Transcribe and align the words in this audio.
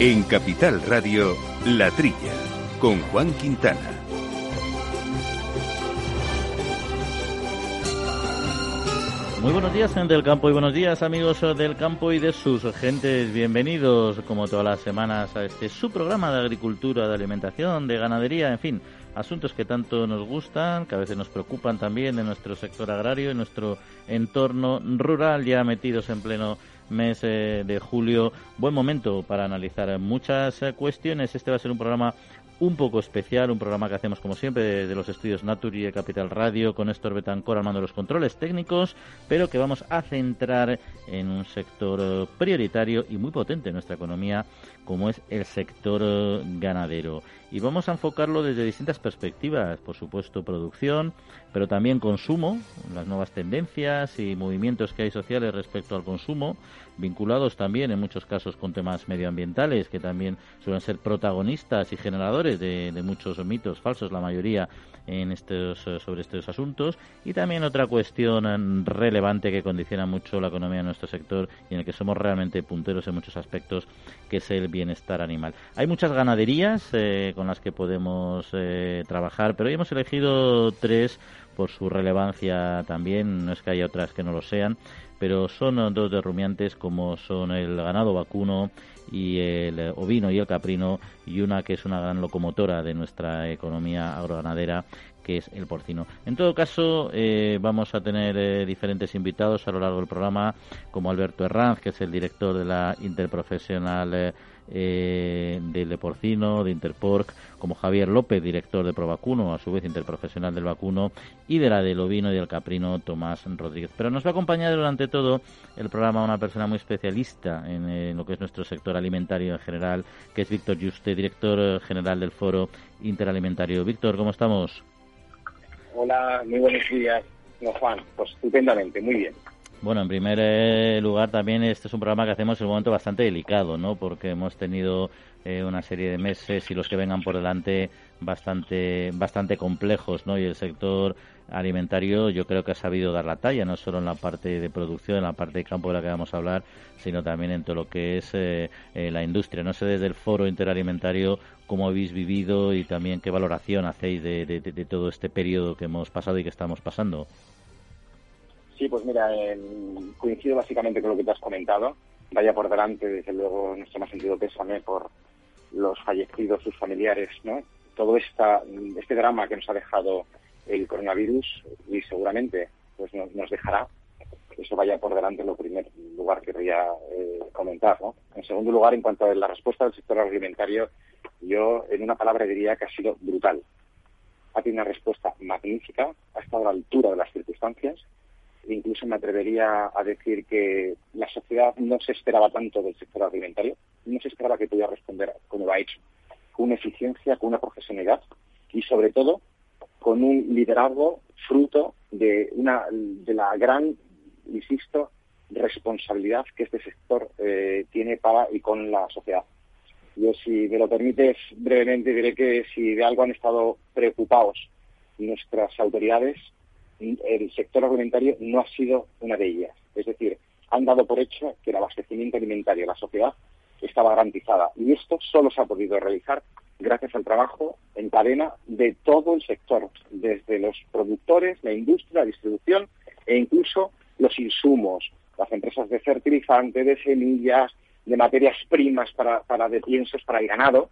En 0.00 0.24
Capital 0.24 0.82
Radio, 0.82 1.36
La 1.66 1.88
Trilla, 1.92 2.32
con 2.80 3.00
Juan 3.12 3.32
Quintana. 3.34 3.78
Muy 9.40 9.52
buenos 9.52 9.72
días, 9.72 9.94
gente 9.94 10.14
del 10.14 10.24
campo, 10.24 10.50
y 10.50 10.52
buenos 10.52 10.74
días, 10.74 11.02
amigos 11.04 11.40
del 11.56 11.76
campo 11.76 12.10
y 12.10 12.18
de 12.18 12.32
sus 12.32 12.64
gentes. 12.74 13.32
Bienvenidos, 13.32 14.18
como 14.26 14.48
todas 14.48 14.64
las 14.64 14.80
semanas, 14.80 15.36
a 15.36 15.44
este 15.44 15.68
su 15.68 15.92
programa 15.92 16.32
de 16.32 16.40
agricultura, 16.40 17.06
de 17.06 17.14
alimentación, 17.14 17.86
de 17.86 17.96
ganadería, 17.96 18.50
en 18.50 18.58
fin, 18.58 18.82
asuntos 19.14 19.52
que 19.52 19.64
tanto 19.64 20.08
nos 20.08 20.26
gustan, 20.26 20.86
que 20.86 20.96
a 20.96 20.98
veces 20.98 21.16
nos 21.16 21.28
preocupan 21.28 21.78
también 21.78 22.18
en 22.18 22.26
nuestro 22.26 22.56
sector 22.56 22.90
agrario, 22.90 23.30
en 23.30 23.36
nuestro 23.36 23.78
entorno 24.08 24.80
rural, 24.80 25.44
ya 25.44 25.62
metidos 25.62 26.10
en 26.10 26.20
pleno 26.20 26.58
mes 26.90 27.20
eh, 27.22 27.64
de 27.66 27.78
julio. 27.78 28.32
Buen 28.58 28.74
momento 28.74 29.22
para 29.22 29.44
analizar 29.44 29.98
muchas 29.98 30.62
eh, 30.62 30.72
cuestiones. 30.72 31.34
Este 31.34 31.50
va 31.50 31.56
a 31.56 31.60
ser 31.60 31.70
un 31.70 31.78
programa 31.78 32.14
un 32.60 32.76
poco 32.76 33.00
especial, 33.00 33.50
un 33.50 33.58
programa 33.58 33.88
que 33.88 33.96
hacemos 33.96 34.20
como 34.20 34.34
siempre 34.34 34.86
de, 34.86 34.94
los 34.94 35.08
estudios 35.08 35.42
Naturi 35.42 35.82
de 35.82 35.92
Capital 35.92 36.30
Radio 36.30 36.74
con 36.74 36.86
Néstor 36.86 37.14
Betancor 37.14 37.58
al 37.58 37.64
mando 37.64 37.78
de 37.78 37.82
los 37.82 37.92
controles 37.92 38.36
técnicos, 38.36 38.94
pero 39.28 39.50
que 39.50 39.58
vamos 39.58 39.84
a 39.88 40.02
centrar 40.02 40.78
en 41.08 41.28
un 41.28 41.44
sector 41.44 42.00
eh, 42.00 42.26
prioritario 42.38 43.04
y 43.08 43.16
muy 43.16 43.30
potente 43.30 43.70
en 43.70 43.74
nuestra 43.74 43.96
economía 43.96 44.44
como 44.84 45.08
es 45.08 45.20
el 45.30 45.44
sector 45.44 46.00
eh, 46.04 46.42
ganadero. 46.58 47.22
Y 47.50 47.60
vamos 47.60 47.88
a 47.88 47.92
enfocarlo 47.92 48.42
desde 48.42 48.64
distintas 48.64 48.98
perspectivas, 48.98 49.78
por 49.78 49.94
supuesto 49.94 50.42
producción, 50.42 51.12
pero 51.52 51.68
también 51.68 52.00
consumo, 52.00 52.58
las 52.92 53.06
nuevas 53.06 53.30
tendencias 53.30 54.18
y 54.18 54.34
movimientos 54.34 54.92
que 54.92 55.04
hay 55.04 55.10
sociales 55.10 55.54
respecto 55.54 55.94
al 55.94 56.02
consumo, 56.02 56.56
vinculados 56.96 57.56
también 57.56 57.90
en 57.90 58.00
muchos 58.00 58.26
casos 58.26 58.56
con 58.56 58.72
temas 58.72 59.08
medioambientales, 59.08 59.88
que 59.88 60.00
también 60.00 60.36
suelen 60.62 60.80
ser 60.80 60.98
protagonistas 60.98 61.92
y 61.92 61.96
generadores 61.96 62.58
de, 62.58 62.92
muchos 63.04 63.44
mitos 63.44 63.80
falsos, 63.80 64.12
la 64.12 64.20
mayoría 64.20 64.68
en 65.06 65.32
estos, 65.32 65.86
eh, 65.86 66.00
sobre 66.00 66.22
estos 66.22 66.48
asuntos. 66.48 66.98
Y 67.24 67.34
también 67.34 67.62
otra 67.62 67.86
cuestión 67.86 68.46
eh, 68.46 68.90
relevante 68.90 69.50
que 69.50 69.62
condiciona 69.62 70.06
mucho 70.06 70.40
la 70.40 70.48
economía 70.48 70.78
de 70.78 70.84
nuestro 70.84 71.08
sector 71.08 71.48
y 71.68 71.74
en 71.74 71.80
el 71.80 71.86
que 71.86 71.92
somos 71.92 72.16
realmente 72.16 72.62
punteros 72.62 73.06
en 73.06 73.14
muchos 73.14 73.36
aspectos, 73.36 73.86
que 74.30 74.38
es 74.38 74.50
el 74.50 74.68
bienestar 74.68 75.20
animal. 75.20 75.54
Hay 75.76 75.86
muchas 75.86 76.12
ganaderías 76.12 76.88
eh, 76.92 77.33
con 77.34 77.46
las 77.46 77.60
que 77.60 77.72
podemos 77.72 78.46
trabajar, 79.06 79.56
pero 79.56 79.68
hemos 79.68 79.90
elegido 79.92 80.72
tres 80.72 81.18
por 81.56 81.70
su 81.70 81.88
relevancia 81.88 82.84
también, 82.86 83.46
no 83.46 83.52
es 83.52 83.62
que 83.62 83.70
haya 83.70 83.86
otras 83.86 84.12
que 84.12 84.22
no 84.22 84.32
lo 84.32 84.42
sean, 84.42 84.76
pero 85.18 85.48
son 85.48 85.94
dos 85.94 86.10
de 86.10 86.20
rumiantes 86.20 86.76
como 86.76 87.16
son 87.16 87.52
el 87.52 87.76
ganado 87.76 88.12
vacuno 88.14 88.70
y 89.10 89.38
el 89.38 89.92
ovino 89.96 90.30
y 90.30 90.38
el 90.38 90.46
caprino 90.46 91.00
y 91.26 91.40
una 91.40 91.62
que 91.62 91.74
es 91.74 91.84
una 91.84 92.00
gran 92.00 92.20
locomotora 92.20 92.82
de 92.82 92.94
nuestra 92.94 93.50
economía 93.50 94.16
agroganadera 94.18 94.84
que 95.24 95.38
es 95.38 95.48
el 95.52 95.66
porcino. 95.66 96.06
En 96.26 96.36
todo 96.36 96.54
caso, 96.54 97.10
eh, 97.12 97.58
vamos 97.60 97.94
a 97.94 98.00
tener 98.00 98.36
eh, 98.36 98.66
diferentes 98.66 99.14
invitados 99.14 99.66
a 99.66 99.72
lo 99.72 99.80
largo 99.80 99.96
del 99.96 100.06
programa, 100.06 100.54
como 100.92 101.10
Alberto 101.10 101.44
Herranz, 101.44 101.80
que 101.80 101.88
es 101.88 102.00
el 102.00 102.12
director 102.12 102.56
de 102.56 102.64
la 102.64 102.96
Interprofesional 103.00 104.14
eh, 104.14 104.32
eh, 104.68 105.60
del 105.62 105.98
porcino, 105.98 106.64
de 106.64 106.70
Interporc, 106.70 107.32
como 107.58 107.74
Javier 107.74 108.08
López, 108.08 108.42
director 108.42 108.84
de 108.84 108.94
Provacuno, 108.94 109.54
a 109.54 109.58
su 109.58 109.70
vez 109.70 109.84
interprofesional 109.84 110.54
del 110.54 110.64
vacuno, 110.64 111.12
y 111.48 111.58
de 111.58 111.68
la 111.68 111.82
del 111.82 112.00
ovino 112.00 112.32
y 112.32 112.34
del 112.34 112.48
caprino, 112.48 112.98
Tomás 112.98 113.44
Rodríguez. 113.44 113.90
Pero 113.96 114.10
nos 114.10 114.24
va 114.24 114.30
a 114.30 114.32
acompañar 114.32 114.74
durante 114.74 115.08
todo 115.08 115.42
el 115.76 115.90
programa 115.90 116.24
una 116.24 116.38
persona 116.38 116.66
muy 116.66 116.76
especialista 116.76 117.64
en, 117.70 118.16
lo 118.16 118.24
que 118.24 118.34
es 118.34 118.40
nuestro 118.40 118.64
sector 118.64 118.96
alimentario 118.96 119.52
en 119.52 119.60
general, 119.60 120.04
que 120.34 120.42
es 120.42 120.48
Víctor 120.48 120.78
Juste, 120.80 121.14
director 121.14 121.80
general 121.80 122.20
del 122.20 122.30
Foro 122.30 122.68
Interalimentario. 123.02 123.84
Víctor, 123.84 124.16
¿cómo 124.16 124.30
estamos? 124.30 124.82
Hola, 125.94 126.42
muy 126.46 126.58
buenos 126.58 126.82
días. 126.90 127.24
No, 127.60 127.72
Juan, 127.74 127.98
pues 128.16 128.30
estupendamente, 128.32 129.00
muy 129.00 129.14
bien. 129.14 129.34
Bueno, 129.80 130.00
en 130.00 130.08
primer 130.08 130.38
eh, 130.40 130.98
lugar 131.02 131.30
también 131.30 131.62
este 131.62 131.88
es 131.88 131.94
un 131.94 132.00
programa 132.00 132.24
que 132.24 132.32
hacemos 132.32 132.58
en 132.58 132.66
un 132.66 132.70
momento 132.70 132.90
bastante 132.90 133.22
delicado, 133.22 133.76
¿no? 133.76 133.96
Porque 133.96 134.30
hemos 134.30 134.56
tenido 134.56 135.10
eh, 135.44 135.62
una 135.62 135.82
serie 135.82 136.10
de 136.10 136.18
meses 136.18 136.70
y 136.70 136.74
los 136.74 136.88
que 136.88 136.96
vengan 136.96 137.22
por 137.22 137.36
delante 137.36 137.90
bastante 138.18 139.10
bastante 139.12 139.56
complejos, 139.56 140.26
¿no? 140.26 140.38
Y 140.38 140.44
el 140.44 140.54
sector 140.54 141.16
alimentario 141.50 142.30
yo 142.30 142.46
creo 142.46 142.64
que 142.64 142.72
ha 142.72 142.74
sabido 142.74 143.12
dar 143.12 143.24
la 143.24 143.36
talla, 143.36 143.64
no 143.64 143.76
solo 143.76 143.98
en 143.98 144.04
la 144.04 144.14
parte 144.14 144.60
de 144.60 144.70
producción, 144.70 145.18
en 145.18 145.24
la 145.24 145.32
parte 145.32 145.58
de 145.58 145.64
campo 145.64 145.88
de 145.88 145.94
la 145.94 146.02
que 146.02 146.08
vamos 146.08 146.34
a 146.34 146.38
hablar, 146.38 146.62
sino 146.98 147.22
también 147.22 147.50
en 147.50 147.64
todo 147.64 147.76
lo 147.76 147.88
que 147.88 148.18
es 148.18 148.30
eh, 148.34 148.70
la 148.94 149.22
industria. 149.22 149.62
No 149.62 149.72
sé 149.72 149.86
desde 149.86 150.06
el 150.06 150.14
foro 150.14 150.46
interalimentario 150.46 151.38
cómo 151.66 151.88
habéis 151.88 152.12
vivido 152.12 152.74
y 152.74 152.84
también 152.84 153.20
qué 153.20 153.30
valoración 153.30 153.84
hacéis 153.84 154.22
de 154.22 154.86
todo 154.88 155.08
este 155.08 155.28
periodo 155.28 155.76
que 155.76 155.86
hemos 155.86 156.10
pasado 156.10 156.38
y 156.38 156.42
que 156.42 156.50
estamos 156.50 156.80
pasando. 156.80 157.26
Sí, 158.78 158.88
pues 158.88 159.04
mira, 159.04 159.28
coincido 160.18 160.56
básicamente 160.56 161.00
con 161.00 161.10
lo 161.10 161.16
que 161.16 161.24
te 161.24 161.30
has 161.30 161.38
comentado. 161.38 161.96
Vaya 162.32 162.52
por 162.52 162.68
delante, 162.68 163.06
desde 163.06 163.32
luego, 163.32 163.74
nuestro 163.76 164.00
más 164.00 164.10
sentido 164.10 164.36
pésame 164.36 164.80
por 164.80 165.08
los 165.72 165.98
fallecidos, 166.02 166.62
sus 166.62 166.76
familiares, 166.76 167.30
¿no? 167.44 167.62
Todo 167.94 168.16
esta, 168.16 168.62
este 168.98 169.14
drama 169.14 169.46
que 169.46 169.56
nos 169.56 169.68
ha 169.68 169.74
dejado 169.74 170.26
el 170.66 170.86
coronavirus 170.86 171.64
y 171.88 172.02
seguramente 172.02 172.68
pues 172.96 173.12
nos, 173.14 173.50
dejará. 173.50 173.86
Eso 174.56 174.76
vaya 174.76 174.98
por 174.98 175.14
delante 175.14 175.44
lo 175.44 175.56
primer 175.56 175.86
lugar 176.16 176.40
que 176.40 176.52
querría 176.52 176.86
eh, 177.12 177.40
comentar, 177.52 178.00
¿no? 178.00 178.14
En 178.36 178.44
segundo 178.44 178.70
lugar, 178.70 178.94
en 178.94 179.02
cuanto 179.02 179.24
a 179.24 179.34
la 179.34 179.48
respuesta 179.48 179.84
del 179.84 179.94
sector 179.94 180.18
alimentario, 180.18 180.90
yo 181.40 181.84
en 181.90 182.02
una 182.02 182.14
palabra 182.14 182.46
diría 182.46 182.76
que 182.76 182.84
ha 182.84 182.90
sido 182.90 183.16
brutal. 183.20 183.60
Ha 184.54 184.62
tenido 184.62 184.82
una 184.82 184.92
respuesta 184.92 185.34
magnífica, 185.40 186.12
ha 186.34 186.40
estado 186.40 186.62
a 186.62 186.66
la 186.66 186.70
altura 186.70 187.10
de 187.10 187.16
las 187.16 187.32
circunstancias 187.32 188.04
incluso 188.68 189.06
me 189.06 189.16
atrevería 189.16 189.90
a 189.94 190.04
decir 190.04 190.44
que 190.46 190.94
la 191.12 191.28
sociedad 191.28 191.74
no 191.76 191.98
se 192.00 192.12
esperaba 192.12 192.50
tanto 192.50 192.82
del 192.82 192.96
sector 192.96 193.24
alimentario, 193.24 193.76
no 194.06 194.20
se 194.20 194.28
esperaba 194.28 194.58
que 194.58 194.68
pudiera 194.68 194.88
responder 194.88 195.32
como 195.48 195.66
lo 195.66 195.72
ha 195.72 195.78
hecho, 195.78 196.00
con 196.52 196.66
una 196.66 196.74
eficiencia, 196.74 197.36
con 197.36 197.48
una 197.48 197.58
profesionalidad 197.58 198.22
y 198.72 198.82
sobre 198.82 199.12
todo 199.12 199.40
con 200.04 200.22
un 200.22 200.54
liderazgo 200.54 201.20
fruto 201.48 201.94
de 202.10 202.50
una 202.52 202.84
de 202.90 203.32
la 203.32 203.56
gran, 203.56 203.96
insisto, 204.52 205.10
responsabilidad 205.48 206.44
que 206.54 206.64
este 206.64 206.78
sector 206.82 207.30
eh, 207.38 207.86
tiene 207.90 208.18
para 208.18 208.48
y 208.52 208.60
con 208.60 208.90
la 208.90 209.08
sociedad. 209.08 209.44
Yo, 210.16 210.34
si 210.34 210.68
me 210.68 210.76
lo 210.76 210.90
permites 210.90 211.38
brevemente, 211.56 212.12
diré 212.12 212.34
que 212.34 212.64
si 212.74 212.94
de 212.94 213.02
algo 213.02 213.22
han 213.22 213.30
estado 213.30 213.78
preocupados 213.94 214.68
nuestras 215.16 215.70
autoridades 215.80 216.36
el 217.00 217.50
sector 217.54 217.86
alimentario 217.86 218.36
no 218.40 218.60
ha 218.60 218.68
sido 218.68 219.06
una 219.20 219.38
de 219.38 219.46
ellas. 219.46 219.76
Es 219.94 220.04
decir, 220.04 220.36
han 220.70 220.84
dado 220.84 221.06
por 221.06 221.18
hecho 221.18 221.56
que 221.62 221.70
el 221.70 221.76
abastecimiento 221.76 222.36
alimentario 222.36 222.82
de 222.82 222.88
la 222.88 222.94
sociedad 222.94 223.32
estaba 223.80 224.10
garantizada. 224.10 224.70
Y 224.76 224.92
esto 224.92 225.18
solo 225.32 225.50
se 225.50 225.62
ha 225.62 225.64
podido 225.64 225.98
realizar 225.98 226.42
gracias 226.78 227.14
al 227.14 227.24
trabajo 227.24 227.76
en 227.94 228.10
cadena 228.10 228.52
de 228.66 228.96
todo 229.04 229.34
el 229.34 229.42
sector, 229.42 229.88
desde 230.10 230.58
los 230.58 230.76
productores, 230.92 231.58
la 231.62 231.72
industria, 231.72 232.20
la 232.20 232.26
distribución 232.26 232.88
e 233.26 233.36
incluso 233.36 233.90
los 234.18 234.38
insumos, 234.38 235.10
las 235.38 235.50
empresas 235.52 235.88
de 235.88 236.00
fertilizante, 236.00 236.84
de 236.84 236.96
semillas, 237.02 237.72
de 238.04 238.16
materias 238.16 238.56
primas 238.68 239.10
para, 239.12 239.42
para 239.42 239.68
de 239.68 239.80
piensos 239.80 240.22
para 240.24 240.40
el 240.40 240.46
ganado, 240.46 240.90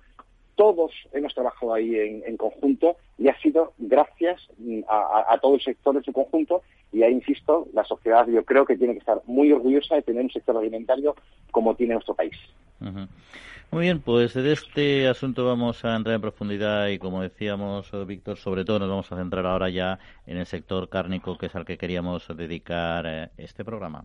todos 0.55 0.93
hemos 1.13 1.35
trabajado 1.35 1.75
ahí 1.75 1.95
en, 1.97 2.37
conjunto 2.37 2.97
y 3.19 3.29
ha 3.29 3.39
sido 3.41 3.73
gracias 3.79 4.41
a, 4.89 5.39
todo 5.41 5.55
el 5.55 5.63
sector 5.63 5.97
en 5.97 6.05
su 6.05 6.13
conjunto 6.13 6.63
y 6.93 7.03
ahí 7.03 7.13
insisto, 7.13 7.69
la 7.73 7.85
sociedad 7.85 8.27
yo 8.27 8.45
creo 8.45 8.65
que 8.65 8.77
tiene 8.77 8.93
que 8.93 8.99
estar 8.99 9.23
muy 9.27 9.53
orgullosa 9.53 9.95
de 9.95 10.03
tener 10.03 10.23
un 10.23 10.31
sector 10.31 10.57
alimentario 10.57 11.15
como 11.51 11.75
tiene 11.75 11.95
nuestro 11.95 12.15
país. 12.15 12.37
Muy 13.71 13.85
bien, 13.85 14.01
pues 14.01 14.35
de 14.35 14.53
este 14.53 15.09
asunto 15.09 15.47
vamos 15.47 15.83
a 15.85 15.97
entrar 15.97 16.15
en 16.15 16.21
profundidad 16.21 16.89
y 16.89 16.99
como 16.99 17.23
decíamos, 17.23 17.91
Víctor, 18.07 18.37
sobre 18.37 18.65
todo 18.67 18.81
nos 18.81 18.91
vamos 18.91 19.11
a 19.11 19.17
centrar 19.17 19.47
ahora 19.47 19.71
ya 19.71 19.99
en 20.27 20.37
el 20.37 20.45
sector 20.45 20.91
cárnico, 20.91 21.39
que 21.39 21.47
es 21.47 21.55
al 21.55 21.65
que 21.65 21.79
queríamos 21.79 22.29
dedicar 22.37 23.07
eh, 23.07 23.31
este 23.39 23.65
programa. 23.65 24.05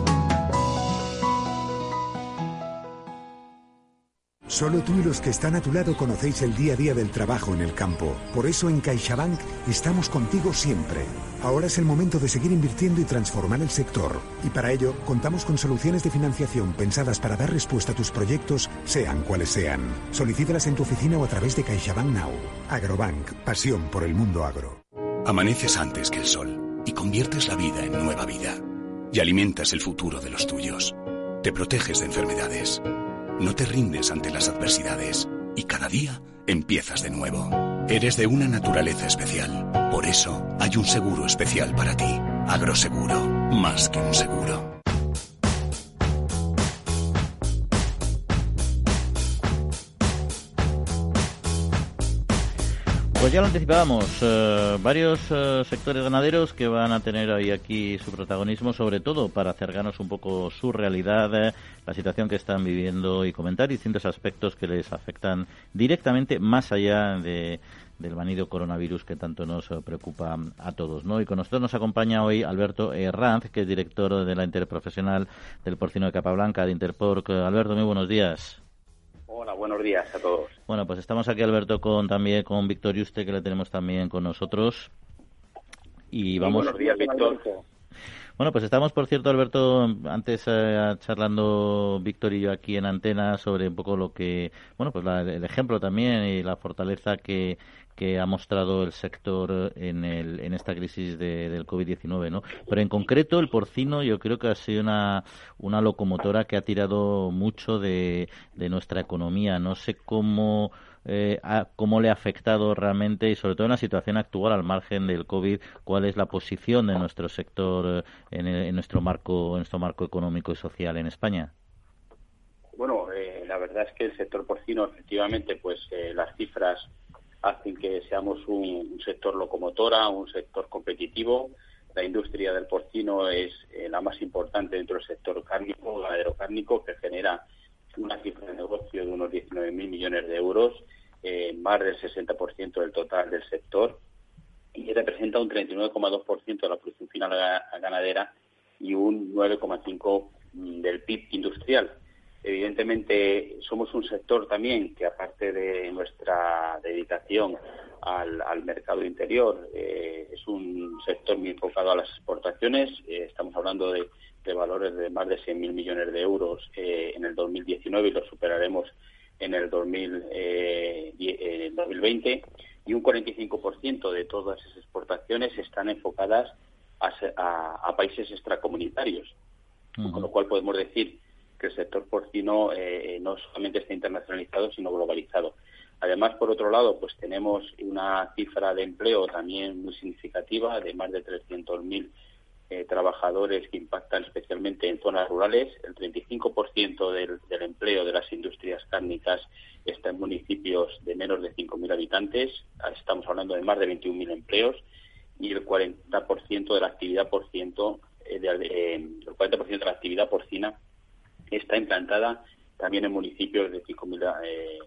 Solo 4.51 4.79
tú 4.81 4.91
y 4.99 5.03
los 5.03 5.21
que 5.21 5.29
están 5.29 5.55
a 5.55 5.61
tu 5.61 5.71
lado 5.71 5.95
conocéis 5.95 6.41
el 6.41 6.53
día 6.53 6.73
a 6.73 6.75
día 6.75 6.93
del 6.93 7.09
trabajo 7.09 7.53
en 7.53 7.61
el 7.61 7.73
campo. 7.73 8.17
Por 8.35 8.45
eso 8.45 8.67
en 8.67 8.81
CaixaBank 8.81 9.39
estamos 9.69 10.09
contigo 10.09 10.53
siempre. 10.53 11.05
Ahora 11.41 11.67
es 11.67 11.77
el 11.77 11.85
momento 11.85 12.19
de 12.19 12.27
seguir 12.27 12.51
invirtiendo 12.51 12.99
y 12.99 13.05
transformar 13.05 13.61
el 13.61 13.69
sector. 13.69 14.19
Y 14.43 14.49
para 14.49 14.73
ello 14.73 14.93
contamos 15.05 15.45
con 15.45 15.57
soluciones 15.57 16.03
de 16.03 16.11
financiación 16.11 16.73
pensadas 16.73 17.17
para 17.17 17.37
dar 17.37 17.49
respuesta 17.49 17.93
a 17.93 17.95
tus 17.95 18.11
proyectos, 18.11 18.69
sean 18.83 19.21
cuales 19.21 19.47
sean. 19.47 19.79
Solicítalas 20.11 20.67
en 20.67 20.75
tu 20.75 20.83
oficina 20.83 21.17
o 21.17 21.23
a 21.23 21.29
través 21.29 21.55
de 21.55 21.63
CaixaBank 21.63 22.09
Now. 22.09 22.31
Agrobank, 22.69 23.31
pasión 23.45 23.83
por 23.89 24.03
el 24.03 24.13
mundo 24.13 24.43
agro. 24.43 24.81
Amaneces 25.25 25.77
antes 25.77 26.11
que 26.11 26.19
el 26.19 26.25
sol 26.25 26.83
y 26.85 26.91
conviertes 26.91 27.47
la 27.47 27.55
vida 27.55 27.85
en 27.85 27.93
nueva 27.93 28.25
vida. 28.25 28.57
Y 29.13 29.21
alimentas 29.21 29.71
el 29.71 29.79
futuro 29.79 30.19
de 30.19 30.29
los 30.29 30.45
tuyos. 30.45 30.93
Te 31.41 31.53
proteges 31.53 32.01
de 32.01 32.07
enfermedades 32.07 32.81
no 33.41 33.55
te 33.55 33.65
rindes 33.65 34.11
ante 34.11 34.29
las 34.29 34.47
adversidades 34.47 35.27
y 35.55 35.63
cada 35.63 35.87
día 35.87 36.21
empiezas 36.47 37.01
de 37.01 37.09
nuevo. 37.09 37.49
Eres 37.89 38.15
de 38.15 38.27
una 38.27 38.47
naturaleza 38.47 39.07
especial. 39.07 39.89
Por 39.91 40.05
eso 40.05 40.45
hay 40.59 40.77
un 40.77 40.85
seguro 40.85 41.25
especial 41.25 41.75
para 41.75 41.97
ti. 41.97 42.19
Agroseguro, 42.47 43.19
más 43.51 43.89
que 43.89 43.99
un 43.99 44.13
seguro. 44.13 44.70
Pues 53.21 53.33
ya 53.33 53.41
lo 53.41 53.45
anticipábamos, 53.45 54.17
eh, 54.23 54.79
varios 54.81 55.19
eh, 55.29 55.61
sectores 55.69 56.01
ganaderos 56.01 56.53
que 56.53 56.67
van 56.67 56.91
a 56.91 57.01
tener 57.01 57.29
ahí 57.29 57.51
aquí 57.51 57.99
su 57.99 58.11
protagonismo, 58.11 58.73
sobre 58.73 58.99
todo 58.99 59.29
para 59.29 59.51
acercarnos 59.51 59.99
un 59.99 60.09
poco 60.09 60.49
su 60.49 60.71
realidad, 60.71 61.31
eh, 61.35 61.53
la 61.85 61.93
situación 61.93 62.27
que 62.27 62.37
están 62.37 62.63
viviendo 62.63 63.23
y 63.23 63.31
comentar 63.31 63.69
distintos 63.69 64.05
aspectos 64.05 64.55
que 64.55 64.65
les 64.65 64.91
afectan 64.91 65.45
directamente 65.71 66.39
más 66.39 66.71
allá 66.71 67.19
de, 67.19 67.59
del 67.99 68.15
vanido 68.15 68.49
coronavirus 68.49 69.03
que 69.03 69.15
tanto 69.15 69.45
nos 69.45 69.69
preocupa 69.85 70.35
a 70.57 70.71
todos. 70.71 71.05
¿no? 71.05 71.21
Y 71.21 71.25
con 71.25 71.37
nosotros 71.37 71.61
nos 71.61 71.75
acompaña 71.75 72.23
hoy 72.23 72.41
Alberto 72.41 72.91
Herranz, 72.91 73.51
que 73.51 73.61
es 73.61 73.67
director 73.67 74.25
de 74.25 74.35
la 74.35 74.45
Interprofesional 74.45 75.27
del 75.63 75.77
Porcino 75.77 76.07
de 76.07 76.11
Capablanca, 76.11 76.65
de 76.65 76.71
Interporc. 76.71 77.29
Alberto, 77.29 77.75
muy 77.75 77.83
buenos 77.83 78.09
días. 78.09 78.60
Hola, 79.33 79.53
buenos 79.53 79.81
días 79.81 80.13
a 80.13 80.19
todos. 80.19 80.51
Bueno, 80.67 80.85
pues 80.85 80.99
estamos 80.99 81.29
aquí, 81.29 81.41
Alberto, 81.41 81.79
con 81.79 82.09
también 82.09 82.43
con 82.43 82.67
Víctor 82.67 82.95
Yuste, 82.95 83.25
que 83.25 83.31
le 83.31 83.41
tenemos 83.41 83.71
también 83.71 84.09
con 84.09 84.25
nosotros. 84.25 84.91
Y 86.09 86.37
vamos. 86.37 86.65
buenos 86.65 86.77
días, 86.77 86.97
Víctor. 86.97 87.39
Bueno, 88.41 88.51
pues 88.51 88.63
estamos, 88.63 88.91
por 88.91 89.05
cierto, 89.05 89.29
Alberto, 89.29 89.83
antes 90.05 90.45
eh, 90.47 90.95
charlando 90.97 91.99
Víctor 92.01 92.33
y 92.33 92.41
yo 92.41 92.51
aquí 92.51 92.75
en 92.75 92.87
antena 92.87 93.37
sobre 93.37 93.67
un 93.67 93.75
poco 93.75 93.95
lo 93.95 94.13
que, 94.13 94.51
bueno, 94.79 94.91
pues 94.91 95.05
el 95.05 95.43
ejemplo 95.43 95.79
también 95.79 96.23
y 96.23 96.41
la 96.41 96.55
fortaleza 96.55 97.17
que, 97.17 97.59
que 97.95 98.19
ha 98.19 98.25
mostrado 98.25 98.81
el 98.81 98.93
sector 98.93 99.73
en, 99.75 100.03
el, 100.03 100.39
en 100.39 100.55
esta 100.55 100.73
crisis 100.73 101.19
de, 101.19 101.49
del 101.49 101.67
COVID-19, 101.67 102.31
¿no? 102.31 102.41
Pero 102.67 102.81
en 102.81 102.89
concreto 102.89 103.37
el 103.37 103.47
porcino 103.47 104.01
yo 104.01 104.17
creo 104.17 104.39
que 104.39 104.47
ha 104.47 104.55
sido 104.55 104.81
una, 104.81 105.23
una 105.59 105.79
locomotora 105.79 106.45
que 106.45 106.57
ha 106.57 106.61
tirado 106.61 107.29
mucho 107.29 107.77
de, 107.77 108.27
de 108.55 108.69
nuestra 108.69 109.01
economía. 109.01 109.59
No 109.59 109.75
sé 109.75 109.93
cómo 109.93 110.71
eh, 111.05 111.39
cómo 111.75 111.99
le 111.99 112.09
ha 112.09 112.13
afectado 112.13 112.75
realmente 112.75 113.29
y 113.29 113.35
sobre 113.35 113.55
todo 113.55 113.65
en 113.65 113.71
la 113.71 113.77
situación 113.77 114.17
actual 114.17 114.53
al 114.53 114.63
margen 114.63 115.07
del 115.07 115.25
COVID, 115.25 115.59
cuál 115.83 116.05
es 116.05 116.15
la 116.15 116.27
posición 116.27 116.87
de 116.87 116.97
nuestro 116.99 117.27
sector 117.29 118.03
eh, 118.31 118.37
en, 118.37 118.75
nuestro 118.75 119.01
marco, 119.01 119.53
en 119.53 119.59
nuestro 119.59 119.79
marco 119.79 120.05
económico 120.05 120.51
y 120.51 120.55
social 120.55 120.97
en 120.97 121.07
España. 121.07 121.53
Bueno, 122.77 123.11
eh, 123.11 123.43
la 123.47 123.57
verdad 123.57 123.87
es 123.87 123.93
que 123.93 124.05
el 124.05 124.17
sector 124.17 124.45
porcino, 124.45 124.85
efectivamente, 124.85 125.55
pues 125.55 125.79
las 126.13 126.35
cifras 126.35 126.87
hacen 127.41 127.75
que 127.75 128.01
seamos 128.07 128.39
un, 128.47 128.99
sector 129.03 129.35
locomotora, 129.35 130.07
un 130.07 130.27
sector 130.31 130.69
competitivo. 130.69 131.51
La 131.95 132.03
industria 132.03 132.53
del 132.53 132.67
porcino 132.67 133.27
es 133.27 133.51
la 133.89 133.99
más 133.99 134.21
importante 134.21 134.77
dentro 134.77 134.97
del 134.97 135.05
sector 135.05 135.43
cárnico, 135.43 135.99
ganadero 135.99 136.33
cárnico, 136.35 136.83
que 136.85 136.95
genera 136.95 137.45
una 137.97 138.17
cifra 138.21 138.47
de 138.47 138.53
negocio 138.53 139.05
de 139.05 139.11
unos 139.11 139.31
19.000 139.31 139.71
millones 139.71 140.27
de 140.27 140.35
euros, 140.35 140.83
eh, 141.23 141.53
más 141.53 141.79
del 141.79 141.97
60% 141.97 142.81
del 142.81 142.91
total 142.91 143.29
del 143.29 143.43
sector, 143.49 143.99
y 144.73 144.93
representa 144.93 145.39
un 145.39 145.49
39,2% 145.49 146.61
de 146.61 146.69
la 146.69 146.77
producción 146.77 147.09
final 147.09 147.31
ganadera 147.81 148.33
y 148.79 148.93
un 148.93 149.33
9,5% 149.33 150.29
del 150.53 151.03
PIB 151.03 151.27
industrial. 151.31 151.91
Evidentemente, 152.43 153.57
somos 153.61 153.93
un 153.93 154.03
sector 154.03 154.47
también 154.47 154.95
que, 154.95 155.05
aparte 155.05 155.51
de 155.51 155.91
nuestra 155.91 156.79
dedicación 156.81 157.57
al, 158.01 158.63
mercado 158.63 159.03
interior, 159.03 159.69
eh, 159.73 160.27
es 160.31 160.47
un 160.47 160.99
sector 161.05 161.37
muy 161.37 161.51
enfocado 161.51 161.91
a 161.91 161.95
las 161.97 162.09
exportaciones. 162.09 162.89
Eh, 163.07 163.25
estamos 163.29 163.55
hablando 163.55 163.91
de 163.91 164.09
de 164.43 164.53
valores 164.53 164.95
de 164.95 165.09
más 165.09 165.27
de 165.27 165.37
100.000 165.37 165.73
millones 165.73 166.11
de 166.11 166.21
euros 166.21 166.69
eh, 166.75 167.13
en 167.15 167.25
el 167.25 167.35
2019 167.35 168.07
y 168.07 168.11
lo 168.11 168.25
superaremos 168.25 168.89
en 169.39 169.53
el 169.53 169.69
2000, 169.69 170.25
eh, 170.31 171.71
2020 171.75 172.43
y 172.85 172.93
un 172.93 173.03
45% 173.03 174.11
de 174.11 174.25
todas 174.25 174.59
esas 174.59 174.77
exportaciones 174.77 175.57
están 175.57 175.89
enfocadas 175.89 176.51
a, 176.99 177.95
países 177.97 178.29
extracomunitarios, 178.31 179.35
con 179.95 180.21
lo 180.21 180.31
cual 180.31 180.45
podemos 180.45 180.77
decir 180.77 181.19
que 181.59 181.67
el 181.67 181.75
sector 181.75 182.07
porcino 182.07 182.71
eh, 182.73 183.19
no 183.21 183.37
solamente 183.37 183.79
está 183.79 183.93
internacionalizado, 183.93 184.71
sino 184.71 184.91
globalizado. 184.91 185.53
Además, 185.99 186.33
por 186.35 186.49
otro 186.49 186.71
lado, 186.71 186.99
pues 186.99 187.15
tenemos 187.17 187.63
una 187.79 188.33
cifra 188.35 188.73
de 188.73 188.83
empleo 188.83 189.27
también 189.27 189.83
muy 189.83 189.93
significativa 189.93 190.79
de 190.79 190.95
más 190.95 191.11
de 191.11 191.23
300.000 191.23 192.09
eh, 192.71 192.85
trabajadores 192.87 193.67
que 193.69 193.75
impactan 193.75 194.23
especialmente 194.23 194.87
en 194.87 195.01
zonas 195.01 195.27
rurales. 195.27 195.67
El 195.83 195.93
35% 195.93 197.11
del, 197.11 197.39
del, 197.49 197.61
empleo 197.63 198.05
de 198.05 198.13
las 198.13 198.31
industrias 198.31 198.81
cárnicas 198.89 199.41
está 199.83 200.11
en 200.11 200.19
municipios 200.21 200.97
de 201.03 201.15
menos 201.15 201.41
de 201.41 201.53
5.000 201.53 201.91
habitantes. 201.91 202.49
Estamos 202.97 203.27
hablando 203.27 203.55
de 203.55 203.61
más 203.61 203.77
de 203.77 203.89
21.000 203.89 204.31
empleos 204.31 204.77
y 205.37 205.51
el 205.51 205.65
40% 205.65 206.73
de 206.73 206.79
la 206.79 206.87
actividad 206.87 207.27
por 207.27 207.49
ciento, 207.49 207.99
eh, 208.25 208.39
de, 208.39 208.47
eh, 208.47 208.95
el 208.95 209.25
40% 209.25 209.67
de 209.67 209.85
la 209.85 209.91
actividad 209.91 210.29
porcina 210.29 210.79
está 211.49 211.75
implantada 211.75 212.45
también 212.77 213.03
en 213.03 213.11
municipios 213.11 213.69
de 213.69 213.83
5.000 213.83 214.39
eh, 214.45 214.79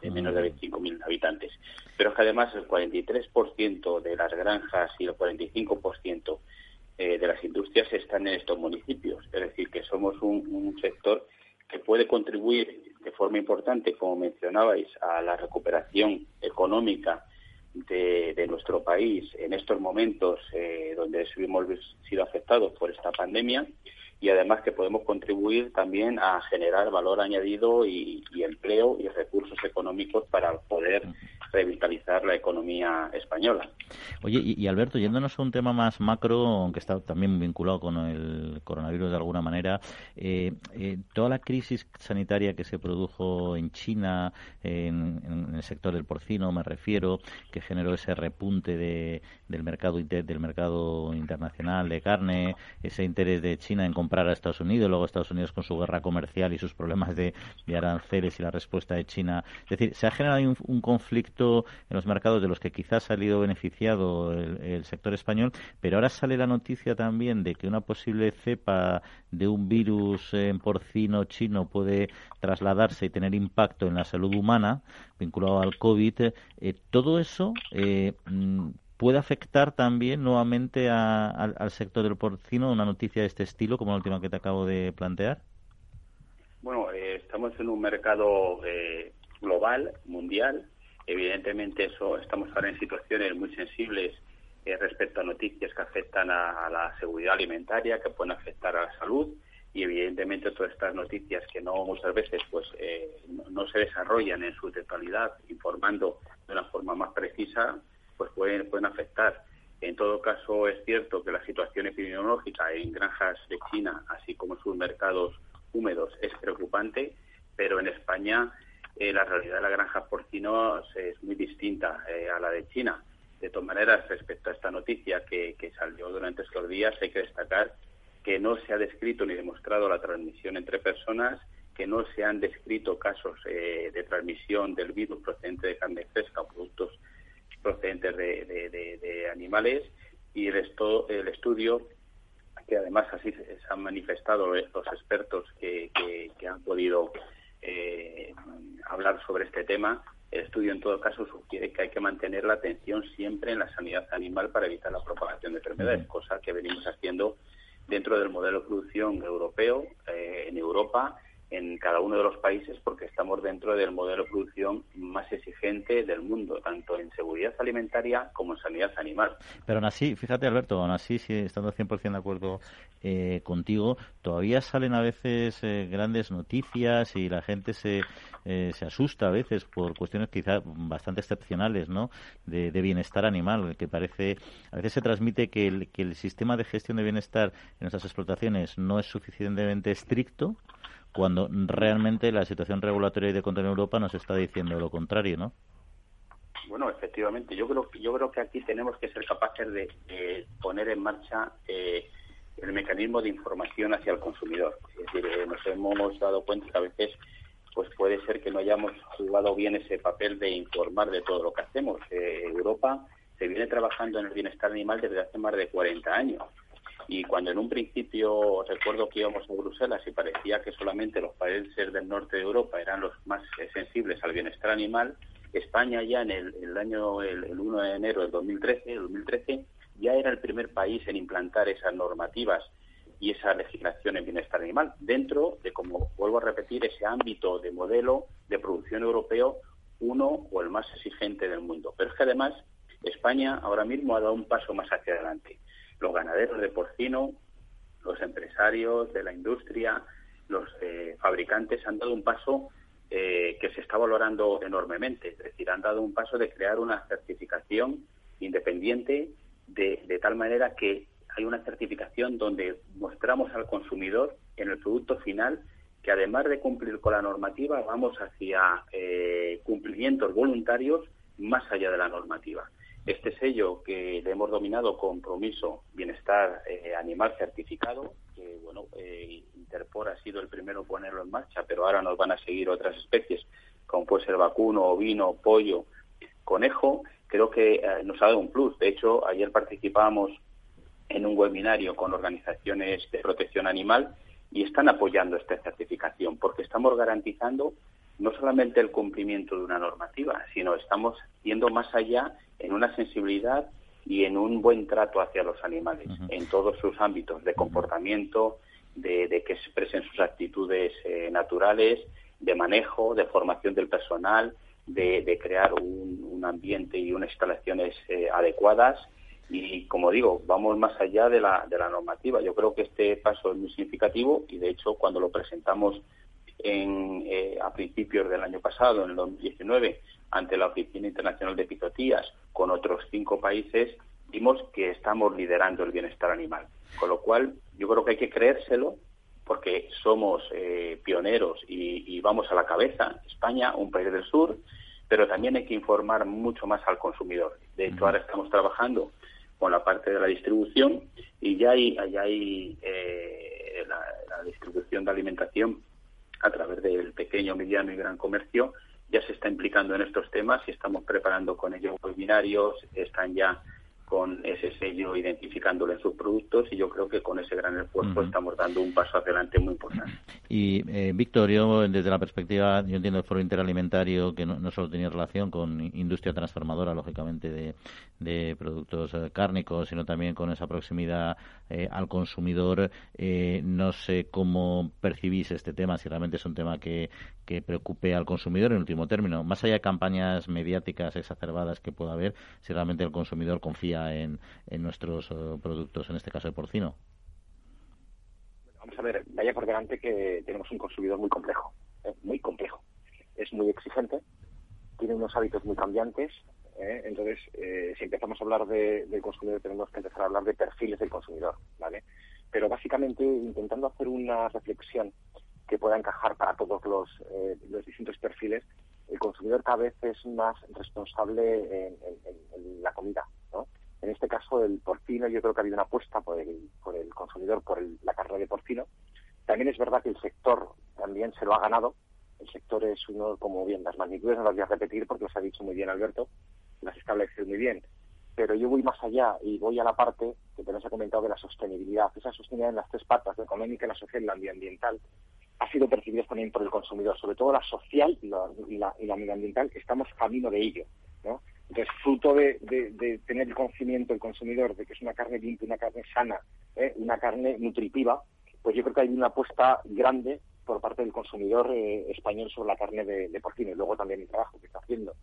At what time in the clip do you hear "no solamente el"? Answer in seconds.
298.20-298.90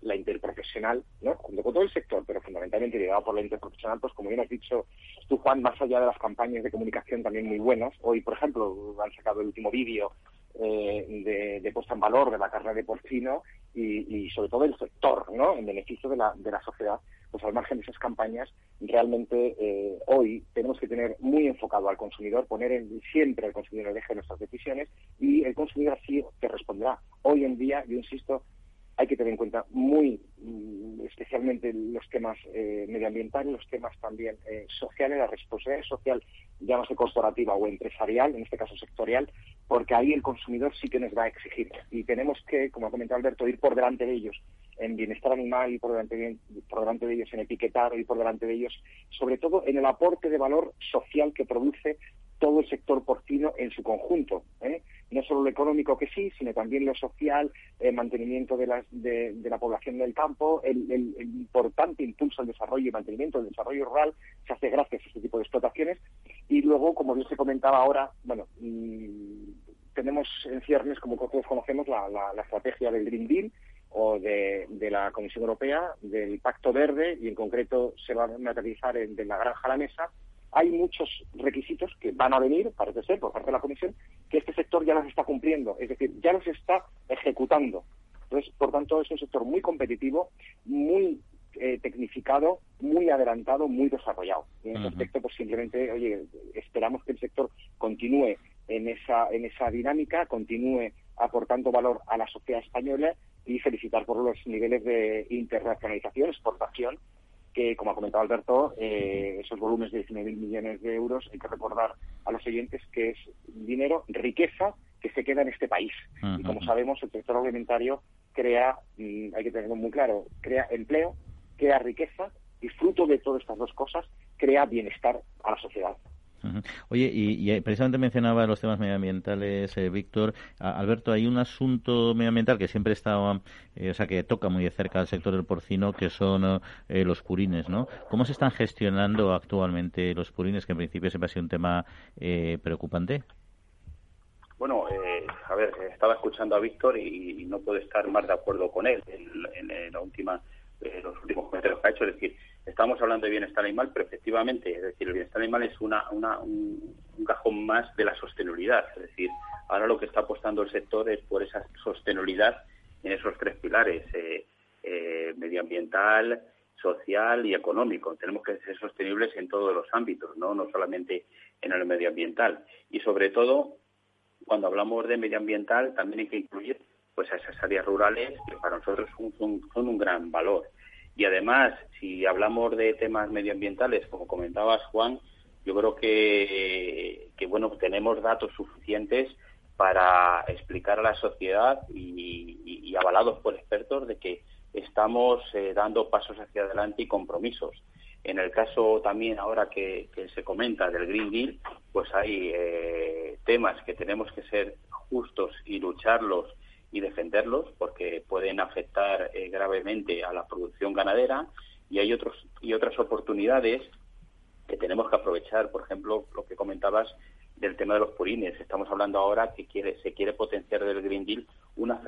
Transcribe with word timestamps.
la 0.00 0.16
interprofesional, 0.16 1.04
¿no? 1.20 1.36
junto 1.36 1.62
con 1.62 1.72
todo 1.72 1.84
el 1.84 1.92
sector, 1.92 2.24
pero 2.26 2.40
fundamentalmente 2.40 2.98
llegado 2.98 3.22
por 3.22 3.36
la 3.36 3.42
interprofesional, 3.42 4.00
pues 4.00 4.12
como 4.14 4.28
bien 4.28 4.40
has 4.40 4.48
dicho 4.48 4.86
tú, 5.28 5.38
Juan, 5.38 5.62
más 5.62 5.80
allá 5.80 6.00
de 6.00 6.06
las 6.06 6.18
campañas 6.18 6.64
de 6.64 6.72
comunicación 6.72 7.22
también 7.22 7.46
muy 7.46 7.60
buenas, 7.60 7.94
hoy, 8.00 8.22
por 8.22 8.34
ejemplo, 8.34 8.96
han 9.00 9.12
sacado 9.12 9.40
el 9.40 9.46
último 9.46 9.70
vídeo 9.70 10.10
eh, 10.54 11.60
de, 11.62 11.72
puesta 11.72 11.94
en 11.94 12.00
valor 12.00 12.30
de 12.30 12.38
la 12.38 12.50
carne 12.50 12.74
de 12.74 12.84
porcino 12.84 13.42
y, 13.74 14.28
sobre 14.30 14.48
todo 14.48 14.64
el 14.64 14.76
sector, 14.76 15.32
¿no? 15.32 15.56
En 15.56 15.64
beneficio 15.64 16.10
de 16.10 16.16
la, 16.16 16.32
de 16.36 16.50
la 16.50 16.60
sociedad, 16.62 17.00
pues 17.30 17.42
al 17.44 17.54
margen 17.54 17.78
de 17.78 17.82
esas 17.82 17.98
campañas, 17.98 18.52
realmente 18.80 19.56
eh, 19.58 19.98
hoy 20.06 20.44
tenemos 20.52 20.78
que 20.78 20.88
tener 20.88 21.16
muy 21.20 21.46
enfocado 21.46 21.88
al 21.88 21.96
consumidor, 21.96 22.46
poner 22.46 22.84
siempre 23.10 23.46
al 23.46 23.54
consumidor 23.54 23.92
el 23.92 23.96
eje 23.96 24.08
de 24.08 24.16
nuestras 24.16 24.38
decisiones 24.38 24.88
y 25.18 25.44
el 25.44 25.54
consumidor 25.54 25.98
así 26.02 26.22
te 26.40 26.48
responderá. 26.48 26.98
Hoy 27.22 27.44
en 27.44 27.56
día, 27.56 27.84
yo 27.88 27.96
insisto, 27.96 28.42
hay 28.96 29.06
que 29.06 29.16
tener 29.16 29.30
en 29.30 29.38
cuenta 29.38 29.64
muy 29.70 30.20
los 31.60 32.08
temas 32.10 32.38
eh, 32.54 32.86
medioambientales, 32.88 33.52
los 33.52 33.66
temas 33.68 33.96
también 34.00 34.36
eh, 34.50 34.66
sociales, 34.68 35.18
la 35.18 35.26
responsabilidad 35.26 35.84
social, 35.84 36.22
llámase 36.60 36.94
corporativa 36.94 37.54
o 37.54 37.66
empresarial, 37.66 38.34
en 38.34 38.42
este 38.42 38.56
caso 38.56 38.76
sectorial, 38.76 39.30
porque 39.68 39.94
ahí 39.94 40.12
el 40.12 40.22
consumidor 40.22 40.74
sí 40.76 40.88
que 40.88 41.00
nos 41.00 41.12
va 41.16 41.24
a 41.24 41.28
exigir. 41.28 41.70
Y 41.90 42.04
tenemos 42.04 42.38
que, 42.46 42.70
como 42.70 42.86
ha 42.86 42.90
comentado 42.90 43.18
Alberto, 43.18 43.48
ir 43.48 43.58
por 43.58 43.74
delante 43.74 44.06
de 44.06 44.12
ellos 44.12 44.36
en 44.78 44.96
bienestar 44.96 45.32
animal 45.32 45.72
y 45.72 45.78
por 45.78 45.92
delante 45.92 46.16
de, 46.16 46.36
por 46.68 46.80
delante 46.80 47.06
de 47.06 47.14
ellos 47.14 47.28
en 47.32 47.40
etiquetar 47.40 47.98
y 47.98 48.04
por 48.04 48.18
delante 48.18 48.46
de 48.46 48.54
ellos, 48.54 48.82
sobre 49.10 49.38
todo 49.38 49.64
en 49.66 49.78
el 49.78 49.86
aporte 49.86 50.28
de 50.28 50.38
valor 50.38 50.72
social 50.90 51.32
que 51.34 51.44
produce 51.44 51.98
todo 52.42 52.58
el 52.58 52.68
sector 52.68 53.04
porcino 53.04 53.52
en 53.56 53.70
su 53.70 53.84
conjunto. 53.84 54.42
¿eh? 54.62 54.82
No 55.12 55.22
solo 55.22 55.44
lo 55.44 55.48
económico 55.48 55.96
que 55.96 56.08
sí, 56.08 56.32
sino 56.36 56.52
también 56.52 56.84
lo 56.84 56.92
social, 56.92 57.52
el 57.78 57.94
mantenimiento 57.94 58.56
de, 58.56 58.66
la 58.66 59.58
población 59.58 59.98
del 59.98 60.12
campo, 60.12 60.60
el, 60.64 60.90
importante 61.20 62.02
impulso 62.02 62.42
al 62.42 62.48
desarrollo 62.48 62.88
y 62.88 62.90
mantenimiento 62.90 63.38
del 63.38 63.50
desarrollo 63.50 63.84
rural 63.84 64.12
se 64.44 64.54
hace 64.54 64.70
gracias 64.70 65.02
a 65.02 65.06
este 65.06 65.20
tipo 65.20 65.38
de 65.38 65.44
explotaciones. 65.44 65.98
Y 66.48 66.62
luego, 66.62 66.96
como 66.96 67.14
bien 67.14 67.28
se 67.28 67.36
comentaba 67.36 67.78
ahora, 67.78 68.10
bueno, 68.24 68.48
mm, 68.58 69.52
tenemos 69.94 70.26
en 70.46 70.62
ciernes, 70.62 70.98
como 70.98 71.14
todos 71.16 71.46
conocemos, 71.46 71.86
la, 71.86 72.32
estrategia 72.42 72.90
del 72.90 73.04
Green 73.04 73.28
Deal 73.28 73.52
o 73.90 74.18
de, 74.18 74.66
la 74.90 75.12
Comisión 75.12 75.42
Europea, 75.42 75.92
del 76.00 76.40
Pacto 76.40 76.72
Verde, 76.72 77.16
y 77.22 77.28
en 77.28 77.36
concreto 77.36 77.94
se 78.04 78.14
va 78.14 78.24
a 78.24 78.38
materializar 78.38 78.96
en, 78.96 79.14
de 79.14 79.26
la 79.26 79.38
granja 79.38 79.60
a 79.62 79.68
la 79.68 79.76
mesa, 79.76 80.10
hay 80.52 80.70
muchos 80.70 81.08
requisitos 81.34 81.90
que 81.98 82.12
van 82.12 82.34
a 82.34 82.38
venir, 82.38 82.70
parece 82.76 83.02
ser, 83.02 83.18
por 83.18 83.32
parte 83.32 83.46
de 83.46 83.52
la 83.52 83.60
Comisión, 83.60 83.94
que 84.28 84.38
este 84.38 84.52
sector 84.54 84.84
ya 84.84 84.94
los 84.94 85.06
está 85.06 85.24
cumpliendo, 85.24 85.76
es 85.80 85.88
decir, 85.88 86.12
ya 86.20 86.32
los 86.32 86.46
está 86.46 86.84
ejecutando. 87.08 87.84
Entonces, 88.24 88.52
por 88.56 88.70
tanto, 88.70 89.00
es 89.00 89.10
un 89.10 89.18
sector 89.18 89.44
muy 89.44 89.60
competitivo, 89.60 90.30
muy 90.64 91.20
eh, 91.54 91.78
tecnificado, 91.82 92.60
muy 92.80 93.10
adelantado, 93.10 93.66
muy 93.68 93.88
desarrollado. 93.88 94.44
Y 94.62 94.70
en 94.70 94.76
ese 94.76 94.88
aspecto, 94.88 95.20
pues 95.20 95.34
simplemente, 95.34 95.90
oye, 95.90 96.24
esperamos 96.54 97.02
que 97.04 97.12
el 97.12 97.20
sector 97.20 97.50
continúe 97.78 98.36
en 98.68 98.88
esa, 98.88 99.28
en 99.30 99.44
esa 99.44 99.70
dinámica, 99.70 100.26
continúe 100.26 100.92
aportando 101.16 101.70
valor 101.70 102.00
a 102.06 102.16
la 102.16 102.26
sociedad 102.26 102.62
española 102.62 103.14
y 103.44 103.58
felicitar 103.58 104.04
por 104.06 104.18
los 104.18 104.36
niveles 104.46 104.84
de 104.84 105.26
internacionalización, 105.30 106.30
exportación 106.30 106.98
que, 107.52 107.76
como 107.76 107.90
ha 107.90 107.94
comentado 107.94 108.22
Alberto, 108.22 108.74
eh, 108.78 109.38
esos 109.40 109.58
volúmenes 109.58 109.92
de 109.92 110.06
19.000 110.06 110.36
millones 110.36 110.82
de 110.82 110.94
euros, 110.94 111.28
hay 111.32 111.38
que 111.38 111.48
recordar 111.48 111.94
a 112.24 112.32
los 112.32 112.46
oyentes 112.46 112.82
que 112.92 113.10
es 113.10 113.18
dinero, 113.46 114.04
riqueza 114.08 114.74
que 115.00 115.10
se 115.10 115.24
queda 115.24 115.42
en 115.42 115.48
este 115.48 115.68
país. 115.68 115.92
Y 116.38 116.42
como 116.42 116.62
sabemos, 116.62 117.02
el 117.02 117.10
sector 117.10 117.36
alimentario 117.36 118.02
crea, 118.32 118.76
mm, 118.96 119.34
hay 119.34 119.44
que 119.44 119.50
tenerlo 119.50 119.74
muy 119.74 119.90
claro, 119.90 120.26
crea 120.40 120.66
empleo, 120.70 121.16
crea 121.56 121.78
riqueza 121.80 122.30
y 122.60 122.68
fruto 122.68 123.06
de 123.06 123.18
todas 123.18 123.42
estas 123.42 123.58
dos 123.58 123.72
cosas 123.74 124.06
crea 124.36 124.64
bienestar 124.66 125.20
a 125.44 125.50
la 125.50 125.60
sociedad. 125.60 125.96
Oye, 126.88 127.10
y, 127.12 127.60
precisamente 127.60 127.98
mencionaba 127.98 128.46
los 128.46 128.60
temas 128.60 128.78
medioambientales, 128.78 129.76
eh, 129.76 129.90
Víctor. 129.90 130.34
Alberto, 130.58 131.12
hay 131.12 131.26
un 131.26 131.38
asunto 131.38 132.14
medioambiental 132.14 132.58
que 132.58 132.68
siempre 132.68 132.92
está, 132.92 133.16
eh, 133.76 133.90
o 133.90 133.94
sea, 133.94 134.06
que 134.06 134.22
toca 134.24 134.48
muy 134.48 134.64
de 134.64 134.70
cerca 134.70 135.00
al 135.00 135.06
sector 135.06 135.32
del 135.32 135.44
porcino, 135.44 135.92
que 135.92 136.10
son 136.10 136.60
eh, 136.88 137.04
los 137.04 137.22
purines, 137.22 137.68
¿no? 137.68 137.88
¿Cómo 138.10 138.24
se 138.24 138.32
están 138.32 138.50
gestionando 138.50 139.34
actualmente 139.34 140.14
los 140.14 140.32
purines, 140.32 140.66
que 140.66 140.72
en 140.72 140.78
principio 140.78 141.10
siempre 141.10 141.26
ha 141.26 141.28
sido 141.28 141.42
un 141.42 141.48
tema 141.48 141.84
preocupante? 142.62 143.22
Bueno, 144.58 144.84
a 145.48 145.54
ver, 145.54 145.72
estaba 145.90 146.14
escuchando 146.14 146.54
a 146.54 146.60
Víctor 146.60 146.96
y, 146.96 147.44
no 147.46 147.58
puedo 147.58 147.78
estar 147.78 148.06
más 148.08 148.26
de 148.26 148.32
acuerdo 148.32 148.70
con 148.70 148.86
él 148.86 149.02
en, 149.06 149.70
en 149.70 149.92
la 149.92 150.00
última, 150.00 150.40
los 151.02 151.20
últimos 151.20 151.48
comentarios 151.48 151.80
que 151.80 151.88
ha 151.88 151.90
hecho. 151.90 152.04
Es 152.04 152.14
decir, 152.14 152.36
estamos 152.66 153.00
hablando 153.00 153.26
de 153.26 153.30
bienestar 153.30 153.64
animal, 153.64 153.90
pero 153.92 154.06
efectivamente, 154.06 154.74
es 154.74 154.82
decir, 154.82 155.08
el 155.08 155.14
bienestar 155.14 155.42
animal 155.42 155.64
es 155.64 155.80
una, 155.80 156.08
un, 156.10 156.96
cajón 157.26 157.66
más 157.66 157.94
de 157.96 158.04
la 158.04 158.14
sostenibilidad. 158.16 158.84
Es 158.96 159.02
decir, 159.02 159.30
ahora 159.68 159.86
lo 159.86 159.98
que 159.98 160.06
está 160.06 160.20
apostando 160.20 160.62
el 160.62 160.70
sector 160.70 161.08
es 161.08 161.20
por 161.20 161.42
esa 161.42 161.64
sostenibilidad 161.82 162.64
en 163.02 163.12
esos 163.12 163.36
tres 163.38 163.56
pilares, 163.56 164.04
eh, 164.14 164.46
eh, 164.82 165.34
medioambiental, 165.36 166.42
social 166.80 167.46
y 167.46 167.54
económico. 167.54 168.16
Tenemos 168.16 168.42
que 168.42 168.58
ser 168.58 168.76
sostenibles 168.78 169.36
en 169.36 169.48
todos 169.48 169.74
los 169.74 169.86
ámbitos, 169.92 170.36
no, 170.36 170.54
no 170.54 170.68
solamente 170.70 171.26
en 171.60 171.72
el 171.72 171.84
medioambiental. 171.84 172.64
Y 172.90 173.00
sobre 173.00 173.30
todo, 173.30 173.76
cuando 174.44 174.66
hablamos 174.66 175.06
de 175.06 175.16
medioambiental, 175.16 175.94
también 175.94 176.20
hay 176.20 176.28
que 176.28 176.38
incluir 176.38 176.78
pues 177.14 177.30
a 177.30 177.36
esas 177.36 177.62
áreas 177.62 177.84
rurales 177.84 178.38
que 178.48 178.56
para 178.56 178.78
nosotros 178.78 179.08
son 179.16 179.88
un 179.88 179.98
gran 179.98 180.30
valor. 180.30 180.64
Y 181.16 181.24
además, 181.24 181.74
si 182.00 182.26
hablamos 182.26 182.76
de 182.76 182.94
temas 182.94 183.30
medioambientales, 183.30 184.06
como 184.08 184.26
comentabas, 184.26 184.82
Juan, 184.86 185.20
yo 185.64 185.74
creo 185.74 185.94
que, 185.94 187.28
que 187.36 187.46
bueno, 187.46 187.70
tenemos 187.72 188.20
datos 188.22 188.52
suficientes 188.56 189.28
para 189.76 190.44
explicar 190.48 190.98
a 190.98 191.02
la 191.02 191.14
sociedad 191.14 191.80
y, 191.88 192.94
avalados 192.94 193.38
por 193.40 193.54
expertos 193.54 194.06
de 194.06 194.16
que 194.16 194.42
estamos 194.74 195.42
eh, 195.54 195.72
dando 195.74 196.10
pasos 196.10 196.38
hacia 196.38 196.62
adelante 196.62 197.02
y 197.02 197.08
compromisos. 197.08 197.82
En 198.22 198.38
el 198.38 198.50
caso 198.50 199.00
también 199.02 199.38
ahora 199.38 199.68
que, 199.70 200.08
se 200.34 200.44
comenta 200.44 200.90
del 200.90 201.06
Green 201.06 201.30
Deal, 201.30 201.58
pues 201.90 202.14
hay 202.14 202.52
eh, 202.54 203.38
temas 203.44 203.82
que 203.84 203.94
tenemos 203.94 204.30
que 204.32 204.42
ser 204.42 204.76
justos 204.90 205.52
y 205.64 205.80
lucharlos 205.80 206.54
y 206.92 207.00
defenderlos 207.00 207.66
porque 207.78 208.22
pueden 208.28 208.60
afectar 208.60 209.30
eh, 209.34 209.48
gravemente 209.48 210.22
a 210.24 210.32
la 210.32 210.46
producción 210.46 210.92
ganadera 210.92 211.46
y 211.90 211.98
hay 211.98 212.12
otros 212.12 212.36
y 212.60 212.74
otras 212.74 212.98
oportunidades 212.98 213.82
que 214.68 214.76
tenemos 214.76 215.10
que 215.10 215.16
aprovechar. 215.16 215.70
Por 215.70 215.82
ejemplo, 215.82 216.26
lo 216.34 216.44
que 216.44 216.54
comentabas 216.54 217.08
del 217.56 217.76
tema 217.76 217.94
de 217.94 218.00
los 218.00 218.10
purines. 218.10 218.60
Estamos 218.60 218.88
hablando 218.90 219.18
ahora 219.18 219.54
que 219.54 219.66
quiere, 219.66 220.00
se 220.02 220.12
quiere 220.12 220.32
potenciar 220.32 220.84
del 220.84 221.00
Green 221.00 221.24
Deal 221.24 221.46
una 221.76 221.98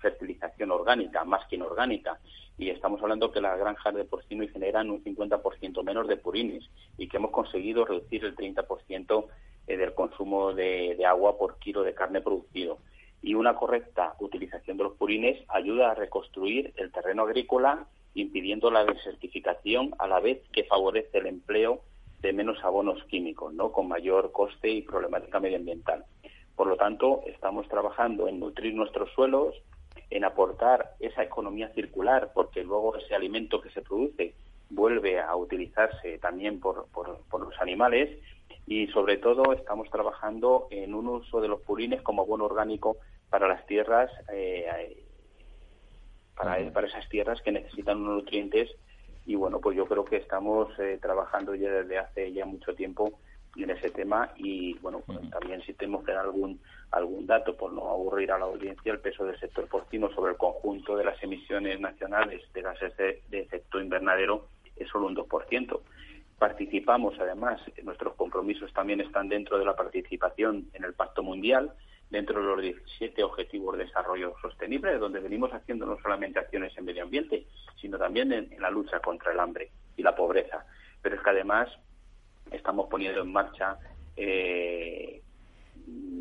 fertilización 0.00 0.70
orgánica, 0.70 1.24
más 1.24 1.46
que 1.46 1.56
inorgánica. 1.56 2.18
Y 2.56 2.70
estamos 2.70 3.00
hablando 3.02 3.30
que 3.30 3.40
las 3.40 3.58
granjas 3.58 3.94
de 3.94 4.04
porcino 4.04 4.44
generan 4.48 4.90
un 4.90 5.04
50% 5.04 5.84
menos 5.84 6.08
de 6.08 6.16
purines 6.16 6.64
y 6.96 7.06
que 7.06 7.18
hemos 7.18 7.30
conseguido 7.30 7.84
reducir 7.84 8.24
el 8.24 8.34
30% 8.34 9.26
eh, 9.66 9.76
del 9.76 9.94
consumo 9.94 10.52
de, 10.52 10.96
de 10.96 11.06
agua 11.06 11.38
por 11.38 11.58
kilo 11.58 11.82
de 11.82 11.94
carne 11.94 12.20
producido. 12.20 12.78
Y 13.22 13.34
una 13.34 13.54
correcta 13.54 14.14
utilización 14.20 14.76
de 14.76 14.84
los 14.84 14.96
purines 14.96 15.44
ayuda 15.48 15.90
a 15.90 15.94
reconstruir 15.94 16.72
el 16.76 16.92
terreno 16.92 17.24
agrícola 17.24 17.86
impidiendo 18.14 18.70
la 18.70 18.84
desertificación 18.84 19.94
a 19.98 20.06
la 20.06 20.20
vez 20.20 20.42
que 20.52 20.64
favorece 20.64 21.18
el 21.18 21.26
empleo 21.26 21.82
de 22.20 22.32
menos 22.32 22.62
abonos 22.64 23.02
químicos, 23.04 23.54
¿no? 23.54 23.70
con 23.72 23.88
mayor 23.88 24.32
coste 24.32 24.68
y 24.70 24.82
problemática 24.82 25.40
medioambiental. 25.40 26.04
Por 26.56 26.66
lo 26.66 26.76
tanto, 26.76 27.22
estamos 27.26 27.68
trabajando 27.68 28.26
en 28.26 28.40
nutrir 28.40 28.74
nuestros 28.74 29.12
suelos, 29.12 29.54
en 30.10 30.24
aportar 30.24 30.94
esa 30.98 31.22
economía 31.22 31.68
circular, 31.74 32.32
porque 32.34 32.64
luego 32.64 32.96
ese 32.96 33.14
alimento 33.14 33.60
que 33.60 33.70
se 33.70 33.82
produce 33.82 34.34
vuelve 34.70 35.20
a 35.20 35.34
utilizarse 35.36 36.18
también 36.18 36.60
por, 36.60 36.86
por, 36.88 37.40
los 37.40 37.60
animales 37.60 38.18
y 38.66 38.86
sobre 38.88 39.16
todo 39.16 39.52
estamos 39.52 39.90
trabajando 39.90 40.68
en 40.70 40.94
un 40.94 41.08
uso 41.08 41.40
de 41.40 41.48
los 41.48 41.60
purines 41.62 42.02
como 42.02 42.22
abono 42.22 42.44
orgánico 42.44 42.98
para 43.30 43.48
las 43.48 43.66
tierras, 43.66 44.10
eh, 44.32 45.04
para, 46.36 46.70
para 46.72 46.86
esas 46.86 47.08
tierras 47.08 47.40
que 47.42 47.52
necesitan 47.52 47.98
unos 47.98 48.22
nutrientes 48.22 48.70
y 49.26 49.34
bueno, 49.34 49.60
pues 49.60 49.76
yo 49.76 49.86
creo 49.86 50.04
que 50.04 50.16
estamos 50.16 50.70
eh, 50.78 50.98
trabajando 51.00 51.54
ya 51.54 51.70
desde 51.70 51.98
hace 51.98 52.32
ya 52.32 52.46
mucho 52.46 52.74
tiempo 52.74 53.18
en 53.56 53.70
ese 53.70 53.90
tema 53.90 54.32
y 54.36 54.74
bueno, 54.78 55.02
pues 55.06 55.18
también 55.30 55.62
si 55.62 55.74
tenemos 55.74 56.04
que 56.04 56.12
dar 56.12 56.24
algún 56.24 56.60
algún 56.90 57.26
dato 57.26 57.56
por 57.56 57.72
no 57.72 57.90
aburrir 57.90 58.32
a 58.32 58.38
la 58.38 58.46
audiencia, 58.46 58.92
el 58.92 59.00
peso 59.00 59.24
del 59.24 59.38
sector 59.38 59.68
porcino 59.68 60.10
sobre 60.14 60.32
el 60.32 60.38
conjunto 60.38 60.96
de 60.96 61.04
las 61.04 61.22
emisiones 61.22 61.78
nacionales 61.80 62.42
de 62.54 62.62
gases 62.62 62.96
de, 62.96 63.22
efecto 63.30 63.80
invernadero 63.80 64.46
es 64.78 64.88
solo 64.88 65.06
un 65.06 65.16
2%. 65.16 65.80
Participamos 66.38 67.18
además, 67.18 67.60
nuestros 67.82 68.14
compromisos 68.14 68.72
también 68.72 69.00
están 69.00 69.28
dentro 69.28 69.58
de 69.58 69.64
la 69.64 69.74
participación 69.74 70.68
en 70.72 70.84
el 70.84 70.94
Pacto 70.94 71.22
Mundial, 71.22 71.72
dentro 72.10 72.40
de 72.40 72.46
los 72.46 72.62
17 72.62 73.22
Objetivos 73.22 73.76
de 73.76 73.84
Desarrollo 73.84 74.34
Sostenible, 74.40 74.98
donde 74.98 75.20
venimos 75.20 75.52
haciendo 75.52 75.86
no 75.86 75.98
solamente 76.00 76.38
acciones 76.38 76.76
en 76.78 76.84
medio 76.84 77.02
ambiente, 77.02 77.46
sino 77.80 77.98
también 77.98 78.32
en, 78.32 78.48
la 78.60 78.70
lucha 78.70 79.00
contra 79.00 79.32
el 79.32 79.40
hambre 79.40 79.70
y 79.96 80.02
la 80.02 80.14
pobreza. 80.14 80.64
Pero 81.02 81.16
es 81.16 81.22
que 81.22 81.30
además 81.30 81.68
estamos 82.50 82.88
poniendo 82.88 83.20
en 83.20 83.32
marcha 83.32 83.78
eh, 84.16 85.20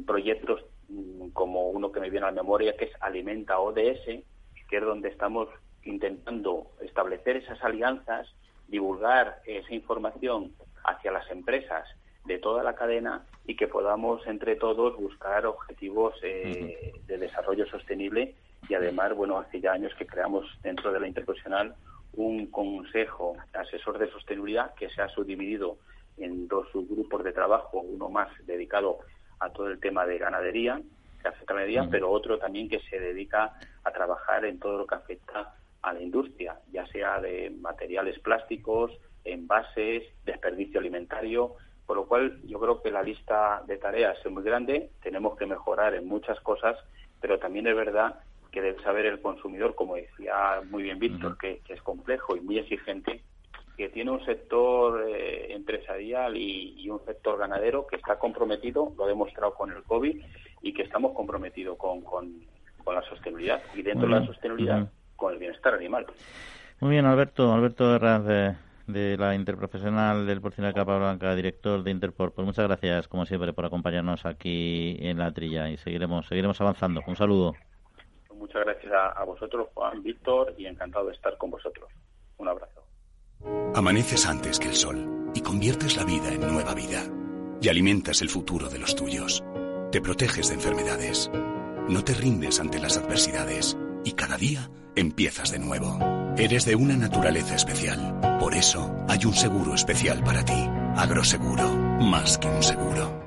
proyectos 0.06 0.66
mm, 0.90 1.30
como 1.30 1.70
uno 1.70 1.92
que 1.92 2.00
me 2.00 2.10
viene 2.10 2.26
a 2.26 2.32
la 2.32 2.42
memoria, 2.42 2.76
que 2.76 2.86
es 2.86 2.92
Alimenta 3.02 3.60
ODS, 3.60 4.24
que 4.68 4.78
es 4.78 4.84
donde 4.84 5.10
estamos 5.10 5.48
intentando 5.84 6.72
establecer 6.82 7.38
esas 7.38 7.64
alianzas, 7.64 8.28
divulgar 8.68 9.42
esa 9.46 9.74
información 9.74 10.54
hacia 10.84 11.12
las 11.12 11.30
empresas 11.32 11.88
de 12.26 12.40
toda 12.40 12.64
la 12.64 12.76
cadena 12.76 13.26
y 13.46 13.56
que 13.56 13.68
podamos 13.68 14.26
entre 14.28 14.56
todos 14.56 14.98
buscar 14.98 15.46
objetivos 15.46 16.14
eh, 16.24 16.94
de 17.06 17.18
desarrollo 17.18 17.66
sostenible 17.68 18.36
y 18.70 18.74
además, 18.74 19.16
bueno, 19.16 19.40
hace 19.40 19.62
ya 19.62 19.72
años 19.72 19.94
que 19.98 20.06
creamos 20.06 20.46
dentro 20.62 20.92
de 20.92 21.00
la 21.00 21.08
interprofesional 21.08 21.76
un 22.14 22.48
consejo 22.48 23.38
asesor 23.54 23.98
de 23.98 24.12
sostenibilidad 24.12 24.74
que 24.74 24.90
se 24.90 25.02
ha 25.02 25.10
subdividido 25.10 25.78
en 26.18 26.48
dos 26.48 26.68
subgrupos 26.72 27.24
de 27.24 27.32
trabajo, 27.32 27.80
uno 27.80 28.10
más 28.10 28.30
dedicado 28.46 29.00
a 29.40 29.50
todo 29.50 29.68
el 29.68 29.80
tema 29.80 30.06
de 30.06 30.18
ganadería, 30.18 30.82
que 31.22 31.28
afecta 31.28 31.54
a 31.54 31.56
ganadería, 31.56 31.88
pero 31.90 32.12
otro 32.12 32.40
también 32.40 32.68
que 32.68 32.80
se 32.90 33.00
dedica 33.00 33.54
a 33.84 33.92
trabajar 33.92 34.46
en 34.46 34.60
todo 34.60 34.80
lo 34.80 34.88
que 34.88 34.96
afecta 34.96 35.54
a 35.90 35.94
la 35.94 36.02
industria, 36.02 36.60
ya 36.72 36.86
sea 36.88 37.20
de 37.20 37.50
materiales 37.50 38.20
plásticos, 38.20 38.92
envases, 39.24 40.04
desperdicio 40.26 40.80
alimentario, 40.80 41.56
por 41.86 41.98
lo 41.98 42.06
cual 42.08 42.42
yo 42.46 42.60
creo 42.60 42.82
que 42.82 42.92
la 42.92 43.02
lista 43.02 43.64
de 43.66 43.78
tareas 43.78 44.18
es 44.24 44.32
muy 44.32 44.44
grande, 44.44 44.90
tenemos 45.02 45.38
que 45.38 45.46
mejorar 45.46 45.96
en 45.96 46.08
muchas 46.08 46.40
cosas, 46.42 46.78
pero 47.22 47.40
también 47.40 47.68
es 47.68 47.76
verdad 47.76 48.20
que 48.52 48.62
debe 48.62 48.82
saber 48.84 49.06
el 49.06 49.22
consumidor, 49.22 49.76
como 49.76 49.96
decía 49.96 50.62
muy 50.70 50.84
bien 50.84 51.00
Víctor, 51.00 51.38
que, 51.38 51.62
es 51.68 51.82
complejo 51.82 52.36
y 52.36 52.42
muy 52.42 52.58
exigente, 52.60 53.22
que 53.78 53.90
tiene 53.90 54.12
un 54.12 54.26
sector 54.26 55.06
eh, 55.08 55.54
empresarial 55.54 56.36
y, 56.36 56.90
un 56.90 57.04
sector 57.06 57.38
ganadero 57.38 57.86
que 57.86 57.98
está 57.98 58.18
comprometido, 58.18 58.94
lo 58.98 59.06
ha 59.06 59.08
demostrado 59.08 59.54
con 59.54 59.72
el 59.72 59.84
COVID, 59.84 60.22
y 60.62 60.74
que 60.74 60.82
estamos 60.82 61.14
comprometidos 61.14 61.78
con, 61.78 62.02
con, 62.02 62.34
la 62.86 63.02
sostenibilidad. 63.04 63.62
Y 63.76 63.82
dentro 63.82 64.08
de 64.08 64.20
la 64.20 64.26
sostenibilidad 64.26 64.90
con 65.18 65.34
el 65.34 65.40
bienestar 65.40 65.74
animal. 65.74 66.06
Muy 66.80 66.92
bien, 66.92 67.06
Alberto. 67.06 67.52
Alberto 67.52 67.94
Herraz, 67.94 68.24
de 68.24 68.56
de 68.88 69.18
la 69.18 69.36
Interprofesional 69.36 70.26
del 70.26 70.42
Porcino 70.42 70.68
de 70.68 70.74
Capa 70.74 70.98
Blanca, 70.98 71.36
director 71.36 71.84
de 71.84 71.92
Interpor. 71.92 72.32
Pues 72.32 72.46
muchas 72.46 72.68
gracias, 72.68 73.08
como 73.08 73.26
siempre, 73.26 73.54
por 73.54 73.66
acompañarnos 73.66 74.26
aquí 74.26 74.98
en 75.00 75.18
la 75.20 75.32
trilla 75.32 75.70
y 75.70 75.78
seguiremos, 75.78 76.26
seguiremos 76.28 76.60
avanzando. 76.62 77.02
Un 77.06 77.16
saludo. 77.16 77.54
Muchas 78.34 78.64
gracias 78.64 78.94
a, 78.94 79.24
vosotros, 79.26 79.68
Juan, 79.74 80.02
Víctor, 80.02 80.54
y 80.58 80.66
encantado 80.66 81.08
de 81.08 81.14
estar 81.14 81.38
con 81.38 81.52
vosotros. 81.52 81.90
Un 82.38 82.48
abrazo. 82.48 82.84
Amaneces 83.76 84.26
antes 84.26 84.60
que 84.60 84.70
el 84.70 84.76
sol 84.76 85.32
y 85.36 85.42
conviertes 85.42 85.98
la 85.98 86.06
vida 86.06 86.32
en 86.32 86.42
nueva 86.42 86.74
vida. 86.74 87.04
Y 87.62 87.70
alimentas 87.70 88.22
el 88.22 88.30
futuro 88.30 88.70
de 88.70 88.80
los 88.80 88.96
tuyos. 88.96 89.44
Te 89.92 90.02
proteges 90.02 90.50
de 90.50 90.56
enfermedades. 90.56 91.30
No 91.90 92.04
te 92.04 92.14
rindes 92.14 92.60
ante 92.60 92.80
las 92.80 92.98
adversidades. 92.98 93.78
Y 94.06 94.14
cada 94.14 94.38
día 94.38 94.70
empiezas 95.00 95.52
de 95.52 95.60
nuevo. 95.60 96.00
Eres 96.38 96.66
de 96.66 96.76
una 96.76 96.98
naturaleza 96.98 97.56
especial. 97.56 98.20
Por 98.40 98.54
eso 98.56 98.92
hay 99.08 99.26
un 99.26 99.34
seguro 99.34 99.74
especial 99.74 100.24
para 100.24 100.44
ti. 100.44 100.68
Agroseguro, 100.96 101.74
más 102.00 102.38
que 102.38 102.48
un 102.48 102.64
seguro. 102.64 103.27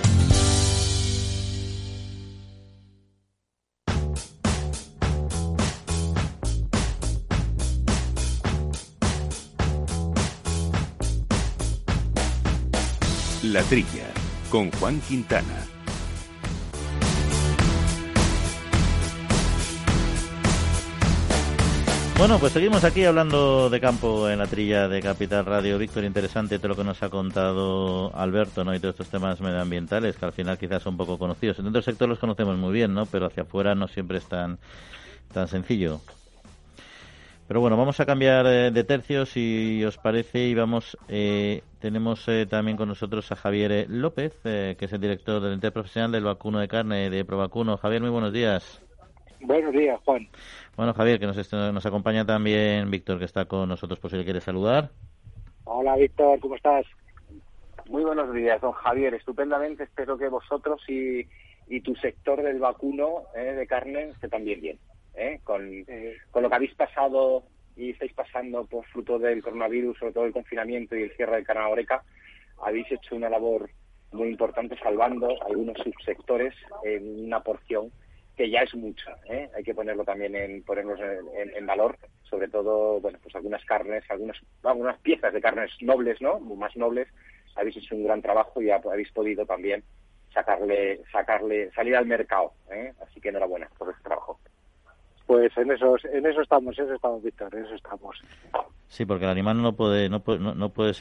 La 13.51 13.63
Trilla, 13.63 14.07
con 14.49 14.71
Juan 14.71 15.01
Quintana. 15.01 15.67
Bueno, 22.17 22.39
pues 22.39 22.53
seguimos 22.53 22.85
aquí 22.85 23.03
hablando 23.03 23.69
de 23.69 23.81
campo 23.81 24.29
en 24.29 24.39
la 24.39 24.47
trilla 24.47 24.87
de 24.87 25.01
Capital 25.01 25.45
Radio. 25.45 25.77
Víctor, 25.77 26.05
interesante 26.05 26.59
todo 26.59 26.69
lo 26.69 26.75
que 26.77 26.85
nos 26.85 27.03
ha 27.03 27.09
contado 27.09 28.15
Alberto, 28.15 28.63
¿no? 28.63 28.73
Y 28.73 28.79
todos 28.79 28.93
estos 28.93 29.09
temas 29.09 29.41
medioambientales 29.41 30.15
que 30.15 30.23
al 30.23 30.31
final 30.31 30.57
quizás 30.57 30.81
son 30.81 30.95
poco 30.95 31.19
conocidos. 31.19 31.57
Dentro 31.57 31.73
del 31.73 31.83
sector 31.83 32.07
los 32.07 32.19
conocemos 32.19 32.57
muy 32.57 32.71
bien, 32.71 32.93
¿no? 32.93 33.05
Pero 33.05 33.25
hacia 33.25 33.43
afuera 33.43 33.75
no 33.75 33.89
siempre 33.89 34.19
es 34.19 34.25
tan, 34.27 34.59
tan 35.33 35.49
sencillo. 35.49 35.99
Pero 37.49 37.59
bueno, 37.59 37.75
vamos 37.75 37.99
a 37.99 38.05
cambiar 38.05 38.45
eh, 38.47 38.71
de 38.71 38.83
tercio 38.85 39.25
si 39.25 39.83
os 39.83 39.97
parece 39.97 40.47
y 40.47 40.53
vamos, 40.53 40.97
eh, 41.09 41.63
tenemos 41.81 42.25
eh, 42.29 42.45
también 42.45 42.77
con 42.77 42.87
nosotros 42.87 43.29
a 43.31 43.35
Javier 43.35 43.87
López, 43.89 44.33
que 44.43 44.77
es 44.79 44.93
el 44.93 45.01
director 45.01 45.41
del 45.41 45.53
ente 45.53 45.71
profesional 45.71 46.11
del 46.11 46.23
vacuno 46.23 46.59
de 46.59 46.67
carne 46.67 47.09
de 47.09 47.25
Provacuno. 47.25 47.75
Javier, 47.77 48.01
muy 48.01 48.11
buenos 48.11 48.31
días. 48.31 48.81
Buenos 49.41 49.73
días, 49.73 49.99
Juan. 50.05 50.29
Bueno, 50.77 50.93
Javier, 50.93 51.19
que 51.19 51.25
nos, 51.25 51.53
nos 51.53 51.85
acompaña 51.85 52.25
también 52.25 52.89
Víctor, 52.91 53.17
que 53.17 53.25
está 53.25 53.45
con 53.45 53.67
nosotros, 53.67 53.99
por 53.99 54.11
si 54.11 54.17
le 54.17 54.23
quiere 54.23 54.39
saludar. 54.39 54.91
Hola, 55.65 55.95
Víctor, 55.95 56.39
¿cómo 56.39 56.55
estás? 56.55 56.85
Muy 57.89 58.03
buenos 58.03 58.33
días, 58.33 58.61
don 58.61 58.71
Javier. 58.71 59.15
Estupendamente. 59.15 59.83
Espero 59.83 60.17
que 60.17 60.29
vosotros 60.29 60.79
y, 60.87 61.27
y 61.67 61.81
tu 61.81 61.95
sector 61.95 62.41
del 62.43 62.59
vacuno 62.59 63.23
eh, 63.35 63.53
de 63.53 63.67
carne 63.67 64.09
esté 64.09 64.29
también 64.29 64.61
bien. 64.61 64.79
Eh, 65.15 65.39
con, 65.43 65.61
con 66.29 66.43
lo 66.43 66.49
que 66.49 66.55
habéis 66.55 66.75
pasado 66.75 67.43
y 67.75 67.91
estáis 67.91 68.13
pasando 68.13 68.65
por 68.65 68.85
fruto 68.85 69.19
del 69.19 69.41
coronavirus, 69.41 69.97
sobre 69.97 70.13
todo 70.13 70.25
el 70.25 70.33
confinamiento 70.33 70.95
y 70.95 71.03
el 71.03 71.15
cierre 71.15 71.35
del 71.35 71.45
canal 71.45 71.71
Oreca, 71.71 72.03
habéis 72.61 72.91
hecho 72.91 73.15
una 73.15 73.29
labor 73.29 73.69
muy 74.11 74.29
importante 74.29 74.77
salvando 74.77 75.29
algunos 75.43 75.77
subsectores 75.77 76.53
en 76.83 77.25
una 77.25 77.41
porción 77.41 77.91
que 78.35 78.49
ya 78.49 78.61
es 78.61 78.73
mucha. 78.75 79.15
¿eh? 79.29 79.49
Hay 79.55 79.63
que 79.63 79.73
ponerlo 79.73 80.03
también 80.03 80.35
en 80.35 80.63
ponernos 80.63 80.99
en, 80.99 81.65
valor, 81.65 81.97
sobre 82.23 82.47
todo, 82.47 82.99
bueno, 82.99 83.19
pues 83.21 83.35
algunas 83.35 83.63
carnes, 83.65 84.03
algunas, 84.09 84.37
algunas 84.63 84.99
piezas 84.99 85.33
de 85.33 85.41
carnes 85.41 85.71
nobles, 85.81 86.21
¿no? 86.21 86.39
Más 86.39 86.75
nobles. 86.75 87.07
Habéis 87.55 87.77
hecho 87.77 87.95
un 87.95 88.03
gran 88.03 88.21
trabajo 88.21 88.61
y 88.61 88.69
habéis 88.69 89.11
podido 89.11 89.45
también 89.45 89.83
sacarle, 90.33 91.01
sacarle, 91.11 91.71
salir 91.71 91.95
al 91.95 92.05
mercado. 92.05 92.53
¿eh? 92.71 92.93
Así 93.01 93.19
que 93.19 93.29
enhorabuena 93.29 93.69
por 93.77 93.91
ese 93.91 94.01
trabajo. 94.01 94.39
Pues 95.31 95.57
en 95.57 95.71
eso, 95.71 95.95
en 96.11 96.25
eso 96.25 96.41
estamos, 96.41 96.77
en 96.77 96.83
eso 96.83 96.93
estamos, 96.93 97.23
Víctor, 97.23 97.55
en 97.55 97.63
eso 97.63 97.75
estamos. 97.75 98.21
Sí, 98.89 99.05
porque 99.05 99.23
el 99.23 99.31
animal 99.31 99.61
no 99.61 99.77
puede, 99.77 100.09
no 100.09 100.19
puede, 100.19 100.39
no, 100.39 100.73
puedes 100.73 100.97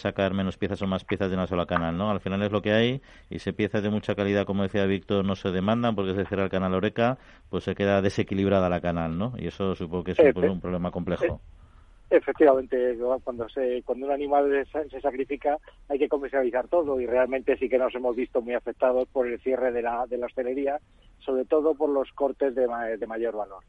sacar 0.00 0.32
menos 0.32 0.56
piezas 0.56 0.80
o 0.80 0.86
más 0.86 1.04
piezas 1.04 1.28
de 1.28 1.36
una 1.36 1.46
sola 1.46 1.66
canal, 1.66 1.94
¿no? 1.98 2.10
Al 2.10 2.20
final 2.20 2.42
es 2.42 2.50
lo 2.50 2.62
que 2.62 2.72
hay 2.72 3.02
y 3.28 3.40
si 3.40 3.52
piezas 3.52 3.82
de 3.82 3.90
mucha 3.90 4.14
calidad, 4.14 4.46
como 4.46 4.62
decía 4.62 4.86
Víctor, 4.86 5.26
no 5.26 5.36
se 5.36 5.50
demandan 5.50 5.94
porque 5.94 6.14
se 6.14 6.24
cierra 6.24 6.44
el 6.44 6.50
canal 6.50 6.72
Oreca, 6.72 7.18
pues 7.50 7.64
se 7.64 7.74
queda 7.74 8.00
desequilibrada 8.00 8.70
la 8.70 8.80
canal, 8.80 9.18
¿no? 9.18 9.34
Y 9.36 9.48
eso 9.48 9.74
supongo 9.74 10.04
que 10.04 10.12
es 10.12 10.18
un, 10.18 10.60
problema 10.62 10.90
complejo. 10.90 11.42
Efectivamente, 12.08 12.96
cuando 13.22 13.46
se, 13.50 13.82
cuando 13.82 14.06
un 14.06 14.12
animal 14.12 14.66
se 14.72 15.00
sacrifica 15.02 15.58
hay 15.90 15.98
que 15.98 16.08
comercializar 16.08 16.68
todo 16.68 16.98
y 16.98 17.04
realmente 17.04 17.58
sí 17.58 17.68
que 17.68 17.76
nos 17.76 17.94
hemos 17.94 18.16
visto 18.16 18.40
muy 18.40 18.54
afectados 18.54 19.06
por 19.08 19.26
el 19.26 19.38
cierre 19.40 19.72
de 19.72 19.82
la, 19.82 20.06
de 20.06 20.16
la 20.16 20.24
hostelería, 20.24 20.80
sobre 21.24 21.44
todo 21.44 21.74
por 21.74 21.90
los 21.90 22.10
cortes 22.12 22.54
de, 22.54 22.66
de 22.98 23.06
mayor 23.06 23.36
valor 23.36 23.62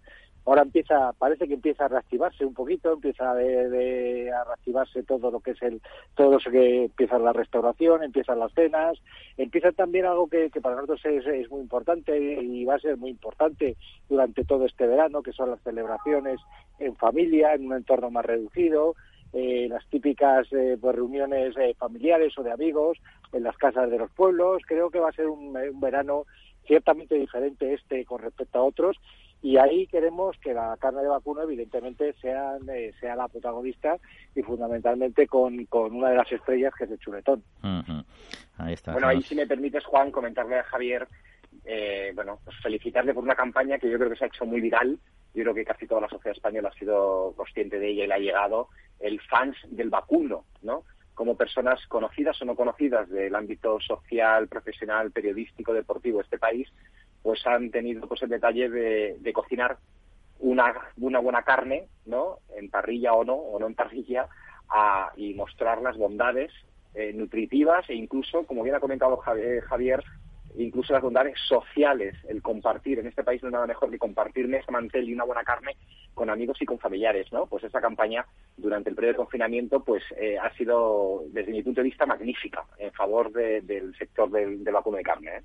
ahora 0.46 0.62
empieza, 0.62 1.12
parece 1.14 1.48
que 1.48 1.56
empieza 1.56 1.86
a 1.86 1.88
reactivarse 1.88 2.46
un 2.46 2.54
poquito, 2.54 2.94
empieza 2.94 3.34
de, 3.34 4.32
a 4.32 4.44
reactivarse 4.44 5.04
todo 5.04 5.32
lo 5.32 5.40
que 5.40 5.52
es 5.52 5.62
el, 5.64 5.82
todo 6.16 6.34
lo 6.34 6.38
que 6.38 6.86
empieza 6.86 7.18
la 7.18 7.34
restauración, 7.34 8.04
empiezan 8.04 8.40
las 8.40 8.54
cenas, 8.54 8.98
empieza 9.38 9.72
también 9.72 10.06
algo 10.06 10.28
que, 10.28 10.50
para 10.62 10.76
nosotros 10.76 11.02
es, 11.06 11.50
muy 11.50 11.62
importante 11.62 12.18
y 12.18 12.64
va 12.64 12.76
a 12.76 12.80
ser 12.80 12.98
muy 12.98 13.10
importante 13.10 13.76
durante 14.08 14.46
todo 14.46 14.66
este 14.66 14.86
verano, 14.86 15.24
que 15.24 15.34
son 15.34 15.50
las 15.50 15.62
celebraciones 15.62 16.40
en 16.80 16.96
familia, 16.96 17.54
en 17.54 17.66
un 17.66 17.74
entorno 17.74 18.12
más 18.12 18.26
reducido, 18.26 18.96
eh, 19.34 19.68
las 19.68 19.86
típicas 19.88 20.48
eh, 20.54 20.78
pues, 20.80 20.96
reuniones 20.96 21.58
eh, 21.58 21.74
familiares 21.78 22.38
o 22.38 22.44
de 22.44 22.52
amigos 22.52 23.00
en 23.34 23.44
las 23.44 23.58
casas 23.58 23.90
de 23.90 23.98
los 23.98 24.12
pueblos. 24.12 24.62
Creo 24.66 24.90
que 24.92 25.00
va 25.00 25.10
a 25.10 25.14
ser 25.14 25.28
un 25.28 25.54
verano 25.82 26.26
ciertamente 26.66 27.16
diferente 27.16 27.74
este 27.74 28.06
con 28.06 28.22
respecto 28.22 28.60
a 28.60 28.64
otros 28.64 28.98
y 29.46 29.58
ahí 29.58 29.86
queremos 29.86 30.36
que 30.40 30.56
la 30.56 30.76
carne 30.78 31.04
de 31.04 31.08
vacuno 31.08 31.44
evidentemente 31.44 32.14
sea, 32.14 32.58
eh, 32.74 32.92
sea 33.00 33.16
la 33.16 33.28
protagonista 33.28 33.98
y 34.34 34.42
fundamentalmente 34.42 35.28
con, 35.28 35.66
con, 35.66 35.96
una 35.96 36.10
de 36.10 36.16
las 36.16 36.32
estrellas 36.32 36.74
que 36.76 36.86
es 36.86 36.92
el 36.92 37.00
chuletón. 37.00 37.44
Ahí 38.58 38.74
está. 38.74 38.94
Bueno, 38.94 39.08
ahí 39.08 39.22
si 39.22 39.36
me 39.36 39.46
permites, 39.46 39.86
Juan, 39.86 40.10
comentarle 40.10 40.58
a 40.58 40.64
Javier, 40.64 41.08
eh, 41.64 42.12
bueno, 42.16 42.40
pues 42.44 42.58
felicitarle 42.62 43.14
por 43.14 43.24
una 43.24 43.36
campaña 43.36 43.78
que 43.78 43.90
yo 43.90 43.98
creo 43.98 44.10
que 44.10 44.16
se 44.16 44.24
ha 44.24 44.30
hecho 44.30 44.46
muy 44.46 44.62
viral. 44.62 44.98
Yo 45.36 45.44
creo 45.44 45.54
que 45.54 45.66
casi 45.66 45.86
toda 45.86 46.02
la 46.02 46.10
sociedad 46.10 46.36
española 46.36 46.72
ha 46.74 46.80
sido 46.80 47.34
consciente 47.36 47.78
de 47.78 47.90
ella 47.90 48.06
y 48.06 48.08
le 48.08 48.14
ha 48.16 48.20
llegado 48.20 48.70
el 49.00 49.20
fans 49.22 49.58
del 49.70 49.92
vacuno, 49.92 50.46
¿no? 50.64 50.86
Como 51.16 51.36
personas 51.36 51.80
conocidas 51.88 52.40
o 52.42 52.46
no 52.46 52.56
conocidas 52.56 53.10
del 53.10 53.34
ámbito 53.34 53.80
social, 53.80 54.48
profesional, 54.48 55.12
periodístico, 55.12 55.74
deportivo 55.74 56.20
de 56.20 56.26
este 56.26 56.38
país, 56.38 56.72
pues 57.24 57.46
han 57.48 57.72
tenido 57.72 58.08
pues 58.08 58.22
el 58.22 58.30
detalle 58.30 58.70
de, 58.70 59.34
cocinar 59.34 59.78
una, 60.40 60.76
una 60.98 61.20
buena 61.20 61.42
carne, 61.42 61.88
¿no? 62.06 62.38
En 62.56 62.70
parrilla 62.70 63.14
o 63.14 63.24
no, 63.24 63.34
o 63.34 63.60
no 63.60 63.66
en 63.66 63.74
parrilla, 63.74 64.28
y 65.16 65.34
mostrar 65.34 65.82
las 65.82 65.98
bondades 65.98 66.52
eh, 66.94 67.14
nutritivas 67.14 67.90
e 67.90 67.96
incluso, 67.96 68.46
como 68.46 68.64
bien 68.64 68.76
ha 68.76 68.80
comentado 68.80 69.18
Javier, 69.18 70.04
incluso 70.58 70.94
las 70.94 71.02
bondades 71.02 71.38
sociales, 71.48 72.16
el 72.28 72.42
compartir. 72.42 73.00
En 73.00 73.08
este 73.08 73.24
país 73.24 73.42
no 73.42 73.48
hay 73.48 73.54
nada 73.54 73.68
mejor 73.68 73.90
que 73.90 73.98
compartir 73.98 74.48
mesa, 74.48 74.72
mantel 74.72 75.10
y 75.10 75.14
una 75.14 75.24
buena 75.24 75.44
carne 75.44 75.76
con 76.14 76.30
amigos 76.30 76.62
y 76.62 76.66
con 76.66 76.80
familiares, 76.80 77.32
¿no? 77.32 77.46
Pues 77.46 77.64
esa 77.64 77.82
campaña 77.82 78.26
durante 78.58 78.90
el 78.90 78.96
periodo 78.96 79.14
de 79.14 79.18
confinamiento, 79.18 79.84
pues 79.84 80.04
eh, 80.18 80.38
ha 80.38 80.54
sido, 80.56 81.24
desde 81.28 81.52
mi 81.52 81.62
punto 81.62 81.82
de 81.82 81.86
vista, 81.86 82.06
magnífica 82.06 82.64
en 82.78 82.92
favor 82.94 83.32
del 83.32 83.96
sector 83.98 84.30
del, 84.32 84.64
vacuno 84.64 84.98
de 84.98 85.04
carne. 85.04 85.32
¿eh? 85.38 85.44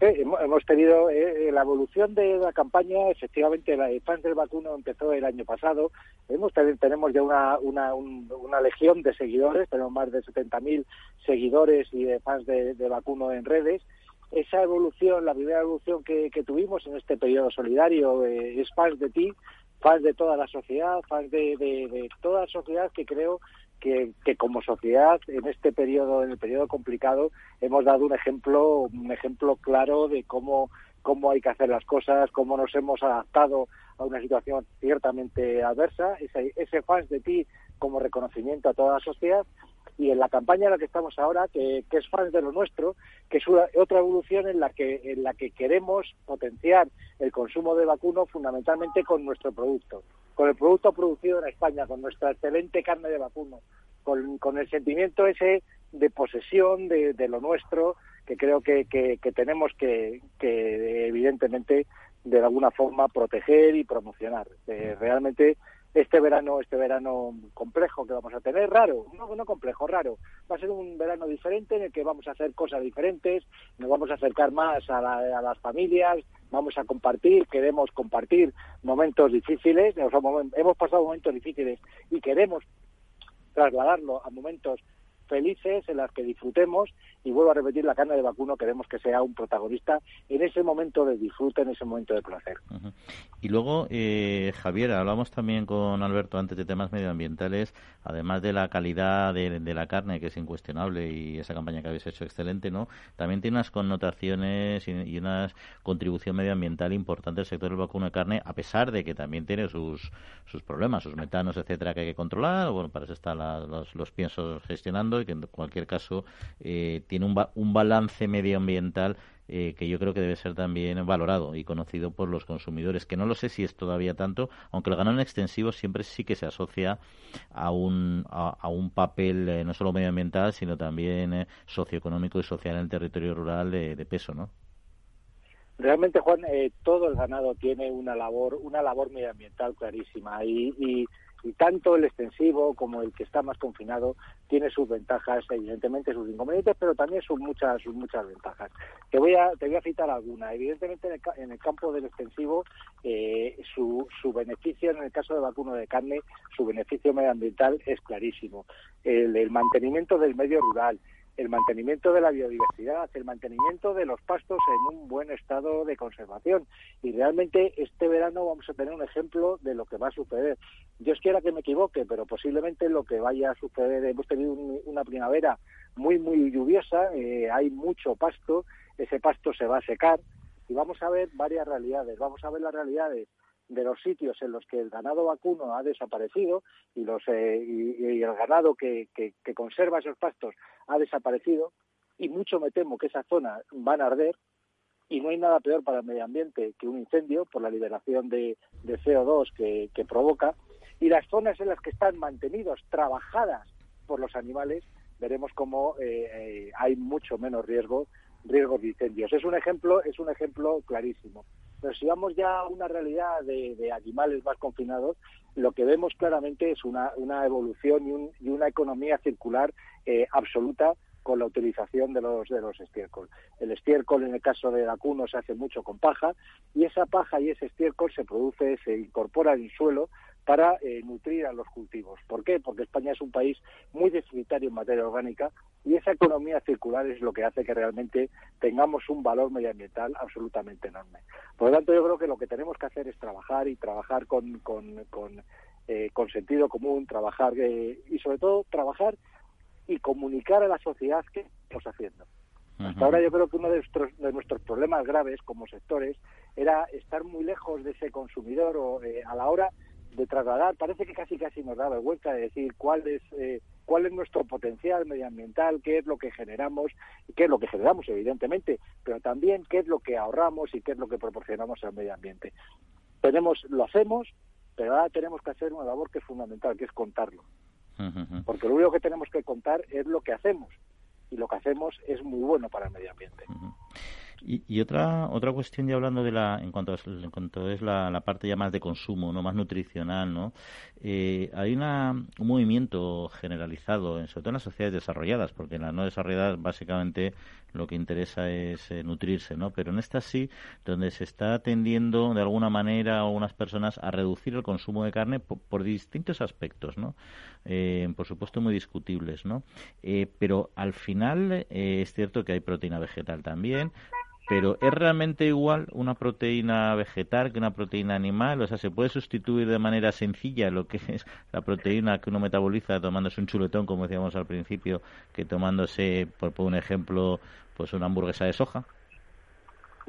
hemos 0.00 0.64
tenido 0.64 1.10
eh, 1.10 1.50
la 1.52 1.62
evolución 1.62 2.14
de 2.14 2.38
la 2.38 2.52
campaña, 2.52 3.10
efectivamente, 3.10 3.76
la 3.76 3.88
fans 4.04 4.22
del 4.22 4.34
vacuno 4.34 4.74
empezó 4.74 5.12
el 5.12 5.24
año 5.24 5.44
pasado. 5.44 5.90
Hemos, 6.28 6.52
tenemos 6.52 7.12
ya 7.12 7.22
una, 7.22 7.58
una, 7.58 7.94
una 7.94 8.60
legión 8.60 9.02
de 9.02 9.14
seguidores, 9.14 9.68
tenemos 9.68 9.92
más 9.92 10.12
de 10.12 10.20
70.000 10.20 10.84
seguidores 11.26 11.88
y 11.92 12.04
de 12.04 12.20
fans 12.20 12.46
de, 12.46 12.74
vacuno 12.88 13.32
en 13.32 13.44
redes. 13.44 13.82
Esa 14.30 14.62
evolución, 14.62 15.24
la 15.24 15.34
primera 15.34 15.60
evolución 15.60 16.04
que, 16.04 16.30
tuvimos 16.46 16.86
en 16.86 16.96
este 16.96 17.16
periodo 17.16 17.50
solidario, 17.50 18.26
eh, 18.26 18.60
es 18.60 18.68
fans 18.74 18.98
de 18.98 19.08
ti, 19.08 19.32
fans 19.80 20.02
de 20.02 20.12
toda 20.12 20.36
la 20.36 20.46
sociedad, 20.46 21.00
fans 21.08 21.30
de, 21.30 22.08
toda 22.20 22.42
la 22.42 22.46
sociedad 22.46 22.90
que 22.92 23.06
creo 23.06 23.40
que, 23.80 24.12
como 24.36 24.60
sociedad 24.60 25.20
en 25.28 25.46
este 25.46 25.72
periodo, 25.72 26.24
en 26.24 26.32
el 26.32 26.38
periodo 26.38 26.68
complicado, 26.68 27.30
hemos 27.60 27.84
dado 27.84 28.04
un 28.04 28.12
ejemplo, 28.12 28.88
un 28.92 29.10
ejemplo 29.12 29.56
claro 29.56 30.08
de 30.08 30.24
cómo, 30.24 30.70
cómo 31.02 31.30
hay 31.30 31.40
que 31.40 31.48
hacer 31.48 31.70
las 31.70 31.84
cosas, 31.84 32.30
cómo 32.30 32.56
nos 32.56 32.74
hemos 32.74 33.02
adaptado 33.02 33.68
a 33.96 34.04
una 34.04 34.20
situación 34.20 34.66
ciertamente 34.80 35.62
adversa, 35.62 36.14
ese, 36.20 36.52
ese 36.56 36.82
fans 36.82 37.08
de 37.08 37.20
ti 37.20 37.46
como 37.78 37.98
reconocimiento 37.98 38.68
a 38.68 38.74
toda 38.74 38.94
la 38.94 39.00
sociedad 39.00 39.46
y 39.98 40.10
en 40.10 40.18
la 40.18 40.28
campaña 40.28 40.66
en 40.66 40.70
la 40.70 40.78
que 40.78 40.84
estamos 40.84 41.18
ahora, 41.18 41.48
que, 41.48 41.84
es 41.90 42.08
fans 42.08 42.32
de 42.32 42.40
lo 42.40 42.52
nuestro, 42.52 42.94
que 43.28 43.38
es 43.38 43.44
otra 43.76 43.98
evolución 43.98 44.48
en 44.48 44.60
la 44.60 44.70
que 44.70 45.00
en 45.04 45.24
la 45.24 45.34
que 45.34 45.50
queremos 45.50 46.14
potenciar 46.24 46.88
el 47.18 47.32
consumo 47.32 47.74
de 47.74 47.84
vacuno 47.84 48.24
fundamentalmente 48.26 49.02
con 49.02 49.24
nuestro 49.24 49.50
producto, 49.52 50.04
con 50.34 50.48
el 50.48 50.54
producto 50.54 50.92
producido 50.92 51.42
en 51.42 51.48
España, 51.48 51.86
con 51.86 52.00
nuestra 52.00 52.30
excelente 52.30 52.82
carne 52.84 53.08
de 53.08 53.18
vacuno, 53.18 53.60
con, 54.04 54.38
con 54.38 54.56
el 54.56 54.70
sentimiento 54.70 55.26
ese 55.26 55.62
de 55.90 56.10
posesión 56.10 56.86
de, 56.86 57.12
de 57.14 57.28
lo 57.28 57.40
nuestro 57.40 57.96
que 58.28 58.36
creo 58.36 58.60
que, 58.60 58.84
que, 58.84 59.32
tenemos 59.32 59.72
que, 59.78 60.20
que 60.38 61.08
evidentemente 61.08 61.86
de 62.24 62.40
alguna 62.40 62.70
forma 62.70 63.08
proteger 63.08 63.74
y 63.74 63.84
promocionar. 63.84 64.46
Eh, 64.66 64.94
realmente 65.00 65.56
este 66.00 66.20
verano, 66.20 66.60
este 66.60 66.76
verano 66.76 67.34
complejo 67.54 68.06
que 68.06 68.12
vamos 68.12 68.32
a 68.34 68.40
tener, 68.40 68.70
raro, 68.70 69.06
no, 69.14 69.34
no 69.34 69.44
complejo, 69.44 69.86
raro. 69.86 70.18
Va 70.50 70.56
a 70.56 70.58
ser 70.58 70.70
un 70.70 70.98
verano 70.98 71.26
diferente 71.26 71.76
en 71.76 71.82
el 71.82 71.92
que 71.92 72.04
vamos 72.04 72.26
a 72.28 72.32
hacer 72.32 72.54
cosas 72.54 72.82
diferentes, 72.82 73.44
nos 73.78 73.90
vamos 73.90 74.10
a 74.10 74.14
acercar 74.14 74.52
más 74.52 74.88
a, 74.88 75.00
las 75.00 75.58
familias, 75.58 76.18
vamos 76.50 76.76
a 76.78 76.84
compartir, 76.84 77.46
queremos 77.48 77.90
compartir 77.92 78.52
momentos 78.82 79.32
difíciles, 79.32 79.96
hemos 79.96 80.76
pasado 80.76 81.04
momentos 81.04 81.34
difíciles 81.34 81.80
y 82.10 82.20
queremos 82.20 82.64
trasladarlo 83.54 84.24
a 84.24 84.30
momentos 84.30 84.80
felices, 85.28 85.88
en 85.88 85.98
las 85.98 86.10
que 86.12 86.22
disfrutemos 86.22 86.90
y 87.24 87.30
vuelvo 87.30 87.50
a 87.50 87.54
repetir, 87.54 87.84
la 87.84 87.94
carne 87.94 88.16
de 88.16 88.22
vacuno 88.22 88.56
queremos 88.56 88.86
que 88.86 88.98
sea 88.98 89.22
un 89.22 89.34
protagonista 89.34 90.00
en 90.28 90.42
ese 90.42 90.62
momento 90.62 91.04
de 91.04 91.16
disfrute, 91.16 91.62
en 91.62 91.70
ese 91.70 91.84
momento 91.84 92.14
de 92.14 92.22
placer. 92.22 92.56
Y 93.40 93.48
luego, 93.48 93.86
eh, 93.90 94.52
Javier, 94.56 94.92
hablamos 94.92 95.30
también 95.30 95.66
con 95.66 96.02
Alberto 96.02 96.38
antes 96.38 96.56
de 96.56 96.64
temas 96.64 96.92
medioambientales, 96.92 97.74
además 98.04 98.40
de 98.42 98.52
la 98.52 98.68
calidad 98.68 99.34
de, 99.34 99.74
la 99.74 99.86
carne, 99.86 100.20
que 100.20 100.28
es 100.28 100.36
incuestionable 100.36 101.12
y 101.12 101.38
esa 101.38 101.54
campaña 101.54 101.82
que 101.82 101.88
habéis 101.88 102.06
hecho 102.06 102.24
excelente, 102.24 102.70
¿no? 102.70 102.88
También 103.16 103.40
tiene 103.40 103.56
unas 103.56 103.70
connotaciones 103.70 104.86
y, 104.88 105.18
una 105.18 105.50
contribución 105.82 106.36
medioambiental 106.36 106.92
importante 106.92 107.40
el 107.40 107.46
sector 107.46 107.70
del 107.70 107.78
vacuno 107.78 108.06
de 108.06 108.12
carne, 108.12 108.42
a 108.44 108.54
pesar 108.54 108.92
de 108.92 109.04
que 109.04 109.14
también 109.14 109.44
tiene 109.44 109.68
sus, 109.68 110.12
sus 110.46 110.62
problemas, 110.62 111.02
sus 111.02 111.16
metanos, 111.16 111.56
etcétera, 111.56 111.92
que 111.92 112.00
hay 112.00 112.06
que 112.06 112.14
controlar. 112.14 112.70
Bueno, 112.70 112.88
para 112.88 113.04
eso 113.04 113.12
están 113.12 113.38
los, 113.38 113.94
los 113.94 114.10
piensos 114.10 114.62
gestionando 114.62 115.17
y 115.20 115.26
que 115.26 115.32
en 115.32 115.42
cualquier 115.42 115.86
caso 115.86 116.24
eh, 116.60 117.02
tiene 117.06 117.26
un, 117.26 117.36
un 117.54 117.72
balance 117.72 118.28
medioambiental 118.28 119.16
eh, 119.50 119.74
que 119.78 119.88
yo 119.88 119.98
creo 119.98 120.12
que 120.12 120.20
debe 120.20 120.36
ser 120.36 120.54
también 120.54 121.06
valorado 121.06 121.54
y 121.54 121.64
conocido 121.64 122.10
por 122.10 122.28
los 122.28 122.44
consumidores, 122.44 123.06
que 123.06 123.16
no 123.16 123.24
lo 123.24 123.34
sé 123.34 123.48
si 123.48 123.64
es 123.64 123.74
todavía 123.74 124.12
tanto, 124.12 124.50
aunque 124.70 124.90
el 124.90 124.96
ganado 124.96 125.20
extensivo 125.20 125.72
siempre 125.72 126.04
sí 126.04 126.22
que 126.22 126.36
se 126.36 126.44
asocia 126.44 126.98
a 127.50 127.70
un, 127.70 128.26
a, 128.28 128.68
un 128.68 128.90
papel 128.90 129.48
eh, 129.48 129.64
no 129.64 129.72
solo 129.72 129.94
medioambiental, 129.94 130.52
sino 130.52 130.76
también 130.76 131.46
socioeconómico 131.64 132.38
y 132.38 132.42
social 132.42 132.74
en 132.74 132.82
el 132.82 132.88
territorio 132.90 133.34
rural 133.34 133.70
de, 133.70 134.06
peso, 134.06 134.34
¿no? 134.34 134.50
Realmente, 135.78 136.20
Juan, 136.20 136.42
todo 136.82 137.08
el 137.08 137.14
ganado 137.14 137.54
tiene 137.54 137.90
una 137.90 138.14
labor, 138.16 138.58
una 138.60 138.82
labor 138.82 139.10
medioambiental 139.10 139.74
clarísima 139.76 140.44
y, 140.44 140.74
y 140.78 141.06
y 141.42 141.52
tanto 141.52 141.96
el 141.96 142.04
extensivo 142.04 142.74
como 142.74 143.02
el 143.02 143.12
que 143.12 143.22
está 143.22 143.42
más 143.42 143.58
confinado 143.58 144.16
tiene 144.48 144.70
sus 144.70 144.88
ventajas, 144.88 145.44
evidentemente 145.50 146.12
sus 146.12 146.28
inconvenientes, 146.28 146.76
pero 146.78 146.94
también 146.94 147.22
sus 147.22 147.38
muchas 147.38 147.80
sus 147.82 147.94
muchas 147.94 148.26
ventajas. 148.26 148.70
Te 149.10 149.18
voy 149.18 149.34
a 149.34 149.50
te 149.58 149.66
voy 149.66 149.76
a 149.76 149.82
citar 149.82 150.10
alguna. 150.10 150.52
Evidentemente 150.52 151.08
en 151.36 151.52
el, 151.52 151.58
campo 151.58 151.92
del 151.92 152.06
extensivo 152.06 152.64
eh, 153.04 153.56
su, 153.74 154.06
su 154.20 154.32
beneficio 154.32 154.90
en 154.90 155.02
el 155.02 155.12
caso 155.12 155.34
de 155.34 155.40
vacuno 155.40 155.74
de 155.74 155.86
carne, 155.86 156.20
su 156.56 156.64
beneficio 156.64 157.12
medioambiental 157.12 157.80
es 157.86 158.00
clarísimo. 158.00 158.66
el 159.04 159.50
mantenimiento 159.50 160.18
del 160.18 160.34
medio 160.34 160.60
rural, 160.60 160.98
el 161.38 161.48
mantenimiento 161.48 162.12
de 162.12 162.20
la 162.20 162.30
biodiversidad, 162.30 163.08
el 163.14 163.24
mantenimiento 163.24 163.94
de 163.94 164.04
los 164.04 164.20
pastos 164.22 164.58
en 164.68 164.96
un 164.96 165.08
buen 165.08 165.30
estado 165.30 165.84
de 165.84 165.96
conservación. 165.96 166.66
Y 167.00 167.12
realmente 167.12 167.72
este 167.80 168.08
verano 168.08 168.44
vamos 168.44 168.68
a 168.68 168.74
tener 168.74 168.92
un 168.92 169.02
ejemplo 169.02 169.58
de 169.62 169.74
lo 169.74 169.86
que 169.86 169.96
va 169.96 170.08
a 170.08 170.10
suceder. 170.10 170.58
Dios 170.98 171.20
quiera 171.22 171.40
que 171.40 171.52
me 171.52 171.60
equivoque, 171.60 172.04
pero 172.04 172.26
posiblemente 172.26 172.88
lo 172.88 173.04
que 173.04 173.20
vaya 173.20 173.52
a 173.52 173.54
suceder, 173.54 174.04
hemos 174.04 174.26
tenido 174.26 174.52
una 174.52 175.04
primavera 175.04 175.58
muy, 175.94 176.18
muy 176.18 176.50
lluviosa, 176.50 177.14
eh, 177.14 177.48
hay 177.50 177.70
mucho 177.70 178.16
pasto, 178.16 178.64
ese 178.98 179.20
pasto 179.20 179.52
se 179.52 179.66
va 179.66 179.78
a 179.78 179.82
secar 179.82 180.18
y 180.68 180.74
vamos 180.74 181.00
a 181.02 181.08
ver 181.08 181.28
varias 181.34 181.68
realidades. 181.68 182.18
Vamos 182.18 182.44
a 182.44 182.50
ver 182.50 182.62
las 182.62 182.74
realidades 182.74 183.28
de 183.68 183.84
los 183.84 184.00
sitios 184.00 184.40
en 184.42 184.52
los 184.52 184.64
que 184.66 184.80
el 184.80 184.90
ganado 184.90 185.24
vacuno 185.24 185.74
ha 185.74 185.82
desaparecido 185.82 186.62
y, 186.94 187.04
los, 187.04 187.22
eh, 187.28 187.62
y, 187.62 188.22
el 188.22 188.34
ganado 188.34 188.74
que, 188.74 189.08
que, 189.14 189.54
conserva 189.54 189.98
esos 189.98 190.16
pastos 190.16 190.54
ha 190.86 190.98
desaparecido 190.98 191.72
y 192.18 192.28
mucho 192.28 192.60
me 192.60 192.70
temo 192.70 192.98
que 192.98 193.08
esas 193.08 193.26
zonas 193.26 193.62
van 193.70 194.00
a 194.00 194.06
arder 194.06 194.36
y 195.08 195.20
no 195.20 195.30
hay 195.30 195.38
nada 195.38 195.60
peor 195.60 195.84
para 195.84 196.00
el 196.00 196.06
medio 196.06 196.24
ambiente 196.24 196.74
que 196.78 196.88
un 196.88 196.98
incendio 196.98 197.44
por 197.44 197.62
la 197.62 197.70
liberación 197.70 198.28
de, 198.28 198.56
de 198.82 198.98
CO2 198.98 199.52
que, 199.54 199.90
que, 199.94 200.04
provoca 200.04 200.54
y 201.00 201.08
las 201.08 201.26
zonas 201.28 201.58
en 201.60 201.68
las 201.68 201.80
que 201.80 201.90
están 201.90 202.18
mantenidos, 202.18 202.84
trabajadas 202.90 203.68
por 204.06 204.20
los 204.20 204.34
animales, 204.34 204.84
veremos 205.18 205.52
cómo 205.54 205.94
eh, 205.98 206.30
eh, 206.32 206.72
hay 206.78 206.96
mucho 206.96 207.38
menos 207.38 207.64
riesgo 207.66 208.06
riesgos 208.44 208.80
de 208.80 208.88
incendios. 208.88 209.32
Es 209.32 209.44
un 209.44 209.54
ejemplo, 209.54 210.02
es 210.02 210.18
un 210.18 210.30
ejemplo 210.30 210.80
clarísimo. 210.86 211.44
Pero 211.80 211.94
si 211.94 212.06
vamos 212.06 212.34
ya 212.36 212.60
a 212.60 212.68
una 212.68 212.88
realidad 212.88 213.42
de, 213.42 213.90
animales 213.92 214.44
más 214.44 214.56
confinados, 214.58 215.16
lo 215.54 215.72
que 215.72 215.84
vemos 215.84 216.12
claramente 216.16 216.70
es 216.70 216.84
una, 216.84 217.12
una 217.16 217.44
evolución 217.44 218.32
y, 218.40 218.48
una 218.48 218.68
economía 218.68 219.18
circular 219.18 219.72
eh, 220.06 220.26
absoluta 220.32 220.94
con 221.22 221.40
la 221.40 221.46
utilización 221.46 222.14
de 222.14 222.22
los 222.22 222.48
de 222.48 222.60
los 222.60 222.80
estiércol. 222.80 223.28
El 223.60 223.70
estiércol 223.72 224.24
en 224.24 224.34
el 224.34 224.40
caso 224.40 224.70
de 224.70 224.86
vacuno 224.86 225.26
se 225.26 225.36
hace 225.36 225.54
mucho 225.54 225.82
con 225.82 225.98
paja 225.98 226.32
y 226.74 226.84
esa 226.84 227.04
paja 227.04 227.38
y 227.38 227.50
ese 227.50 227.66
estiércol 227.66 228.10
se 228.12 228.24
produce, 228.24 228.78
se 228.84 228.96
incorpora 228.96 229.52
el 229.52 229.70
suelo 229.72 230.08
para 230.48 230.78
eh, 230.80 231.02
nutrir 231.04 231.44
a 231.44 231.52
los 231.52 231.66
cultivos. 231.66 232.18
¿Por 232.26 232.42
qué? 232.42 232.58
Porque 232.58 232.84
España 232.84 233.12
es 233.12 233.20
un 233.20 233.30
país 233.30 233.58
muy 233.92 234.08
deficitario 234.08 234.70
en 234.70 234.74
materia 234.74 235.06
orgánica 235.06 235.50
y 235.84 235.94
esa 235.94 236.12
economía 236.12 236.58
circular 236.60 237.06
es 237.06 237.20
lo 237.20 237.34
que 237.34 237.44
hace 237.44 237.66
que 237.66 237.74
realmente 237.74 238.30
tengamos 238.58 239.06
un 239.10 239.22
valor 239.22 239.50
medioambiental 239.50 240.14
absolutamente 240.18 240.88
enorme. 240.88 241.18
Por 241.58 241.68
lo 241.68 241.76
tanto, 241.76 241.92
yo 241.92 242.02
creo 242.02 242.16
que 242.16 242.26
lo 242.26 242.38
que 242.38 242.46
tenemos 242.46 242.78
que 242.78 242.86
hacer 242.86 243.06
es 243.08 243.18
trabajar 243.18 243.68
y 243.68 243.76
trabajar 243.76 244.26
con, 244.26 244.58
con, 244.60 245.04
con, 245.10 245.42
eh, 245.86 246.10
sentido 246.32 246.70
común, 246.70 247.06
trabajar 247.06 247.52
eh, 247.58 247.98
y 248.08 248.18
sobre 248.18 248.38
todo 248.38 248.64
trabajar 248.70 249.18
y 249.86 249.98
comunicar 249.98 250.62
a 250.62 250.68
la 250.68 250.78
sociedad 250.78 251.26
qué 251.30 251.40
estamos 251.64 251.86
haciendo. 251.86 252.24
Hasta 252.78 253.04
ahora 253.04 253.20
yo 253.20 253.30
creo 253.30 253.48
que 253.48 253.56
uno 253.56 253.68
de 253.68 253.76
nuestros, 253.76 254.16
de 254.16 254.32
nuestros 254.32 254.62
problemas 254.62 255.04
graves 255.04 255.42
como 255.42 255.66
sectores 255.66 256.16
era 256.56 256.84
estar 256.84 257.22
muy 257.22 257.44
lejos 257.44 257.84
de 257.84 257.90
ese 257.90 258.10
consumidor 258.10 258.78
o 258.78 259.00
a 259.26 259.34
la 259.34 259.46
hora 259.50 259.68
de 260.16 260.26
trasladar, 260.26 260.74
parece 260.76 261.06
que 261.06 261.12
casi 261.12 261.38
casi 261.38 261.62
nos 261.62 261.76
da 261.76 261.88
vergüenza 261.88 262.32
de 262.32 262.42
decir 262.42 262.74
cuál 262.76 263.06
es 263.06 263.22
eh, 263.32 263.60
cuál 263.84 264.06
es 264.06 264.12
nuestro 264.12 264.44
potencial 264.44 265.06
medioambiental, 265.06 265.80
qué 265.82 265.98
es 265.98 266.06
lo 266.06 266.18
que 266.18 266.30
generamos, 266.30 266.92
qué 267.34 267.44
es 267.44 267.50
lo 267.50 267.58
que 267.58 267.68
generamos 267.68 268.08
evidentemente, 268.08 268.80
pero 269.02 269.20
también 269.20 269.64
qué 269.70 269.78
es 269.78 269.86
lo 269.86 270.00
que 270.00 270.18
ahorramos 270.18 270.74
y 270.74 270.82
qué 270.82 270.92
es 270.92 270.98
lo 270.98 271.08
que 271.08 271.18
proporcionamos 271.18 271.82
al 271.82 271.94
medio 271.94 272.12
ambiente. 272.12 272.52
Tenemos, 273.22 273.64
lo 273.70 273.84
hacemos, 273.84 274.28
pero 274.76 274.94
ahora 274.94 275.08
tenemos 275.08 275.40
que 275.40 275.50
hacer 275.52 275.72
una 275.72 275.84
labor 275.84 276.10
que 276.10 276.18
es 276.18 276.24
fundamental, 276.24 276.76
que 276.76 276.84
es 276.84 276.92
contarlo. 276.92 277.42
Porque 278.44 278.68
lo 278.68 278.74
único 278.74 278.92
que 278.92 279.00
tenemos 279.00 279.28
que 279.28 279.42
contar 279.42 279.82
es 279.90 280.06
lo 280.06 280.20
que 280.20 280.32
hacemos 280.32 280.68
y 281.30 281.36
lo 281.36 281.48
que 281.48 281.56
hacemos 281.56 281.98
es 282.06 282.22
muy 282.22 282.40
bueno 282.40 282.68
para 282.68 282.86
el 282.86 282.92
medio 282.92 283.10
ambiente. 283.10 283.44
Y, 284.44 284.80
otra 284.80 285.28
otra 285.28 285.52
cuestión 285.52 285.88
ya 285.88 285.96
hablando 285.96 286.22
de 286.22 286.30
la 286.30 286.60
en 286.62 286.70
cuanto 286.70 286.92
a, 286.92 286.98
en 287.06 287.70
es 287.72 287.82
la, 287.82 288.10
la, 288.10 288.20
parte 288.20 288.46
ya 288.46 288.56
más 288.56 288.70
de 288.70 288.78
consumo 288.78 289.32
no 289.32 289.42
más 289.42 289.54
nutricional 289.54 290.32
no 290.32 290.52
eh, 291.02 291.50
hay 291.54 291.74
una, 291.74 292.12
un 292.12 292.46
movimiento 292.46 293.28
generalizado 293.30 294.24
sobre 294.28 294.42
todo 294.42 294.50
en 294.50 294.54
las 294.54 294.62
sociedades 294.62 294.94
desarrolladas 294.94 295.52
porque 295.52 295.76
en 295.76 295.82
las 295.82 295.92
no 295.92 296.04
desarrolladas 296.04 296.60
básicamente 296.60 297.34
lo 297.72 297.86
que 297.86 297.96
interesa 297.96 298.48
es 298.48 298.90
eh, 298.90 299.02
nutrirse 299.02 299.56
no 299.56 299.70
pero 299.72 299.90
en 299.90 299.98
estas 299.98 300.24
sí 300.24 300.50
donde 300.84 301.10
se 301.10 301.24
está 301.24 301.54
atendiendo 301.54 302.32
de 302.32 302.40
alguna 302.40 302.70
manera 302.70 303.18
a 303.18 303.24
unas 303.26 303.54
personas 303.54 303.98
a 303.98 304.10
reducir 304.12 304.54
el 304.54 304.62
consumo 304.62 305.04
de 305.04 305.10
carne 305.10 305.40
por, 305.40 305.82
distintos 305.82 306.40
aspectos 306.40 306.96
no 306.96 307.16
eh, 307.64 308.08
por 308.16 308.26
supuesto 308.26 308.60
muy 308.60 308.72
discutibles 308.72 309.44
no 309.44 309.64
pero 310.38 310.70
al 310.76 310.92
final 310.92 311.66
es 311.70 312.12
cierto 312.12 312.44
que 312.44 312.52
hay 312.52 312.60
proteína 312.60 312.98
vegetal 312.98 313.42
también 313.42 313.92
pero 314.48 314.78
¿es 314.80 314.92
realmente 314.92 315.44
igual 315.44 315.86
una 315.92 316.14
proteína 316.14 316.94
vegetal 316.94 317.52
que 317.52 317.58
una 317.58 317.74
proteína 317.74 318.14
animal? 318.16 318.62
O 318.62 318.66
sea, 318.66 318.78
¿se 318.78 318.90
puede 318.90 319.10
sustituir 319.10 319.68
de 319.68 319.78
manera 319.78 320.10
sencilla 320.10 320.70
lo 320.70 320.88
que 320.88 321.00
es 321.08 321.26
la 321.52 321.60
proteína 321.60 322.20
que 322.20 322.30
uno 322.30 322.40
metaboliza 322.40 322.98
tomándose 323.00 323.40
un 323.42 323.46
chuletón, 323.46 323.84
como 323.86 324.04
decíamos 324.04 324.34
al 324.36 324.46
principio, 324.46 325.02
que 325.34 325.44
tomándose, 325.44 326.28
por, 326.38 326.52
un 326.58 326.74
ejemplo, 326.74 327.40
pues 327.76 327.92
una 327.92 328.06
hamburguesa 328.06 328.46
de 328.46 328.54
soja? 328.54 328.86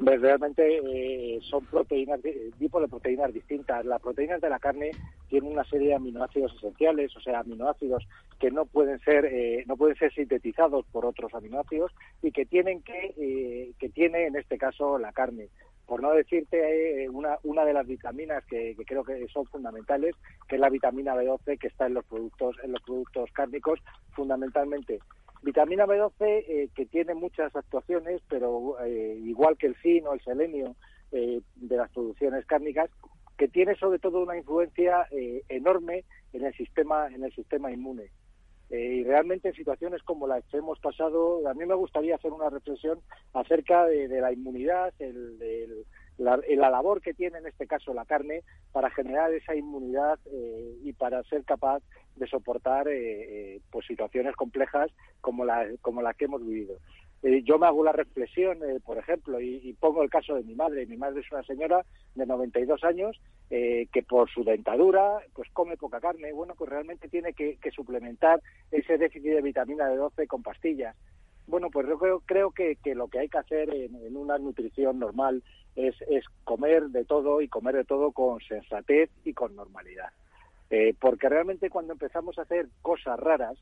Realmente 0.00 0.80
eh, 0.82 1.40
son 1.42 1.64
proteínas, 1.66 2.20
tipos 2.58 2.82
de 2.82 2.88
proteínas 2.88 3.32
distintas. 3.32 3.84
Las 3.84 4.00
proteínas 4.00 4.40
de 4.40 4.48
la 4.48 4.58
carne 4.58 4.92
tienen 5.28 5.52
una 5.52 5.64
serie 5.64 5.88
de 5.88 5.94
aminoácidos 5.94 6.54
esenciales, 6.56 7.14
o 7.16 7.20
sea, 7.20 7.40
aminoácidos 7.40 8.06
que 8.38 8.50
no 8.50 8.64
pueden 8.64 8.98
ser 9.00 9.26
eh, 9.26 9.64
no 9.66 9.76
pueden 9.76 9.96
ser 9.96 10.12
sintetizados 10.14 10.86
por 10.86 11.04
otros 11.04 11.34
aminoácidos 11.34 11.92
y 12.22 12.32
que 12.32 12.46
tienen 12.46 12.82
que 12.82 13.14
eh, 13.18 13.72
que 13.78 13.90
tiene 13.90 14.26
en 14.26 14.36
este 14.36 14.56
caso 14.58 14.98
la 14.98 15.12
carne. 15.12 15.48
Por 15.86 16.02
no 16.02 16.12
decirte 16.12 17.08
una 17.10 17.38
una 17.42 17.64
de 17.64 17.72
las 17.72 17.86
vitaminas 17.86 18.44
que, 18.46 18.74
que, 18.76 18.84
creo 18.84 19.02
que 19.04 19.26
son 19.28 19.44
fundamentales, 19.46 20.14
que 20.48 20.54
es 20.54 20.60
la 20.60 20.70
vitamina 20.70 21.14
B12 21.14 21.58
que 21.58 21.66
está 21.66 21.86
en 21.86 21.94
los 21.94 22.04
productos 22.04 22.56
en 22.62 22.72
los 22.72 22.82
productos 22.82 23.30
cárnicos, 23.32 23.80
fundamentalmente 24.12 25.00
Vitamina 25.42 25.86
B12 25.86 26.12
eh, 26.20 26.68
que 26.74 26.86
tiene 26.86 27.14
muchas 27.14 27.54
actuaciones, 27.56 28.20
pero 28.28 28.76
eh, 28.84 29.18
igual 29.24 29.56
que 29.56 29.68
el 29.68 29.76
zinc 29.76 30.06
o 30.06 30.14
el 30.14 30.20
selenio 30.22 30.76
eh, 31.12 31.40
de 31.56 31.76
las 31.76 31.90
producciones 31.90 32.44
cárnicas, 32.46 32.90
que 33.38 33.48
tiene 33.48 33.74
sobre 33.76 33.98
todo 33.98 34.22
una 34.22 34.36
influencia 34.36 35.06
enorme 35.48 36.04
en 36.34 36.44
el 36.44 36.52
sistema 36.54 37.08
en 37.08 37.24
el 37.24 37.34
sistema 37.34 37.72
inmune. 37.72 38.10
y 38.68 39.02
realmente 39.02 39.48
en 39.48 39.54
situaciones 39.54 40.02
como 40.02 40.26
las 40.26 40.44
que 40.44 40.58
hemos 40.58 40.78
pasado, 40.78 41.48
a 41.48 41.54
mí 41.54 41.64
me 41.64 41.74
gustaría 41.74 42.16
hacer 42.16 42.32
una 42.32 42.50
reflexión 42.50 43.00
acerca 43.32 43.86
de, 43.86 44.20
la 44.20 44.30
inmunidad, 44.30 44.92
el, 44.98 45.86
la, 46.20 46.38
la, 46.48 46.70
labor 46.70 47.00
que 47.00 47.14
tiene 47.14 47.38
en 47.38 47.46
este 47.46 47.66
caso 47.66 47.94
la 47.94 48.04
carne 48.04 48.42
para 48.72 48.90
generar 48.90 49.32
esa 49.32 49.56
inmunidad 49.56 50.18
eh, 50.30 50.76
y 50.84 50.92
para 50.92 51.22
ser 51.24 51.44
capaz 51.44 51.82
de 52.16 52.26
soportar 52.26 52.88
eh, 52.88 53.54
eh, 53.54 53.60
pues 53.70 53.86
situaciones 53.86 54.36
complejas 54.36 54.90
como 55.22 55.46
la, 55.46 55.66
como 55.80 56.02
que 56.16 56.26
hemos 56.26 56.46
vivido. 56.46 56.76
yo 57.44 57.58
me 57.58 57.66
hago 57.66 57.82
la 57.82 57.92
reflexión, 57.92 58.58
por 58.84 58.98
ejemplo, 58.98 59.40
y, 59.40 59.72
pongo 59.80 60.02
el 60.02 60.10
caso 60.10 60.34
de 60.34 60.42
mi 60.42 60.54
madre. 60.54 60.86
Mi 60.86 60.96
madre 60.96 61.20
es 61.20 61.32
una 61.32 61.42
señora 61.42 61.84
de 62.14 62.26
92 62.26 62.84
años 62.84 63.20
que 63.48 64.04
por 64.08 64.30
su 64.30 64.44
dentadura 64.44 65.18
pues 65.34 65.48
come 65.52 65.76
poca 65.76 66.00
carne. 66.00 66.32
Bueno, 66.32 66.54
pues 66.56 66.68
realmente 66.70 67.08
tiene 67.08 67.32
que, 67.32 67.58
suplementar 67.74 68.40
ese 68.70 68.98
déficit 68.98 69.32
de 69.32 69.42
vitamina 69.42 69.90
B12 69.90 70.26
con 70.26 70.42
pastillas. 70.42 70.96
Bueno, 71.50 71.68
pues 71.70 71.86
yo 71.88 71.98
creo, 71.98 72.20
creo 72.20 72.50
que, 72.52 72.76
que, 72.76 72.94
lo 72.94 73.08
que 73.08 73.18
hay 73.18 73.28
que 73.28 73.38
hacer 73.38 73.74
en 73.74 74.16
una 74.16 74.38
nutrición 74.38 75.00
normal 75.00 75.42
es, 75.74 75.94
es 76.08 76.24
comer 76.44 76.88
de 76.90 77.04
todo 77.04 77.40
y 77.40 77.48
comer 77.48 77.74
de 77.74 77.84
todo 77.84 78.12
con 78.12 78.40
sensatez 78.40 79.10
y 79.24 79.32
con 79.34 79.56
normalidad. 79.56 80.10
Eh, 80.70 80.94
porque 81.00 81.28
realmente 81.28 81.68
cuando 81.68 81.92
empezamos 81.92 82.38
a 82.38 82.42
hacer 82.42 82.68
cosas 82.82 83.18
raras, 83.18 83.58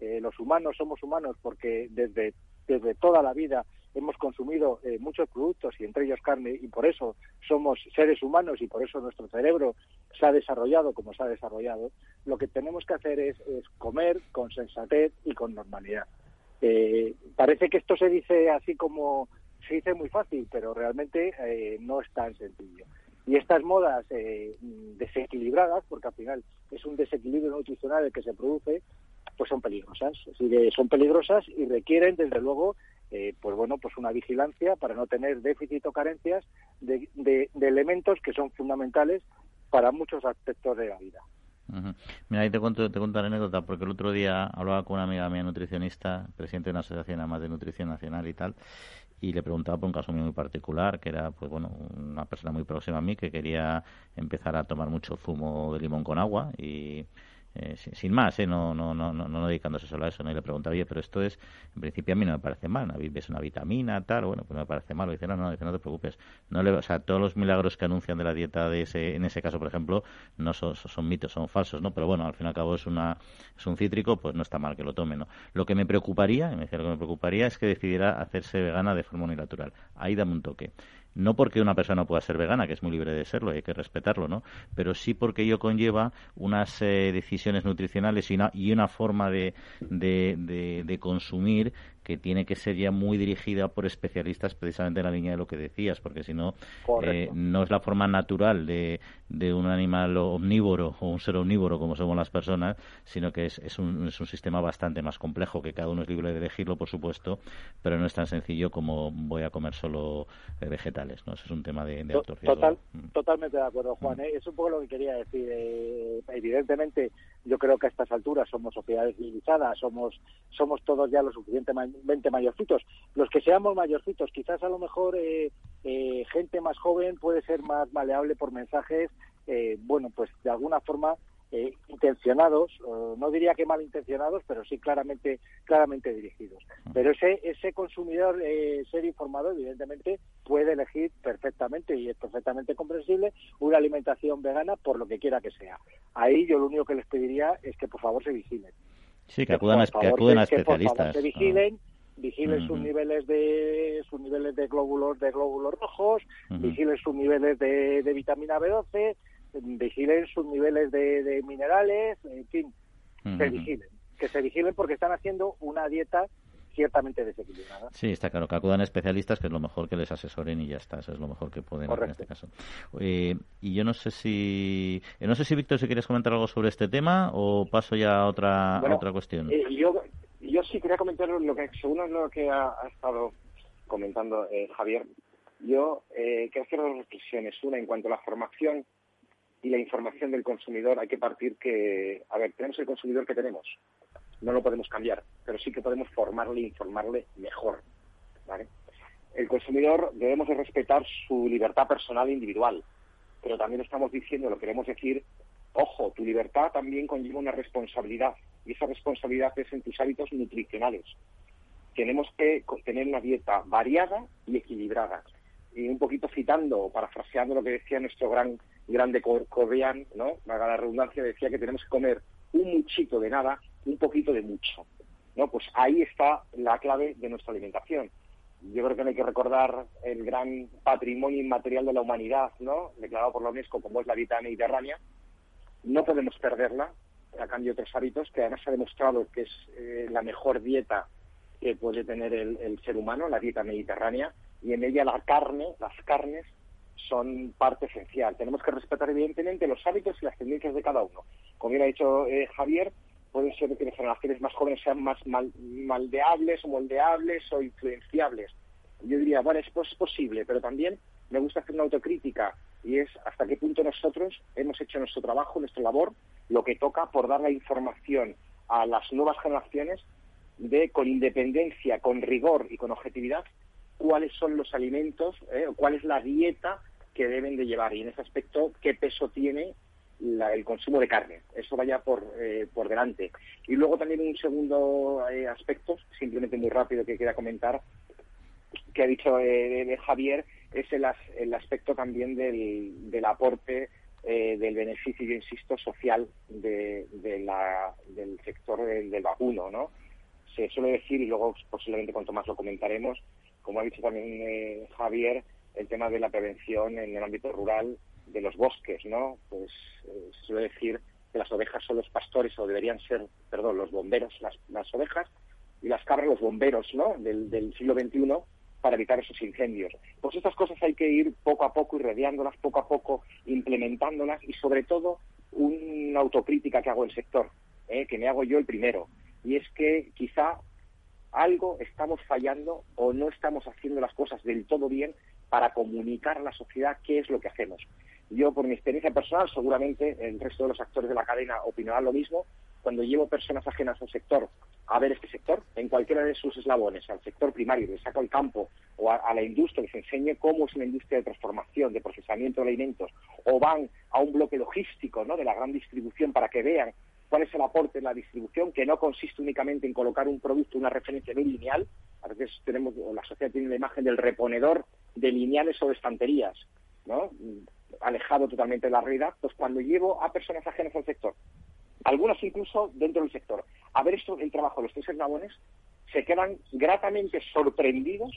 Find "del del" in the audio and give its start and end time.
292.36-293.24, 298.84-299.22, 317.18-317.72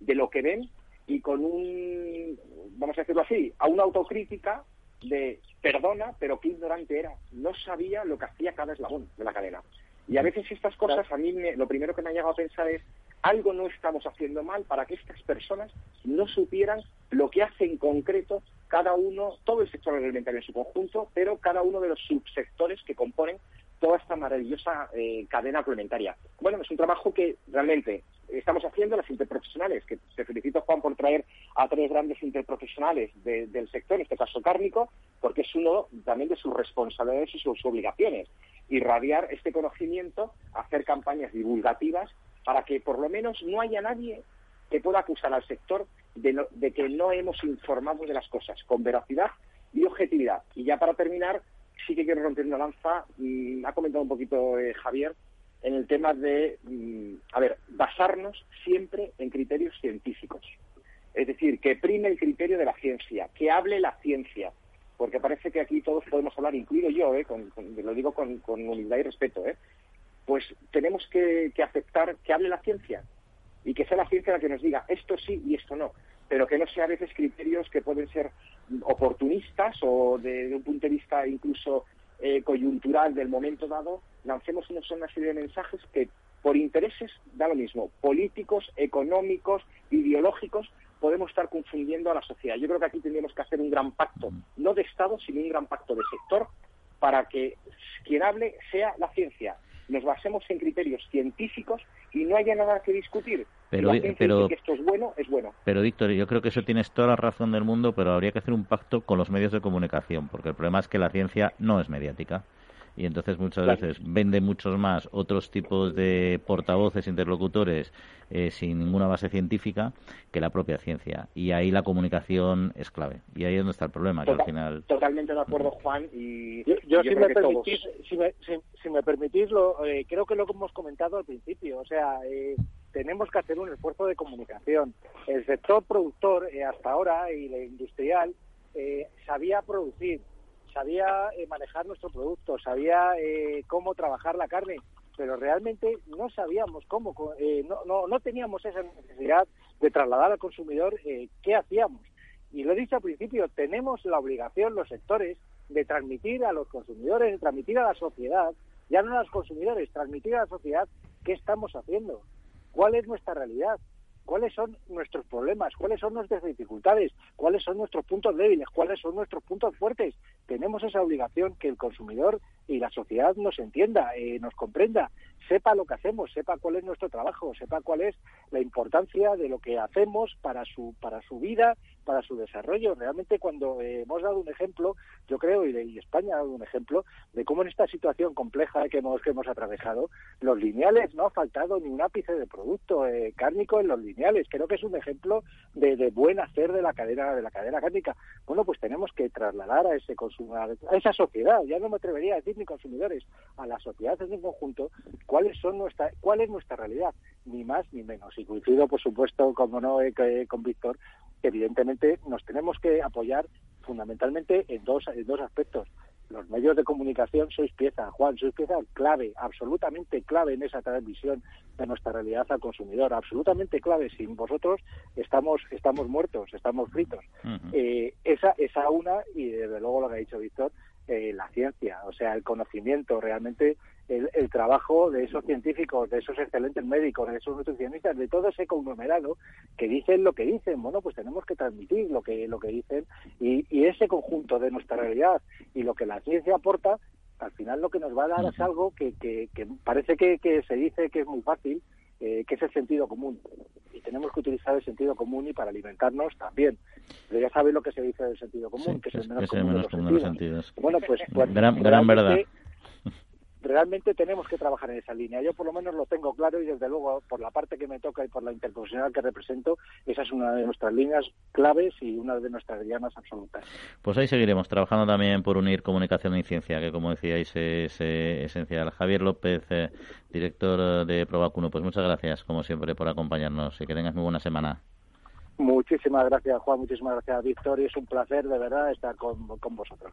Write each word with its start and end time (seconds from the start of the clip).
de 0.00 0.14
lo 0.14 0.30
que 0.30 0.42
ven 0.42 0.70
y 1.06 1.20
con 1.20 1.44
un, 1.44 2.38
vamos 2.78 2.96
a 2.98 3.02
decirlo 3.02 3.22
así, 3.22 3.52
a 3.58 3.68
una 3.68 3.84
autocrítica 3.84 4.64
de 5.02 5.40
perdona, 5.60 6.14
pero 6.18 6.40
qué 6.40 6.48
ignorante 6.48 6.98
era. 6.98 7.14
No 7.32 7.54
sabía 7.54 8.04
lo 8.04 8.18
que 8.18 8.24
hacía 8.24 8.54
cada 8.54 8.72
eslabón 8.72 9.08
de 9.16 9.24
la 9.24 9.32
cadena. 9.32 9.62
Y 10.08 10.18
a 10.18 10.22
veces 10.22 10.46
estas 10.50 10.76
cosas, 10.76 11.10
a 11.10 11.16
mí 11.16 11.32
lo 11.56 11.66
primero 11.66 11.94
que 11.94 12.02
me 12.02 12.10
ha 12.10 12.12
llegado 12.12 12.30
a 12.30 12.36
pensar 12.36 12.68
es, 12.68 12.82
algo 13.22 13.52
no 13.52 13.66
estamos 13.66 14.06
haciendo 14.06 14.44
mal 14.44 14.62
para 14.64 14.86
que 14.86 14.94
estas 14.94 15.20
personas 15.22 15.72
no 16.04 16.28
supieran 16.28 16.80
lo 17.10 17.28
que 17.28 17.42
hace 17.42 17.64
en 17.64 17.76
concreto 17.76 18.42
cada 18.68 18.94
uno, 18.94 19.34
todo 19.44 19.62
el 19.62 19.70
sector 19.70 19.94
alimentario 19.94 20.40
en 20.40 20.46
su 20.46 20.52
conjunto, 20.52 21.08
pero 21.14 21.38
cada 21.38 21.62
uno 21.62 21.80
de 21.80 21.88
los 21.88 22.00
subsectores 22.00 22.82
que 22.84 22.94
componen 22.94 23.38
toda 23.80 23.98
esta 23.98 24.16
maravillosa 24.16 24.88
eh, 24.94 25.26
cadena 25.28 25.60
alimentaria. 25.60 26.16
Bueno, 26.40 26.58
es 26.62 26.70
un 26.70 26.76
trabajo 26.76 27.12
que 27.12 27.36
realmente 27.48 28.02
estamos 28.28 28.64
haciendo 28.64 28.96
las 28.96 29.08
interprofesionales, 29.10 29.84
que 29.84 29.98
te 30.16 30.24
felicito 30.24 30.60
Juan 30.62 30.80
por 30.80 30.96
traer 30.96 31.24
a 31.54 31.68
tres 31.68 31.90
grandes 31.90 32.20
interprofesionales 32.22 33.10
del 33.24 33.70
sector, 33.70 33.96
en 33.96 34.02
este 34.02 34.16
caso 34.16 34.40
cárnico, 34.40 34.88
porque 35.20 35.42
es 35.42 35.54
uno 35.54 35.86
también 36.04 36.28
de 36.28 36.36
sus 36.36 36.54
responsabilidades 36.54 37.34
y 37.34 37.38
sus 37.38 37.64
obligaciones, 37.64 38.28
irradiar 38.68 39.28
este 39.30 39.52
conocimiento, 39.52 40.32
hacer 40.54 40.84
campañas 40.84 41.32
divulgativas 41.32 42.10
para 42.44 42.64
que 42.64 42.80
por 42.80 42.98
lo 42.98 43.08
menos 43.08 43.42
no 43.42 43.60
haya 43.60 43.80
nadie 43.80 44.22
que 44.70 44.80
pueda 44.80 45.00
acusar 45.00 45.32
al 45.32 45.46
sector 45.46 45.86
de, 46.14 46.72
que 46.72 46.88
no 46.88 47.12
hemos 47.12 47.42
informado 47.44 48.04
de 48.04 48.14
las 48.14 48.28
cosas 48.28 48.62
con 48.64 48.82
veracidad 48.82 49.30
y 49.72 49.84
objetividad. 49.84 50.42
Y 50.54 50.64
ya 50.64 50.78
para 50.78 50.94
terminar, 50.94 51.42
sí 51.86 51.94
que 51.94 52.04
quiero 52.04 52.22
romper 52.22 52.46
una 52.46 52.58
lanza, 52.58 53.04
y 53.18 53.64
ha 53.64 53.72
comentado 53.72 54.02
un 54.02 54.08
poquito 54.08 54.58
eh, 54.58 54.74
Javier, 54.74 55.14
en 55.62 55.74
el 55.74 55.86
tema 55.86 56.14
de, 56.14 56.58
mm, 56.64 57.14
a 57.32 57.40
ver, 57.40 57.58
basarnos 57.68 58.44
siempre 58.64 59.12
en 59.18 59.30
criterios 59.30 59.74
científicos. 59.80 60.42
Es 61.14 61.26
decir, 61.26 61.60
que 61.60 61.76
prime 61.76 62.08
el 62.08 62.18
criterio 62.18 62.58
de 62.58 62.64
la 62.64 62.74
ciencia, 62.74 63.28
que 63.34 63.50
hable 63.50 63.80
la 63.80 63.96
ciencia, 64.02 64.52
porque 64.96 65.20
parece 65.20 65.50
que 65.50 65.60
aquí 65.60 65.82
todos 65.82 66.04
podemos 66.10 66.36
hablar, 66.36 66.54
incluido 66.54 66.90
yo, 66.90 67.14
eh, 67.14 67.26
lo 67.82 67.94
digo 67.94 68.12
con, 68.12 68.40
humildad 68.46 68.98
y 68.98 69.02
respeto, 69.02 69.46
eh, 69.46 69.56
pues 70.24 70.44
tenemos 70.70 71.06
que 71.08 71.52
aceptar 71.62 72.16
que 72.16 72.32
hable 72.32 72.48
la 72.48 72.60
ciencia, 72.60 73.02
y 73.66 73.74
que 73.74 73.84
sea 73.84 73.98
la 73.98 74.08
ciencia 74.08 74.32
la 74.32 74.38
que 74.38 74.48
nos 74.48 74.62
diga 74.62 74.84
esto 74.88 75.18
sí 75.18 75.42
y 75.44 75.56
esto 75.56 75.76
no, 75.76 75.92
pero 76.28 76.46
que 76.46 76.56
no 76.56 76.66
sea 76.68 76.84
a 76.84 76.88
veces 76.88 77.10
criterios 77.12 77.68
que 77.68 77.82
pueden 77.82 78.08
ser 78.08 78.30
oportunistas 78.82 79.76
o 79.82 80.18
de, 80.18 80.54
un 80.54 80.62
punto 80.62 80.86
de 80.86 80.94
vista 80.94 81.26
incluso 81.26 81.84
eh, 82.20 82.42
coyuntural 82.42 83.14
del 83.14 83.28
momento 83.28 83.66
dado, 83.66 84.00
lancemos 84.24 84.70
una, 84.70 84.80
una 84.94 85.08
serie 85.08 85.34
de 85.34 85.40
mensajes 85.40 85.80
que 85.92 86.08
por 86.42 86.56
intereses 86.56 87.10
da 87.34 87.48
lo 87.48 87.56
mismo, 87.56 87.90
políticos, 88.00 88.70
económicos, 88.76 89.62
ideológicos, 89.90 90.70
podemos 91.00 91.30
estar 91.30 91.48
confundiendo 91.48 92.10
a 92.10 92.14
la 92.14 92.22
sociedad. 92.22 92.56
Yo 92.56 92.66
creo 92.68 92.80
que 92.80 92.86
aquí 92.86 93.00
tendríamos 93.00 93.34
que 93.34 93.42
hacer 93.42 93.60
un 93.60 93.70
gran 93.70 93.92
pacto, 93.92 94.30
no 94.56 94.74
de 94.74 94.82
Estado, 94.82 95.18
sino 95.20 95.40
un 95.40 95.48
gran 95.48 95.66
pacto 95.66 95.94
de 95.94 96.02
sector, 96.10 96.48
para 96.98 97.26
que 97.26 97.56
quien 98.04 98.22
hable 98.22 98.56
sea 98.70 98.94
la 98.98 99.08
ciencia, 99.10 99.56
nos 99.88 100.02
basemos 100.04 100.44
en 100.48 100.58
criterios 100.58 101.02
científicos 101.10 101.82
y 102.12 102.24
no 102.24 102.36
haya 102.36 102.54
nada 102.54 102.80
que 102.80 102.92
discutir. 102.92 103.46
Pero, 103.70 103.92
pero 104.18 104.48
que 104.48 104.54
esto 104.54 104.72
es 104.72 104.84
bueno, 104.84 105.12
es 105.16 105.28
bueno. 105.28 105.52
Pero 105.64 105.82
Víctor, 105.82 106.10
yo 106.10 106.26
creo 106.26 106.40
que 106.40 106.48
eso 106.48 106.62
tienes 106.62 106.90
toda 106.90 107.08
la 107.08 107.16
razón 107.16 107.52
del 107.52 107.64
mundo, 107.64 107.92
pero 107.92 108.12
habría 108.12 108.32
que 108.32 108.38
hacer 108.38 108.54
un 108.54 108.64
pacto 108.64 109.00
con 109.02 109.18
los 109.18 109.30
medios 109.30 109.52
de 109.52 109.60
comunicación, 109.60 110.28
porque 110.28 110.50
el 110.50 110.54
problema 110.54 110.80
es 110.80 110.88
que 110.88 110.98
la 110.98 111.10
ciencia 111.10 111.52
no 111.58 111.80
es 111.80 111.88
mediática 111.88 112.44
y 112.96 113.04
entonces 113.04 113.38
muchas 113.38 113.66
veces 113.66 113.98
vende 114.02 114.40
muchos 114.40 114.78
más 114.78 115.08
otros 115.12 115.50
tipos 115.50 115.94
de 115.94 116.40
portavoces, 116.46 117.06
interlocutores 117.06 117.92
eh, 118.30 118.50
sin 118.50 118.78
ninguna 118.78 119.06
base 119.06 119.28
científica 119.28 119.92
que 120.32 120.40
la 120.40 120.50
propia 120.50 120.78
ciencia. 120.78 121.28
Y 121.34 121.52
ahí 121.52 121.70
la 121.70 121.82
comunicación 121.82 122.72
es 122.74 122.90
clave. 122.90 123.20
Y 123.34 123.44
ahí 123.44 123.54
es 123.54 123.60
donde 123.60 123.72
está 123.72 123.84
el 123.84 123.90
problema, 123.90 124.24
que 124.24 124.30
al 124.30 124.44
final... 124.44 124.82
Totalmente 124.84 125.34
de 125.34 125.40
acuerdo, 125.40 125.70
Juan. 125.70 126.06
Y 126.12 126.64
yo, 126.64 127.02
si, 127.02 127.14
me 127.14 127.28
permitís, 127.28 127.80
si, 128.08 128.88
me, 128.90 129.02
permitís, 129.02 129.50
lo, 129.50 129.84
eh, 129.84 130.06
creo 130.08 130.24
que 130.24 130.34
lo 130.34 130.46
que 130.46 130.52
hemos 130.52 130.72
comentado 130.72 131.18
al 131.18 131.24
principio. 131.24 131.78
O 131.78 131.84
sea, 131.84 132.18
eh, 132.26 132.56
tenemos 132.92 133.30
que 133.30 133.38
hacer 133.38 133.58
un 133.58 133.70
esfuerzo 133.72 134.06
de 134.06 134.16
comunicación. 134.16 134.94
El 135.26 135.44
sector 135.44 135.84
productor 135.84 136.48
hasta 136.66 136.90
ahora 136.90 137.30
y 137.30 137.48
la 137.48 137.58
industrial 137.58 138.34
sabía 139.24 139.62
producir, 139.62 140.20
sabía 140.76 141.30
eh, 141.38 141.46
manejar 141.46 141.86
nuestro 141.86 142.10
producto, 142.10 142.58
sabía 142.58 143.14
eh, 143.18 143.64
cómo 143.66 143.94
trabajar 143.94 144.34
la 144.34 144.46
carne, 144.46 144.76
pero 145.16 145.36
realmente 145.36 145.96
no 146.06 146.28
sabíamos 146.28 146.84
cómo, 146.86 147.14
eh, 147.38 147.64
no, 147.66 147.78
no, 147.86 148.06
no, 148.06 148.20
teníamos 148.20 148.62
esa 148.66 148.82
necesidad 148.82 149.48
de 149.80 149.90
trasladar 149.90 150.32
al 150.32 150.38
consumidor 150.38 151.00
qué 151.42 151.54
hacíamos. 151.54 152.02
Y 152.52 152.64
lo 152.64 152.72
he 152.72 152.76
dicho 152.76 152.96
al 152.96 153.02
principio, 153.02 153.48
tenemos 153.48 154.04
la 154.04 154.18
obligación, 154.18 154.74
los 154.74 154.88
sectores, 154.88 155.38
de 155.70 155.86
transmitir 155.86 156.44
a 156.44 156.52
los 156.52 156.68
consumidores, 156.68 157.32
de 157.32 157.38
transmitir 157.38 157.78
a 157.78 157.84
la 157.84 157.94
sociedad, 157.94 158.52
ya 158.90 159.00
no 159.00 159.14
a 159.14 159.22
los 159.22 159.30
consumidores, 159.30 159.90
transmitir 159.92 160.34
a 160.34 160.40
la 160.40 160.46
sociedad 160.46 160.86
qué 161.24 161.32
estamos 161.32 161.74
haciendo, 161.74 162.20
cuál 162.72 162.96
es 162.96 163.06
nuestra 163.06 163.32
realidad, 163.32 163.80
cuáles 164.26 164.52
son 164.52 164.76
nuestros 164.88 165.24
problemas, 165.26 165.74
cuáles 165.76 166.00
son 166.00 166.12
nuestras 166.12 166.42
dificultades, 166.42 167.12
cuáles 167.36 167.62
son 167.62 167.78
nuestros 167.78 168.04
puntos 168.04 168.36
débiles, 168.36 168.68
cuáles 168.68 169.00
son 169.00 169.14
nuestros 169.14 169.42
puntos 169.44 169.74
fuertes. 169.76 170.14
Tenemos 170.46 170.82
esa 170.82 171.00
obligación 171.00 171.54
que 171.54 171.68
el 171.68 171.78
consumidor 171.78 172.40
y 172.68 172.78
la 172.78 172.90
sociedad 172.90 173.34
nos 173.36 173.58
entienda, 173.58 174.14
eh, 174.16 174.38
nos 174.40 174.54
comprenda, 174.54 175.10
sepa 175.48 175.74
lo 175.74 175.84
que 175.84 175.94
hacemos, 175.94 176.30
sepa 176.32 176.58
cuál 176.58 176.76
es 176.76 176.84
nuestro 176.84 177.08
trabajo, 177.08 177.54
sepa 177.54 177.80
cuál 177.80 178.02
es 178.02 178.16
la 178.50 178.60
importancia 178.60 179.36
de 179.36 179.48
lo 179.48 179.60
que 179.60 179.78
hacemos 179.78 180.36
para 180.42 180.64
su 180.64 180.94
para 181.00 181.22
su 181.22 181.38
vida, 181.38 181.76
para 182.06 182.22
su 182.22 182.36
desarrollo. 182.36 182.94
Realmente 182.94 183.38
cuando 183.38 183.82
eh, 183.82 184.02
hemos 184.02 184.22
dado 184.22 184.38
un 184.38 184.48
ejemplo, 184.48 184.96
yo 185.28 185.36
creo 185.38 185.66
y, 185.66 185.98
España 185.98 186.34
ha 186.34 186.38
dado 186.38 186.52
un 186.52 186.62
ejemplo 186.62 187.04
de 187.34 187.44
cómo 187.44 187.62
en 187.62 187.68
esta 187.68 187.86
situación 187.86 188.32
compleja 188.32 188.88
que 188.88 188.98
hemos 188.98 189.20
que 189.20 189.30
hemos 189.30 189.48
atravesado, 189.48 190.08
los 190.40 190.58
lineales 190.58 191.14
no 191.14 191.26
ha 191.26 191.30
faltado 191.30 191.78
ni 191.80 191.88
un 191.88 192.00
ápice 192.00 192.32
de 192.32 192.46
producto 192.46 193.06
eh, 193.06 193.34
cárnico 193.36 193.80
en 193.80 193.88
los 193.88 194.00
lineales. 194.00 194.46
Creo 194.48 194.68
que 194.68 194.76
es 194.76 194.84
un 194.84 194.96
ejemplo 194.96 195.42
de, 195.74 196.10
buen 196.10 196.38
hacer 196.40 196.72
de 196.72 196.80
la 196.80 196.92
cadena 196.92 197.34
de 197.34 197.42
la 197.42 197.50
cadena 197.50 197.80
cárnica. 197.80 198.16
Bueno, 198.46 198.64
pues 198.64 198.78
tenemos 198.80 199.10
que 199.12 199.28
trasladar 199.28 199.86
a 199.86 199.96
ese 199.96 200.14
consumo, 200.14 200.54
a 200.54 200.68
esa 200.96 201.12
sociedad. 201.12 201.60
Ya 201.64 201.78
no 201.78 201.88
me 201.88 201.96
atrevería 201.96 202.34
a 202.34 202.36
decir 202.36 202.56
ni 202.56 202.64
consumidores, 202.64 203.24
a 203.56 203.66
la 203.66 203.78
sociedad 203.80 204.16
en 204.22 204.40
conjunto, 204.40 204.90
cuáles 205.26 205.58
son 205.58 205.78
nuestra, 205.78 206.10
cuál 206.20 206.40
es 206.40 206.48
nuestra 206.48 206.76
realidad, 206.76 207.14
ni 207.44 207.64
más 207.64 207.84
ni 207.92 208.02
menos. 208.02 208.36
Y 208.38 208.44
coincido, 208.44 208.86
por 208.86 209.00
supuesto, 209.00 209.52
como 209.54 209.80
no, 209.80 210.00
eh, 210.00 210.14
con 210.48 210.62
Víctor, 210.62 210.98
evidentemente 211.42 212.18
nos 212.28 212.44
tenemos 212.44 212.78
que 212.80 213.02
apoyar 213.02 213.46
fundamentalmente 213.82 214.64
en 214.68 214.84
dos, 214.84 215.04
en 215.08 215.26
dos 215.26 215.40
aspectos. 215.40 215.88
Los 216.28 216.50
medios 216.50 216.74
de 216.74 216.82
comunicación 216.82 217.50
sois 217.50 217.72
pieza, 217.72 218.10
Juan, 218.10 218.36
sois 218.36 218.52
pieza 218.52 218.74
clave, 218.94 219.32
absolutamente 219.36 220.22
clave 220.22 220.54
en 220.54 220.64
esa 220.64 220.82
transmisión 220.82 221.42
de 221.78 221.86
nuestra 221.86 222.10
realidad 222.10 222.46
al 222.48 222.58
consumidor, 222.58 223.14
absolutamente 223.14 223.80
clave. 223.80 224.10
Sin 224.10 224.34
vosotros 224.34 224.80
estamos 225.14 225.62
estamos 225.70 226.08
muertos, 226.08 226.52
estamos 226.52 226.90
fritos. 226.90 227.24
eh, 227.72 228.14
esa, 228.24 228.54
esa 228.58 228.90
una, 228.90 229.18
y 229.36 229.50
desde 229.50 229.80
luego 229.80 230.00
lo 230.00 230.08
que 230.08 230.14
ha 230.14 230.18
dicho 230.18 230.38
Víctor, 230.38 230.72
eh, 231.06 231.32
la 231.32 231.48
ciencia, 231.50 232.00
o 232.04 232.12
sea, 232.12 232.34
el 232.34 232.42
conocimiento 232.42 233.20
realmente 233.20 233.76
el, 234.08 234.50
trabajo 234.50 235.10
de 235.10 235.24
esos 235.24 235.44
científicos, 235.44 236.08
de 236.10 236.18
esos 236.18 236.38
excelentes 236.38 236.84
médicos, 236.84 237.30
de 237.30 237.38
esos 237.38 237.56
nutricionistas, 237.56 238.16
de 238.16 238.28
todo 238.28 238.48
ese 238.48 238.66
conglomerado 238.66 239.36
que 239.76 239.88
dicen 239.88 240.24
lo 240.24 240.32
que 240.32 240.44
dicen. 240.44 240.80
Bueno, 240.82 241.00
pues 241.00 241.16
tenemos 241.16 241.44
que 241.44 241.56
transmitir 241.56 242.10
lo 242.10 242.22
que, 242.22 242.46
lo 242.48 242.58
que 242.58 242.68
dicen 242.68 243.04
y, 243.40 243.64
ese 243.86 244.08
conjunto 244.08 244.58
de 244.58 244.70
nuestra 244.70 244.96
realidad 244.96 245.40
y 245.72 245.84
lo 245.84 245.94
que 245.94 246.06
la 246.06 246.20
ciencia 246.20 246.56
aporta, 246.56 246.98
al 247.38 247.52
final 247.52 247.80
lo 247.80 247.88
que 247.88 248.00
nos 248.00 248.16
va 248.16 248.24
a 248.24 248.28
dar 248.28 248.44
es 248.46 248.58
algo 248.60 248.92
que, 248.96 249.12
que, 249.12 249.48
parece 249.84 250.16
que, 250.16 250.38
que 250.38 250.62
se 250.62 250.74
dice 250.74 251.08
que 251.08 251.20
es 251.20 251.26
muy 251.26 251.42
fácil, 251.42 251.82
eh, 252.18 252.44
que 252.48 252.56
es 252.56 252.62
el 252.62 252.72
sentido 252.72 253.06
común. 253.06 253.38
Y 253.92 254.00
tenemos 254.00 254.32
que 254.32 254.40
utilizar 254.40 254.74
el 254.74 254.84
sentido 254.84 255.14
común 255.14 255.46
y 255.46 255.52
para 255.52 255.70
alimentarnos 255.70 256.36
también. 256.36 256.78
Pero 257.28 257.40
ya 257.40 257.50
sabéis 257.50 257.74
lo 257.74 257.82
que 257.82 257.92
se 257.92 258.02
dice 258.02 258.24
del 258.24 258.38
sentido 258.38 258.70
común, 258.70 259.00
que 259.00 259.10
es 259.10 259.14
el 259.14 259.28
menos, 259.28 259.48
común, 259.48 260.06
de 260.06 260.12
los 260.12 260.22
sentidos. 260.22 260.72
Bueno, 260.76 260.98
pues, 261.06 261.20
pues 261.32 261.54
gran, 261.54 261.80
gran 261.80 262.06
verdad 262.06 262.38
realmente 263.66 264.14
tenemos 264.14 264.46
que 264.48 264.58
trabajar 264.58 264.90
en 264.90 264.98
esa 264.98 265.14
línea. 265.14 265.42
Yo 265.42 265.52
por 265.54 265.66
lo 265.66 265.72
menos 265.72 265.94
lo 265.94 266.06
tengo 266.06 266.34
claro 266.34 266.60
y 266.60 266.66
desde 266.66 266.88
luego 266.88 267.22
por 267.28 267.40
la 267.40 267.50
parte 267.50 267.78
que 267.78 267.86
me 267.86 268.00
toca 268.00 268.24
y 268.24 268.28
por 268.28 268.42
la 268.42 268.52
interprofesional 268.52 269.12
que 269.12 269.20
represento, 269.20 269.78
esa 270.04 270.22
es 270.22 270.32
una 270.32 270.52
de 270.52 270.64
nuestras 270.64 270.92
líneas 270.92 271.26
claves 271.52 271.94
y 272.00 272.16
una 272.16 272.36
de 272.36 272.50
nuestras 272.50 272.84
llamas 272.86 273.16
absolutas. 273.16 273.64
Pues 274.02 274.18
ahí 274.18 274.26
seguiremos 274.26 274.68
trabajando 274.68 275.06
también 275.06 275.42
por 275.42 275.56
unir 275.56 275.82
comunicación 275.82 276.36
y 276.36 276.42
ciencia, 276.42 276.80
que 276.80 276.92
como 276.92 277.10
decíais 277.10 277.54
es 277.56 278.00
esencial. 278.00 278.90
Javier 278.90 279.22
López, 279.22 279.64
eh, 279.70 279.90
director 280.30 281.06
de 281.06 281.26
Provacuno, 281.26 281.70
pues 281.70 281.82
muchas 281.82 282.04
gracias 282.04 282.44
como 282.44 282.62
siempre 282.62 282.94
por 282.94 283.08
acompañarnos 283.08 283.80
y 283.80 283.86
que 283.86 283.94
tengas 283.94 284.14
muy 284.14 284.22
buena 284.22 284.40
semana. 284.40 284.80
Muchísimas 285.58 286.26
gracias 286.26 286.60
Juan, 286.60 286.80
muchísimas 286.80 287.14
gracias 287.14 287.44
Víctor 287.44 287.80
y 287.80 287.86
es 287.86 287.96
un 287.96 288.04
placer 288.04 288.46
de 288.46 288.58
verdad 288.58 288.90
estar 288.90 289.16
con 289.16 289.46
vosotros. 289.76 290.12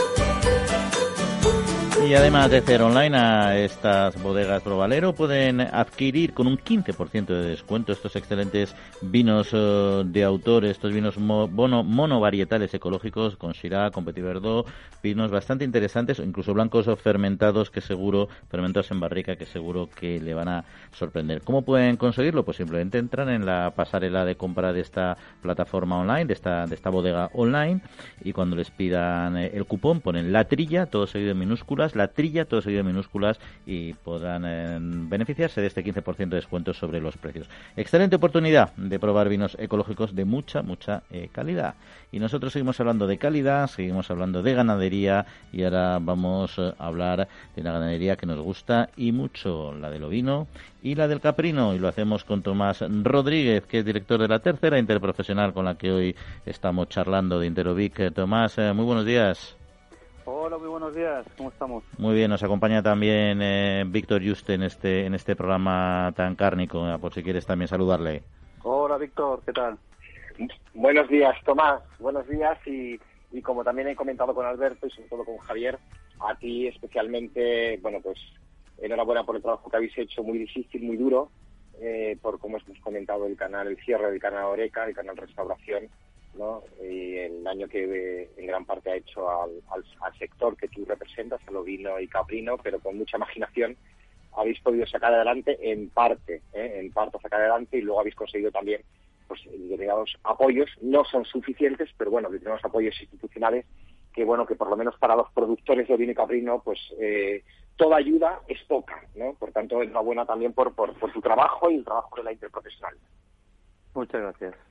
Y 2.07 2.15
además 2.15 2.49
de 2.49 2.57
hacer 2.57 2.81
online 2.81 3.15
a 3.15 3.57
estas 3.57 4.21
bodegas 4.21 4.63
Provalero, 4.63 5.13
pueden 5.13 5.61
adquirir 5.61 6.33
con 6.33 6.47
un 6.47 6.57
15% 6.57 7.27
de 7.27 7.49
descuento 7.49 7.91
estos 7.91 8.15
excelentes 8.15 8.75
vinos 9.01 9.49
eh, 9.53 10.01
de 10.05 10.23
autor, 10.23 10.65
estos 10.65 10.91
vinos 10.91 11.19
mono, 11.19 11.83
monovarietales 11.83 12.73
ecológicos 12.73 13.37
con 13.37 13.51
Shiraz, 13.51 13.91
con 13.91 14.03
Petit 14.03 14.23
Verdot, 14.23 14.67
vinos 15.03 15.29
bastante 15.29 15.63
interesantes, 15.63 16.19
incluso 16.19 16.53
blancos 16.53 16.87
o 16.87 16.95
fermentados 16.95 17.69
que 17.69 17.81
seguro, 17.81 18.27
fermentados 18.49 18.89
en 18.91 18.99
barrica 18.99 19.35
que 19.35 19.45
seguro 19.45 19.87
que 19.87 20.19
le 20.19 20.33
van 20.33 20.49
a 20.49 20.65
sorprender. 20.91 21.43
¿Cómo 21.43 21.61
pueden 21.61 21.97
conseguirlo? 21.97 22.43
Pues 22.43 22.57
simplemente 22.57 22.97
entran 22.97 23.29
en 23.29 23.45
la 23.45 23.73
pasarela 23.75 24.25
de 24.25 24.35
compra 24.35 24.73
de 24.73 24.81
esta 24.81 25.17
plataforma 25.41 25.99
online, 25.99 26.25
de 26.25 26.33
esta, 26.33 26.65
de 26.65 26.75
esta 26.75 26.89
bodega 26.89 27.29
online, 27.33 27.81
y 28.23 28.33
cuando 28.33 28.55
les 28.55 28.71
pidan 28.71 29.37
eh, 29.37 29.51
el 29.53 29.65
cupón 29.65 30.01
ponen 30.01 30.33
la 30.33 30.45
trilla, 30.45 30.87
todo 30.87 31.05
seguido 31.05 31.31
en 31.31 31.39
minúsculas, 31.39 31.90
la 31.95 32.07
trilla, 32.07 32.45
todo 32.45 32.61
seguido 32.61 32.81
en 32.81 32.87
minúsculas 32.87 33.39
y 33.65 33.93
podrán 33.93 34.43
eh, 34.45 34.77
beneficiarse 34.81 35.61
de 35.61 35.67
este 35.67 35.83
15% 35.83 36.29
de 36.29 36.35
descuento 36.35 36.73
sobre 36.73 36.99
los 36.99 37.17
precios. 37.17 37.47
Excelente 37.75 38.15
oportunidad 38.15 38.73
de 38.75 38.99
probar 38.99 39.29
vinos 39.29 39.57
ecológicos 39.59 40.15
de 40.15 40.25
mucha, 40.25 40.61
mucha 40.61 41.03
eh, 41.11 41.29
calidad. 41.31 41.75
Y 42.11 42.19
nosotros 42.19 42.53
seguimos 42.53 42.79
hablando 42.79 43.07
de 43.07 43.17
calidad, 43.17 43.67
seguimos 43.67 44.11
hablando 44.11 44.43
de 44.43 44.53
ganadería 44.53 45.25
y 45.51 45.63
ahora 45.63 45.99
vamos 45.99 46.57
eh, 46.57 46.73
a 46.77 46.87
hablar 46.87 47.27
de 47.55 47.61
una 47.61 47.73
ganadería 47.73 48.15
que 48.15 48.25
nos 48.25 48.39
gusta 48.39 48.89
y 48.97 49.11
mucho, 49.11 49.73
la 49.73 49.89
del 49.89 50.03
ovino 50.03 50.47
y 50.83 50.95
la 50.95 51.07
del 51.07 51.21
caprino. 51.21 51.73
Y 51.73 51.79
lo 51.79 51.87
hacemos 51.87 52.23
con 52.23 52.41
Tomás 52.41 52.83
Rodríguez, 53.03 53.65
que 53.65 53.79
es 53.79 53.85
director 53.85 54.19
de 54.19 54.27
la 54.27 54.39
tercera 54.39 54.79
interprofesional 54.79 55.53
con 55.53 55.65
la 55.65 55.75
que 55.75 55.91
hoy 55.91 56.15
estamos 56.45 56.89
charlando 56.89 57.39
de 57.39 57.47
Interovic. 57.47 58.13
Tomás, 58.13 58.57
muy 58.57 58.85
buenos 58.85 59.05
días. 59.05 59.60
Hola, 60.25 60.57
muy 60.57 60.67
buenos 60.67 60.95
días. 60.95 61.25
¿Cómo 61.35 61.49
estamos? 61.49 61.83
Muy 61.97 62.13
bien, 62.13 62.29
nos 62.29 62.43
acompaña 62.43 62.83
también 62.83 63.41
eh, 63.41 63.83
Víctor 63.87 64.21
Juste 64.23 64.53
en 64.53 64.63
este, 64.63 65.05
en 65.05 65.15
este 65.15 65.35
programa 65.35 66.13
tan 66.15 66.35
cárnico, 66.35 66.85
por 66.99 67.13
si 67.13 67.23
quieres 67.23 67.45
también 67.45 67.67
saludarle. 67.67 68.21
Hola, 68.63 68.97
Víctor, 68.97 69.41
¿qué 69.45 69.51
tal? 69.51 69.77
Buenos 70.75 71.09
días, 71.09 71.35
Tomás. 71.43 71.81
Buenos 71.99 72.27
días 72.27 72.57
y, 72.67 72.99
y 73.31 73.41
como 73.41 73.63
también 73.63 73.87
he 73.87 73.95
comentado 73.95 74.35
con 74.35 74.45
Alberto 74.45 74.85
y 74.85 74.91
sobre 74.91 75.09
todo 75.09 75.25
con 75.25 75.37
Javier, 75.39 75.79
a 76.19 76.35
ti 76.35 76.67
especialmente, 76.67 77.79
bueno, 77.81 77.99
pues 78.01 78.19
enhorabuena 78.77 79.23
por 79.23 79.35
el 79.35 79.41
trabajo 79.41 79.69
que 79.69 79.77
habéis 79.77 79.97
hecho, 79.97 80.23
muy 80.23 80.37
difícil, 80.37 80.83
muy 80.83 80.97
duro, 80.97 81.31
eh, 81.79 82.17
por 82.21 82.37
como 82.37 82.57
hemos 82.57 82.79
comentado 82.79 83.25
el 83.25 83.35
canal, 83.35 83.67
el 83.67 83.77
cierre 83.77 84.11
del 84.11 84.19
canal 84.19 84.45
Oreca, 84.45 84.85
el 84.85 84.93
canal 84.93 85.17
Restauración, 85.17 85.89
y 86.81 87.17
el 87.17 87.43
daño 87.43 87.67
que 87.67 88.29
en 88.37 88.47
gran 88.47 88.65
parte 88.65 88.91
ha 88.91 88.95
hecho 88.95 89.29
al, 89.29 89.63
sector 90.17 90.55
que 90.55 90.67
tú 90.67 90.85
representas, 90.85 91.41
al 91.47 91.55
ovino 91.55 91.99
y 91.99 92.07
caprino, 92.07 92.57
pero 92.57 92.79
con 92.79 92.97
mucha 92.97 93.17
imaginación 93.17 93.75
habéis 94.33 94.59
podido 94.61 94.85
sacar 94.87 95.13
adelante 95.13 95.57
en 95.71 95.89
parte, 95.89 96.41
¿eh? 96.53 96.79
en 96.79 96.91
parte 96.91 97.19
sacar 97.19 97.41
adelante 97.41 97.77
y 97.77 97.81
luego 97.81 97.99
habéis 97.99 98.15
conseguido 98.15 98.51
también 98.51 98.81
pues 99.27 99.41
determinados 99.45 100.17
apoyos, 100.23 100.69
no 100.81 101.05
son 101.05 101.25
suficientes, 101.25 101.89
pero 101.97 102.11
bueno, 102.11 102.29
determinados 102.29 102.65
apoyos 102.65 102.99
institucionales 103.01 103.65
que 104.13 104.25
bueno, 104.25 104.45
que 104.45 104.55
por 104.55 104.69
lo 104.69 104.75
menos 104.75 104.97
para 104.97 105.15
los 105.15 105.31
productores 105.31 105.87
de 105.87 105.93
ovino 105.93 106.11
y 106.11 106.15
caprino, 106.15 106.61
pues 106.63 106.79
eh, 106.99 107.43
toda 107.77 107.97
ayuda 107.97 108.41
es 108.47 108.61
poca, 108.65 109.05
¿no? 109.15 109.33
Por 109.35 109.51
tanto, 109.51 109.81
enhorabuena 109.81 110.25
también 110.25 110.53
por, 110.53 110.75
por, 110.75 110.93
por 110.99 111.13
tu 111.13 111.21
trabajo 111.21 111.69
y 111.71 111.75
el 111.75 111.85
trabajo 111.85 112.17
de 112.17 112.23
la 112.23 112.33
interprofesional. 112.33 112.95
Muchas 113.93 114.21
gracias. 114.21 114.70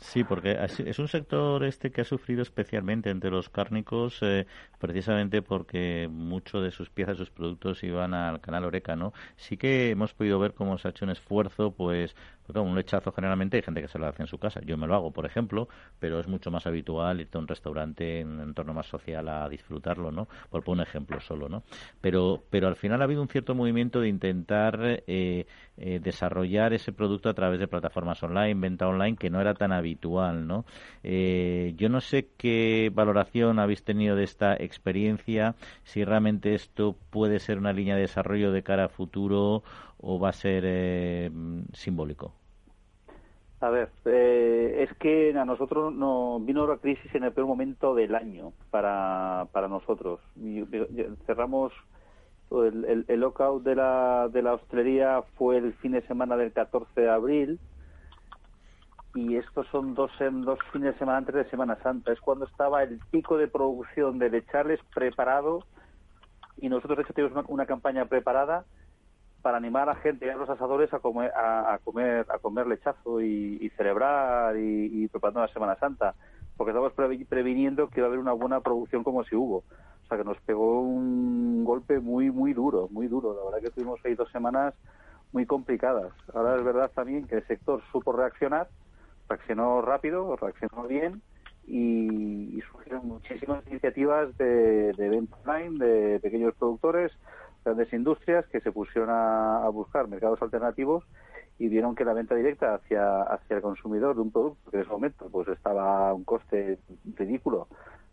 Sí, 0.00 0.24
porque 0.24 0.58
es 0.86 0.98
un 0.98 1.08
sector 1.08 1.64
este 1.64 1.90
que 1.90 2.00
ha 2.00 2.04
sufrido 2.04 2.42
especialmente 2.42 3.10
entre 3.10 3.30
los 3.30 3.48
cárnicos, 3.48 4.18
eh, 4.22 4.46
precisamente 4.78 5.42
porque 5.42 6.08
mucho 6.10 6.60
de 6.60 6.70
sus 6.70 6.90
piezas, 6.90 7.18
sus 7.18 7.30
productos 7.30 7.82
iban 7.84 8.14
al 8.14 8.40
canal 8.40 8.64
Oreca, 8.64 8.96
¿no? 8.96 9.12
Sí 9.36 9.56
que 9.56 9.90
hemos 9.90 10.14
podido 10.14 10.38
ver 10.38 10.54
cómo 10.54 10.78
se 10.78 10.88
ha 10.88 10.90
hecho 10.90 11.04
un 11.04 11.10
esfuerzo, 11.10 11.72
pues, 11.72 12.14
un 12.54 12.74
lechazo 12.74 13.12
generalmente 13.12 13.56
hay 13.56 13.62
gente 13.62 13.80
que 13.80 13.88
se 13.88 13.98
lo 13.98 14.06
hace 14.06 14.22
en 14.22 14.28
su 14.28 14.38
casa. 14.38 14.60
Yo 14.62 14.76
me 14.76 14.86
lo 14.86 14.94
hago, 14.94 15.10
por 15.12 15.26
ejemplo, 15.26 15.68
pero 15.98 16.20
es 16.20 16.28
mucho 16.28 16.50
más 16.50 16.66
habitual 16.66 17.20
irte 17.20 17.38
a 17.38 17.40
un 17.40 17.48
restaurante 17.48 18.20
en 18.20 18.28
un 18.28 18.40
entorno 18.40 18.74
más 18.74 18.86
social 18.86 19.28
a 19.28 19.48
disfrutarlo, 19.48 20.10
¿no? 20.10 20.28
Por 20.50 20.62
poner 20.62 20.74
un 20.74 20.88
ejemplo 20.88 21.20
solo, 21.20 21.48
¿no? 21.48 21.62
Pero, 22.00 22.42
pero 22.50 22.68
al 22.68 22.76
final 22.76 23.00
ha 23.00 23.04
habido 23.04 23.22
un 23.22 23.28
cierto 23.28 23.54
movimiento 23.54 24.00
de 24.00 24.08
intentar 24.08 24.78
eh, 25.06 25.46
eh, 25.76 26.00
desarrollar 26.02 26.72
ese 26.72 26.92
producto 26.92 27.28
a 27.28 27.34
través 27.34 27.60
de 27.60 27.68
plataformas 27.68 28.22
online, 28.22 28.60
venta 28.60 28.88
online, 28.88 29.16
que 29.16 29.30
era 29.40 29.54
tan 29.54 29.72
habitual, 29.72 30.46
¿no? 30.46 30.64
Eh, 31.02 31.74
yo 31.76 31.88
no 31.88 32.00
sé 32.00 32.28
qué 32.36 32.90
valoración 32.94 33.58
habéis 33.58 33.84
tenido 33.84 34.16
de 34.16 34.24
esta 34.24 34.54
experiencia, 34.54 35.54
si 35.84 36.04
realmente 36.04 36.54
esto 36.54 36.96
puede 37.10 37.38
ser 37.38 37.58
una 37.58 37.72
línea 37.72 37.94
de 37.94 38.02
desarrollo 38.02 38.52
de 38.52 38.62
cara 38.62 38.86
a 38.86 38.88
futuro 38.88 39.62
o 39.98 40.18
va 40.18 40.30
a 40.30 40.32
ser 40.32 40.64
eh, 40.66 41.30
simbólico? 41.72 42.32
A 43.60 43.70
ver, 43.70 43.88
eh, 44.04 44.86
es 44.86 44.94
que 44.98 45.32
a 45.38 45.44
nosotros 45.46 45.94
nos 45.94 46.44
vino 46.44 46.66
la 46.66 46.76
crisis 46.76 47.14
en 47.14 47.24
el 47.24 47.32
peor 47.32 47.46
momento 47.46 47.94
del 47.94 48.14
año 48.14 48.52
para, 48.70 49.46
para 49.52 49.68
nosotros. 49.68 50.20
cerramos 51.26 51.72
el, 52.50 53.04
el, 53.08 53.20
lockout 53.20 53.62
de 53.62 53.74
la, 53.74 54.28
de 54.30 54.42
la 54.42 54.54
hostelería 54.54 55.22
fue 55.36 55.56
el 55.56 55.72
fin 55.74 55.92
de 55.92 56.02
semana 56.02 56.36
del 56.36 56.52
14 56.52 57.00
de 57.00 57.10
abril 57.10 57.58
y 59.14 59.36
estos 59.36 59.66
son 59.68 59.94
dos, 59.94 60.10
dos 60.18 60.58
fines 60.72 60.92
de 60.92 60.98
semana 60.98 61.18
antes 61.18 61.34
de 61.34 61.48
Semana 61.48 61.76
Santa. 61.82 62.12
Es 62.12 62.20
cuando 62.20 62.46
estaba 62.46 62.82
el 62.82 62.98
pico 63.10 63.38
de 63.38 63.46
producción 63.46 64.18
de 64.18 64.28
lechales 64.28 64.80
preparado 64.92 65.64
y 66.56 66.68
nosotros 66.68 66.96
de 66.96 67.02
hecho 67.04 67.14
tenemos 67.14 67.44
una, 67.48 67.66
campaña 67.66 68.06
preparada 68.06 68.64
para 69.40 69.58
animar 69.58 69.88
a 69.88 69.94
gente, 69.96 70.30
a 70.30 70.36
los 70.36 70.48
asadores 70.48 70.92
a 70.92 70.98
comer, 70.98 71.30
a, 71.36 71.78
comer, 71.84 72.26
a 72.28 72.38
comer 72.38 72.66
lechazo 72.66 73.20
y, 73.20 73.70
celebrar 73.76 74.56
y, 74.56 75.06
preparando 75.08 75.40
la 75.40 75.48
Semana 75.48 75.76
Santa, 75.76 76.14
porque 76.56 76.70
estamos 76.70 76.92
previniendo 77.28 77.88
que 77.88 78.00
va 78.00 78.06
a 78.06 78.08
haber 78.08 78.20
una 78.20 78.32
buena 78.32 78.60
producción 78.60 79.04
como 79.04 79.22
si 79.24 79.36
hubo. 79.36 79.58
O 79.58 80.06
sea 80.08 80.18
que 80.18 80.24
nos 80.24 80.38
pegó 80.40 80.80
un 80.80 81.64
golpe 81.64 82.00
muy, 82.00 82.30
muy 82.30 82.52
duro, 82.52 82.88
muy 82.90 83.06
duro. 83.06 83.34
La 83.34 83.44
verdad 83.44 83.68
que 83.68 83.70
tuvimos 83.70 84.00
ahí 84.04 84.14
dos 84.14 84.30
semanas 84.32 84.74
muy 85.32 85.46
complicadas. 85.46 86.12
Ahora 86.32 86.56
es 86.56 86.64
verdad 86.64 86.90
también 86.94 87.26
que 87.26 87.36
el 87.36 87.46
sector 87.46 87.82
supo 87.92 88.12
reaccionar 88.12 88.68
reaccionó 89.28 89.82
rápido, 89.82 90.36
reaccionó 90.36 90.86
bien 90.86 91.22
y, 91.66 92.60
surgieron 92.70 93.08
muchísimas 93.08 93.66
iniciativas 93.66 94.36
de, 94.36 94.92
de 94.92 95.08
venta 95.08 95.36
online, 95.44 95.84
de 95.84 96.20
pequeños 96.20 96.54
productores, 96.56 97.12
grandes 97.64 97.92
industrias 97.92 98.46
que 98.48 98.60
se 98.60 98.72
pusieron 98.72 99.10
a, 99.10 99.68
buscar 99.70 100.08
mercados 100.08 100.40
alternativos 100.42 101.04
y 101.58 101.68
vieron 101.68 101.94
que 101.94 102.04
la 102.04 102.12
venta 102.12 102.34
directa 102.34 102.74
hacia, 102.74 103.22
hacia 103.22 103.56
el 103.56 103.62
consumidor 103.62 104.14
de 104.14 104.22
un 104.22 104.32
producto 104.32 104.70
que 104.70 104.76
en 104.76 104.82
ese 104.82 104.90
momento 104.90 105.28
pues 105.30 105.48
estaba 105.48 106.10
a 106.10 106.14
un 106.14 106.24
coste 106.24 106.78
ridículo, 107.16 107.68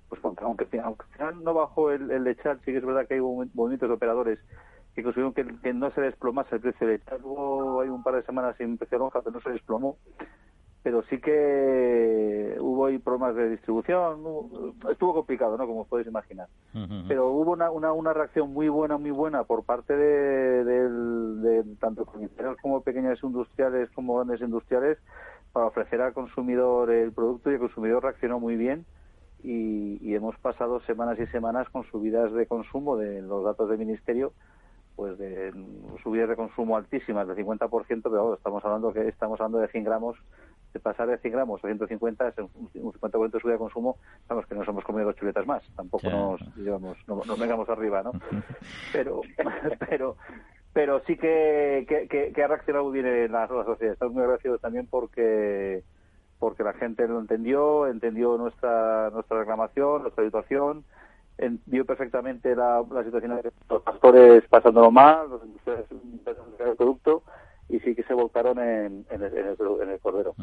pues 0.08 0.22
aunque, 0.24 0.44
aunque, 0.44 0.80
al 0.80 0.96
final 1.12 1.44
no 1.44 1.54
bajó 1.54 1.92
el, 1.92 2.12
el 2.12 2.24
lechal, 2.24 2.60
sí 2.60 2.72
que 2.72 2.78
es 2.78 2.86
verdad 2.86 3.08
que 3.08 3.16
hay 3.16 3.22
movimientos 3.22 3.90
de 3.90 3.96
operadores 3.96 4.40
que 4.96 5.04
consiguieron 5.04 5.34
que, 5.34 5.74
no 5.74 5.92
se 5.92 6.02
desplomase 6.02 6.56
el 6.56 6.62
precio 6.62 6.88
de 6.88 6.94
lechal. 6.94 7.22
Hubo 7.24 7.82
hay 7.82 7.90
un 7.90 8.04
par 8.04 8.16
de 8.16 8.24
semanas 8.24 8.56
sin 8.58 8.78
precio 8.78 8.98
de 8.98 9.04
lonja, 9.04 9.22
pero 9.22 9.32
no 9.32 9.42
se 9.42 9.52
desplomó 9.52 9.98
pero 10.84 11.04
sí 11.04 11.20
que 11.20 12.58
hubo 12.60 12.88
ahí 12.88 12.98
problemas 12.98 13.36
de 13.36 13.50
distribución, 13.50 14.20
estuvo 14.90 15.14
complicado, 15.14 15.56
¿no? 15.56 15.68
Como 15.68 15.86
podéis 15.86 16.08
imaginar. 16.08 16.48
Pero 17.08 17.30
hubo 17.30 17.52
una, 17.52 17.70
una, 17.70 17.94
una, 17.94 18.14
reacción 18.14 18.52
muy 18.52 18.68
buena, 18.68 18.98
muy 18.98 19.12
buena 19.12 19.44
por 19.44 19.64
parte 19.64 19.96
de, 19.96 20.64
de, 20.64 21.64
tanto 21.80 22.06
comerciales 22.06 22.58
como 22.62 22.82
pequeñas 22.82 23.20
industriales 23.22 23.90
como 23.92 24.16
grandes 24.16 24.42
industriales 24.42 24.98
para 25.54 25.68
ofrecer 25.68 26.02
al 26.02 26.14
consumidor 26.14 26.90
el 26.90 27.12
producto 27.12 27.52
y 27.52 27.56
el 27.56 27.60
consumidor 27.60 28.04
reaccionó 28.04 28.40
muy 28.40 28.56
bien 28.56 28.86
y, 29.44 30.00
y 30.02 30.16
hemos 30.16 30.36
pasado 30.38 30.80
semanas 30.82 31.20
y 31.20 31.28
semanas 31.28 31.70
con 31.70 31.84
subidas 31.92 32.32
de 32.34 32.48
consumo 32.48 32.98
de 32.98 33.22
los 33.22 33.44
datos 33.44 33.70
del 33.70 33.78
ministerio 33.78 34.34
pues 34.96 35.18
de 35.18 35.52
subidas 36.04 36.30
de 36.30 36.36
consumo 36.36 36.78
altísimas 36.78 37.28
del 37.28 37.38
50%, 37.38 38.02
pero 38.04 38.36
estamos 38.36 38.64
hablando 38.64 38.94
que 38.94 39.08
estamos 39.08 39.40
hablando 39.40 39.60
de 39.60 39.68
100 39.70 39.84
gramos 39.84 40.18
de 40.74 40.80
pasar 40.80 41.08
de 41.08 41.18
100 41.18 41.34
gramos 41.34 41.64
a 41.64 41.68
150 41.68 42.28
es 42.30 42.38
un 42.38 42.72
50% 42.72 43.32
de 43.32 43.40
subida 43.40 43.54
de 43.54 43.60
consumo, 43.60 43.98
vamos, 44.28 44.46
que 44.46 44.56
nos 44.56 44.68
hemos 44.68 44.84
comido 44.84 45.08
dos 45.08 45.16
chuletas 45.16 45.46
más, 45.46 45.64
tampoco 45.76 46.10
nos, 46.10 46.56
digamos, 46.56 46.98
no, 47.08 47.22
nos 47.26 47.40
vengamos 47.40 47.68
arriba, 47.70 48.04
¿no? 48.04 48.12
Pero, 48.94 49.22
pero, 49.90 50.16
pero 50.74 51.02
sí 51.06 51.18
que, 51.18 51.86
que, 52.10 52.44
ha 52.44 52.48
reaccionado 52.48 52.90
bien 52.92 53.06
en 53.06 53.32
la, 53.32 53.48
sociedad. 53.48 53.94
Estamos 53.94 54.14
muy 54.14 54.24
agradecidos 54.24 54.62
también 54.62 54.88
porque 54.88 55.84
porque 56.40 56.64
la 56.64 56.74
gente 56.74 57.08
lo 57.08 57.20
entendió, 57.20 57.88
entendió 57.88 58.38
nuestra 58.38 59.12
nuestra 59.12 59.40
reclamación, 59.40 60.02
nuestra 60.02 60.24
situación, 60.24 60.84
vio 61.66 61.86
perfectamente 61.86 62.56
la, 62.56 62.84
la 62.90 63.04
situación 63.04 63.36
de 63.36 63.52
los 63.70 63.82
pastores 63.84 64.44
pasándolo 64.50 64.92
mal, 64.92 65.30
los 65.30 65.44
industriales 65.44 65.86
el 65.92 66.76
producto 66.76 67.24
y 67.72 67.80
sí 67.80 67.96
que 67.96 68.04
se 68.04 68.14
volcaron 68.14 68.60
en, 68.60 69.06
el, 69.10 69.24
en 69.24 69.90
el, 69.90 70.00
cordero. 70.00 70.36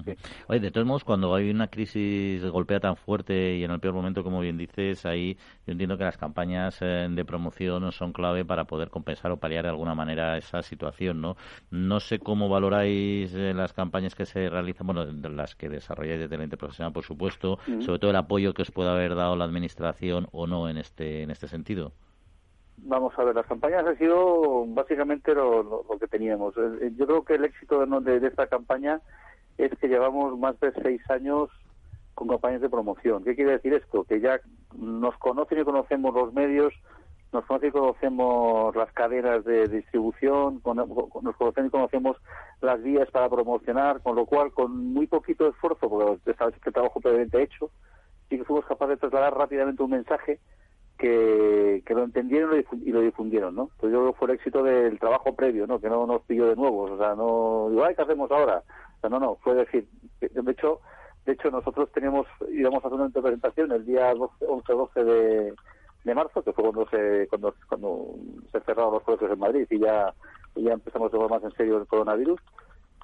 Oye, 0.46 0.60
de 0.60 0.70
todos 0.70 0.86
modos, 0.86 1.04
cuando 1.04 1.34
hay 1.34 1.50
una 1.50 1.68
crisis 1.68 2.42
golpea 2.44 2.80
tan 2.80 2.96
fuerte 2.96 3.56
y 3.56 3.64
en 3.64 3.70
el 3.70 3.80
peor 3.80 3.94
momento, 3.94 4.24
como 4.24 4.40
bien 4.40 4.56
dices, 4.56 5.04
ahí 5.04 5.36
yo 5.66 5.72
entiendo 5.72 5.98
que 5.98 6.04
las 6.04 6.16
campañas 6.16 6.78
eh, 6.80 7.06
de 7.10 7.24
promoción 7.24 7.92
son 7.92 8.12
clave 8.12 8.44
para 8.44 8.64
poder 8.64 8.88
compensar 8.88 9.30
o 9.30 9.36
paliar 9.36 9.64
de 9.64 9.70
alguna 9.70 9.94
manera 9.94 10.38
esa 10.38 10.62
situación, 10.62 11.20
¿no? 11.20 11.36
No 11.70 12.00
sé 12.00 12.18
cómo 12.18 12.48
valoráis 12.48 13.34
eh, 13.34 13.52
las 13.54 13.74
campañas 13.74 14.14
que 14.14 14.24
se 14.24 14.48
realizan, 14.48 14.86
bueno, 14.86 15.04
las 15.04 15.54
que 15.54 15.68
desarrolláis 15.68 16.20
desde 16.20 16.38
la 16.38 16.44
interprofesional, 16.44 16.92
por 16.92 17.04
supuesto, 17.04 17.58
sobre 17.80 17.98
todo 17.98 18.10
el 18.10 18.16
apoyo 18.16 18.54
que 18.54 18.62
os 18.62 18.70
pueda 18.70 18.94
haber 18.94 19.14
dado 19.14 19.36
la 19.36 19.44
administración 19.44 20.28
o 20.32 20.46
no 20.46 20.68
en 20.68 20.78
este 20.78 21.22
en 21.22 21.30
este 21.30 21.46
sentido. 21.46 21.92
Vamos 22.84 23.12
a 23.18 23.24
ver, 23.24 23.34
las 23.34 23.46
campañas 23.46 23.86
han 23.86 23.98
sido 23.98 24.64
básicamente 24.66 25.34
lo, 25.34 25.84
que 26.00 26.06
teníamos. 26.06 26.56
Eh, 26.56 26.60
eh, 26.82 26.92
yo 26.96 27.06
creo 27.06 27.24
que 27.24 27.34
el 27.34 27.44
éxito 27.44 27.84
de, 27.84 28.26
esta 28.26 28.46
campaña 28.46 29.00
es 29.58 29.70
que 29.78 29.88
llevamos 29.88 30.38
más 30.38 30.58
de 30.60 30.72
seis 30.82 31.02
años 31.10 31.50
con 32.14 32.28
campañas 32.28 32.60
de 32.60 32.70
promoción. 32.70 33.24
¿Qué 33.24 33.34
quiere 33.34 33.52
decir 33.52 33.74
esto? 33.74 34.04
Que 34.04 34.20
ya 34.20 34.40
nos 34.76 35.16
conocen 35.18 35.60
y 35.60 35.64
conocemos 35.64 36.14
los 36.14 36.32
medios, 36.32 36.72
nos 37.32 37.44
conocen 37.44 37.68
y 37.68 37.72
conocemos 37.72 38.74
las 38.74 38.92
cadenas 38.92 39.44
de 39.44 39.68
distribución, 39.68 40.62
nos 40.64 41.36
conocen 41.36 41.66
y 41.66 41.70
conocemos 41.70 42.16
las 42.60 42.82
vías 42.82 43.10
para 43.10 43.28
promocionar, 43.28 44.02
con 44.02 44.16
lo 44.16 44.24
cual, 44.24 44.52
con 44.52 44.92
muy 44.92 45.06
poquito 45.06 45.48
esfuerzo, 45.48 45.88
porque 45.88 46.34
sabes 46.34 46.58
que 46.60 46.70
el 46.70 46.74
trabajo 46.74 47.00
previamente 47.00 47.42
hecho, 47.42 47.70
sí 48.28 48.38
que 48.38 48.44
fuimos 48.44 48.64
capaces 48.66 48.96
de 48.96 49.08
trasladar 49.08 49.36
rápidamente 49.36 49.82
un 49.82 49.90
mensaje 49.90 50.40
que, 50.98 51.82
lo 51.88 52.04
entendieron 52.04 52.64
y 52.84 52.90
lo 52.90 53.00
difundieron, 53.00 53.54
¿no? 53.54 53.70
Pues 53.78 53.92
yo 53.92 54.00
creo 54.00 54.12
que 54.12 54.18
fue 54.18 54.28
el 54.28 54.34
éxito 54.34 54.62
del 54.62 54.98
trabajo 54.98 55.34
previo, 55.34 55.66
¿no? 55.66 55.80
Que 55.80 55.88
no 55.88 56.06
nos 56.06 56.22
pilló 56.22 56.48
de 56.48 56.56
nuevo, 56.56 56.82
o 56.82 56.98
sea, 56.98 57.14
no 57.14 57.68
digo, 57.70 57.84
ay, 57.84 57.94
¿qué 57.94 58.02
hacemos 58.02 58.30
ahora? 58.30 58.62
O 58.96 59.00
sea, 59.00 59.10
no, 59.10 59.18
no, 59.18 59.36
fue 59.36 59.54
decir, 59.54 59.88
de 60.20 60.52
hecho, 60.52 60.80
de 61.24 61.32
hecho 61.32 61.50
nosotros 61.50 61.90
teníamos, 61.92 62.26
íbamos 62.50 62.84
a 62.84 62.88
hacer 62.88 63.00
una 63.00 63.08
presentación 63.08 63.72
el 63.72 63.86
día 63.86 64.12
11-12 64.12 65.04
de, 65.04 65.54
de 66.04 66.14
marzo, 66.14 66.42
que 66.42 66.52
fue 66.52 66.64
cuando 66.64 66.88
se, 66.88 67.26
cuando, 67.28 67.54
cuando 67.68 68.14
se 68.52 68.60
cerraron 68.60 68.94
los 68.94 69.02
colegios 69.04 69.32
en 69.32 69.38
Madrid 69.38 69.66
y 69.70 69.78
ya, 69.78 70.12
y 70.56 70.64
ya 70.64 70.72
empezamos 70.72 71.08
a 71.08 71.16
tomar 71.16 71.30
más 71.30 71.44
en 71.44 71.56
serio 71.56 71.78
el 71.78 71.86
coronavirus 71.86 72.40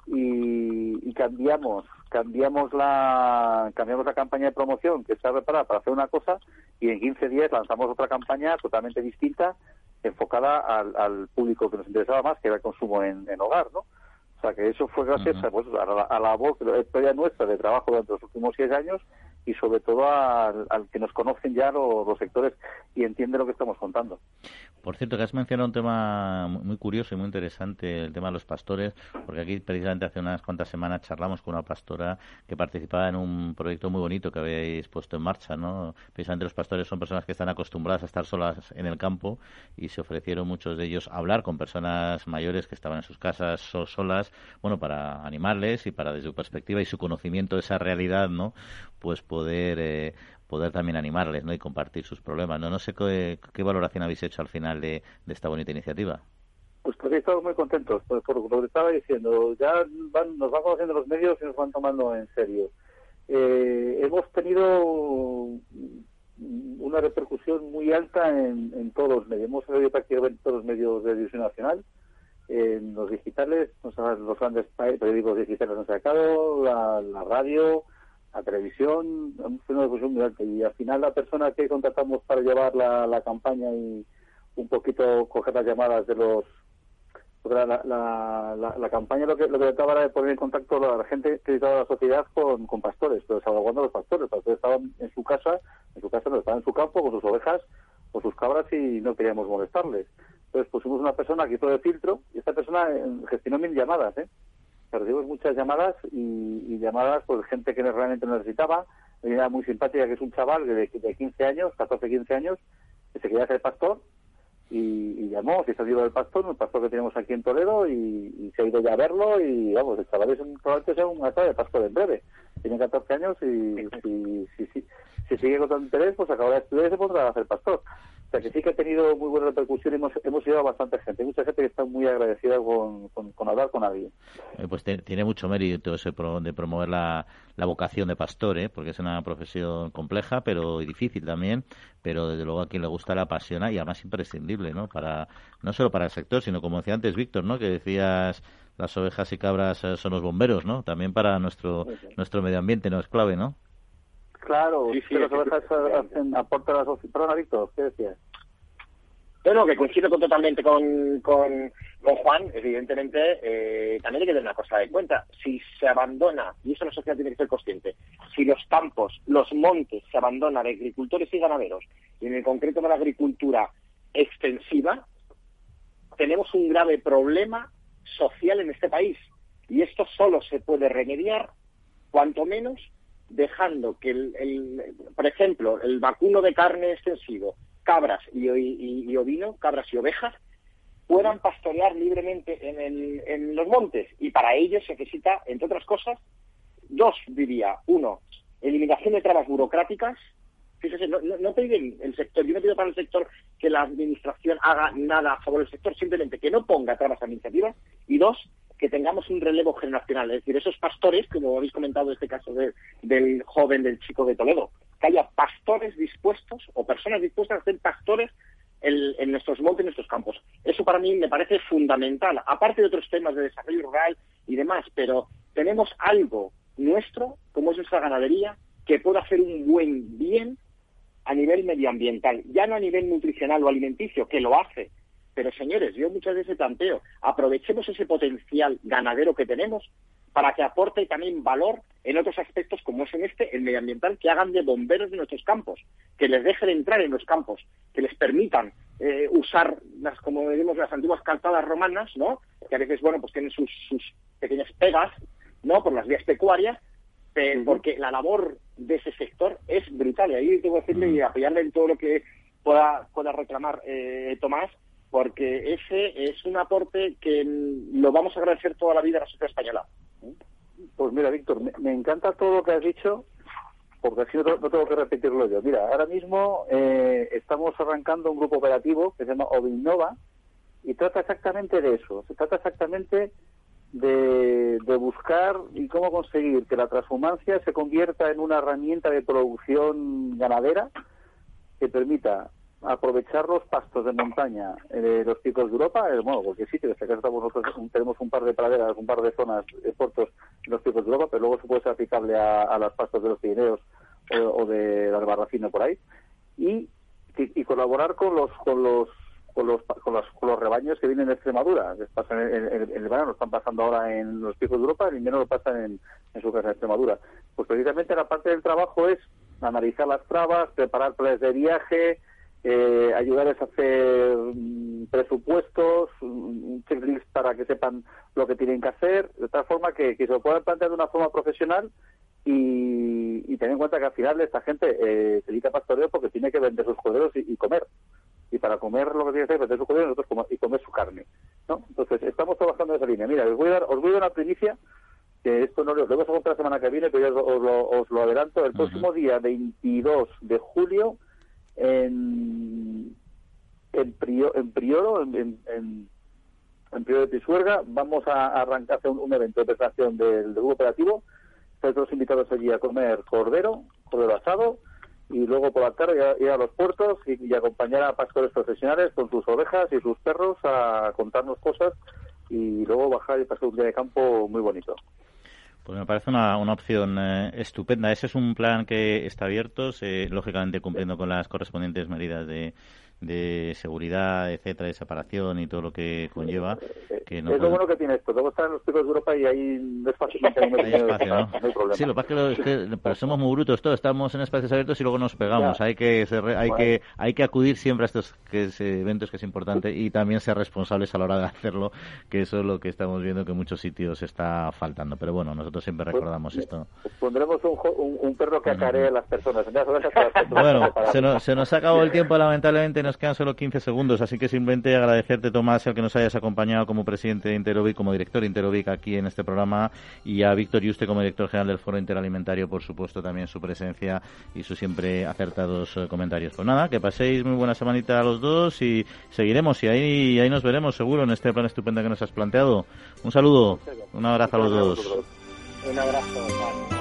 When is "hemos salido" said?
69.49-69.89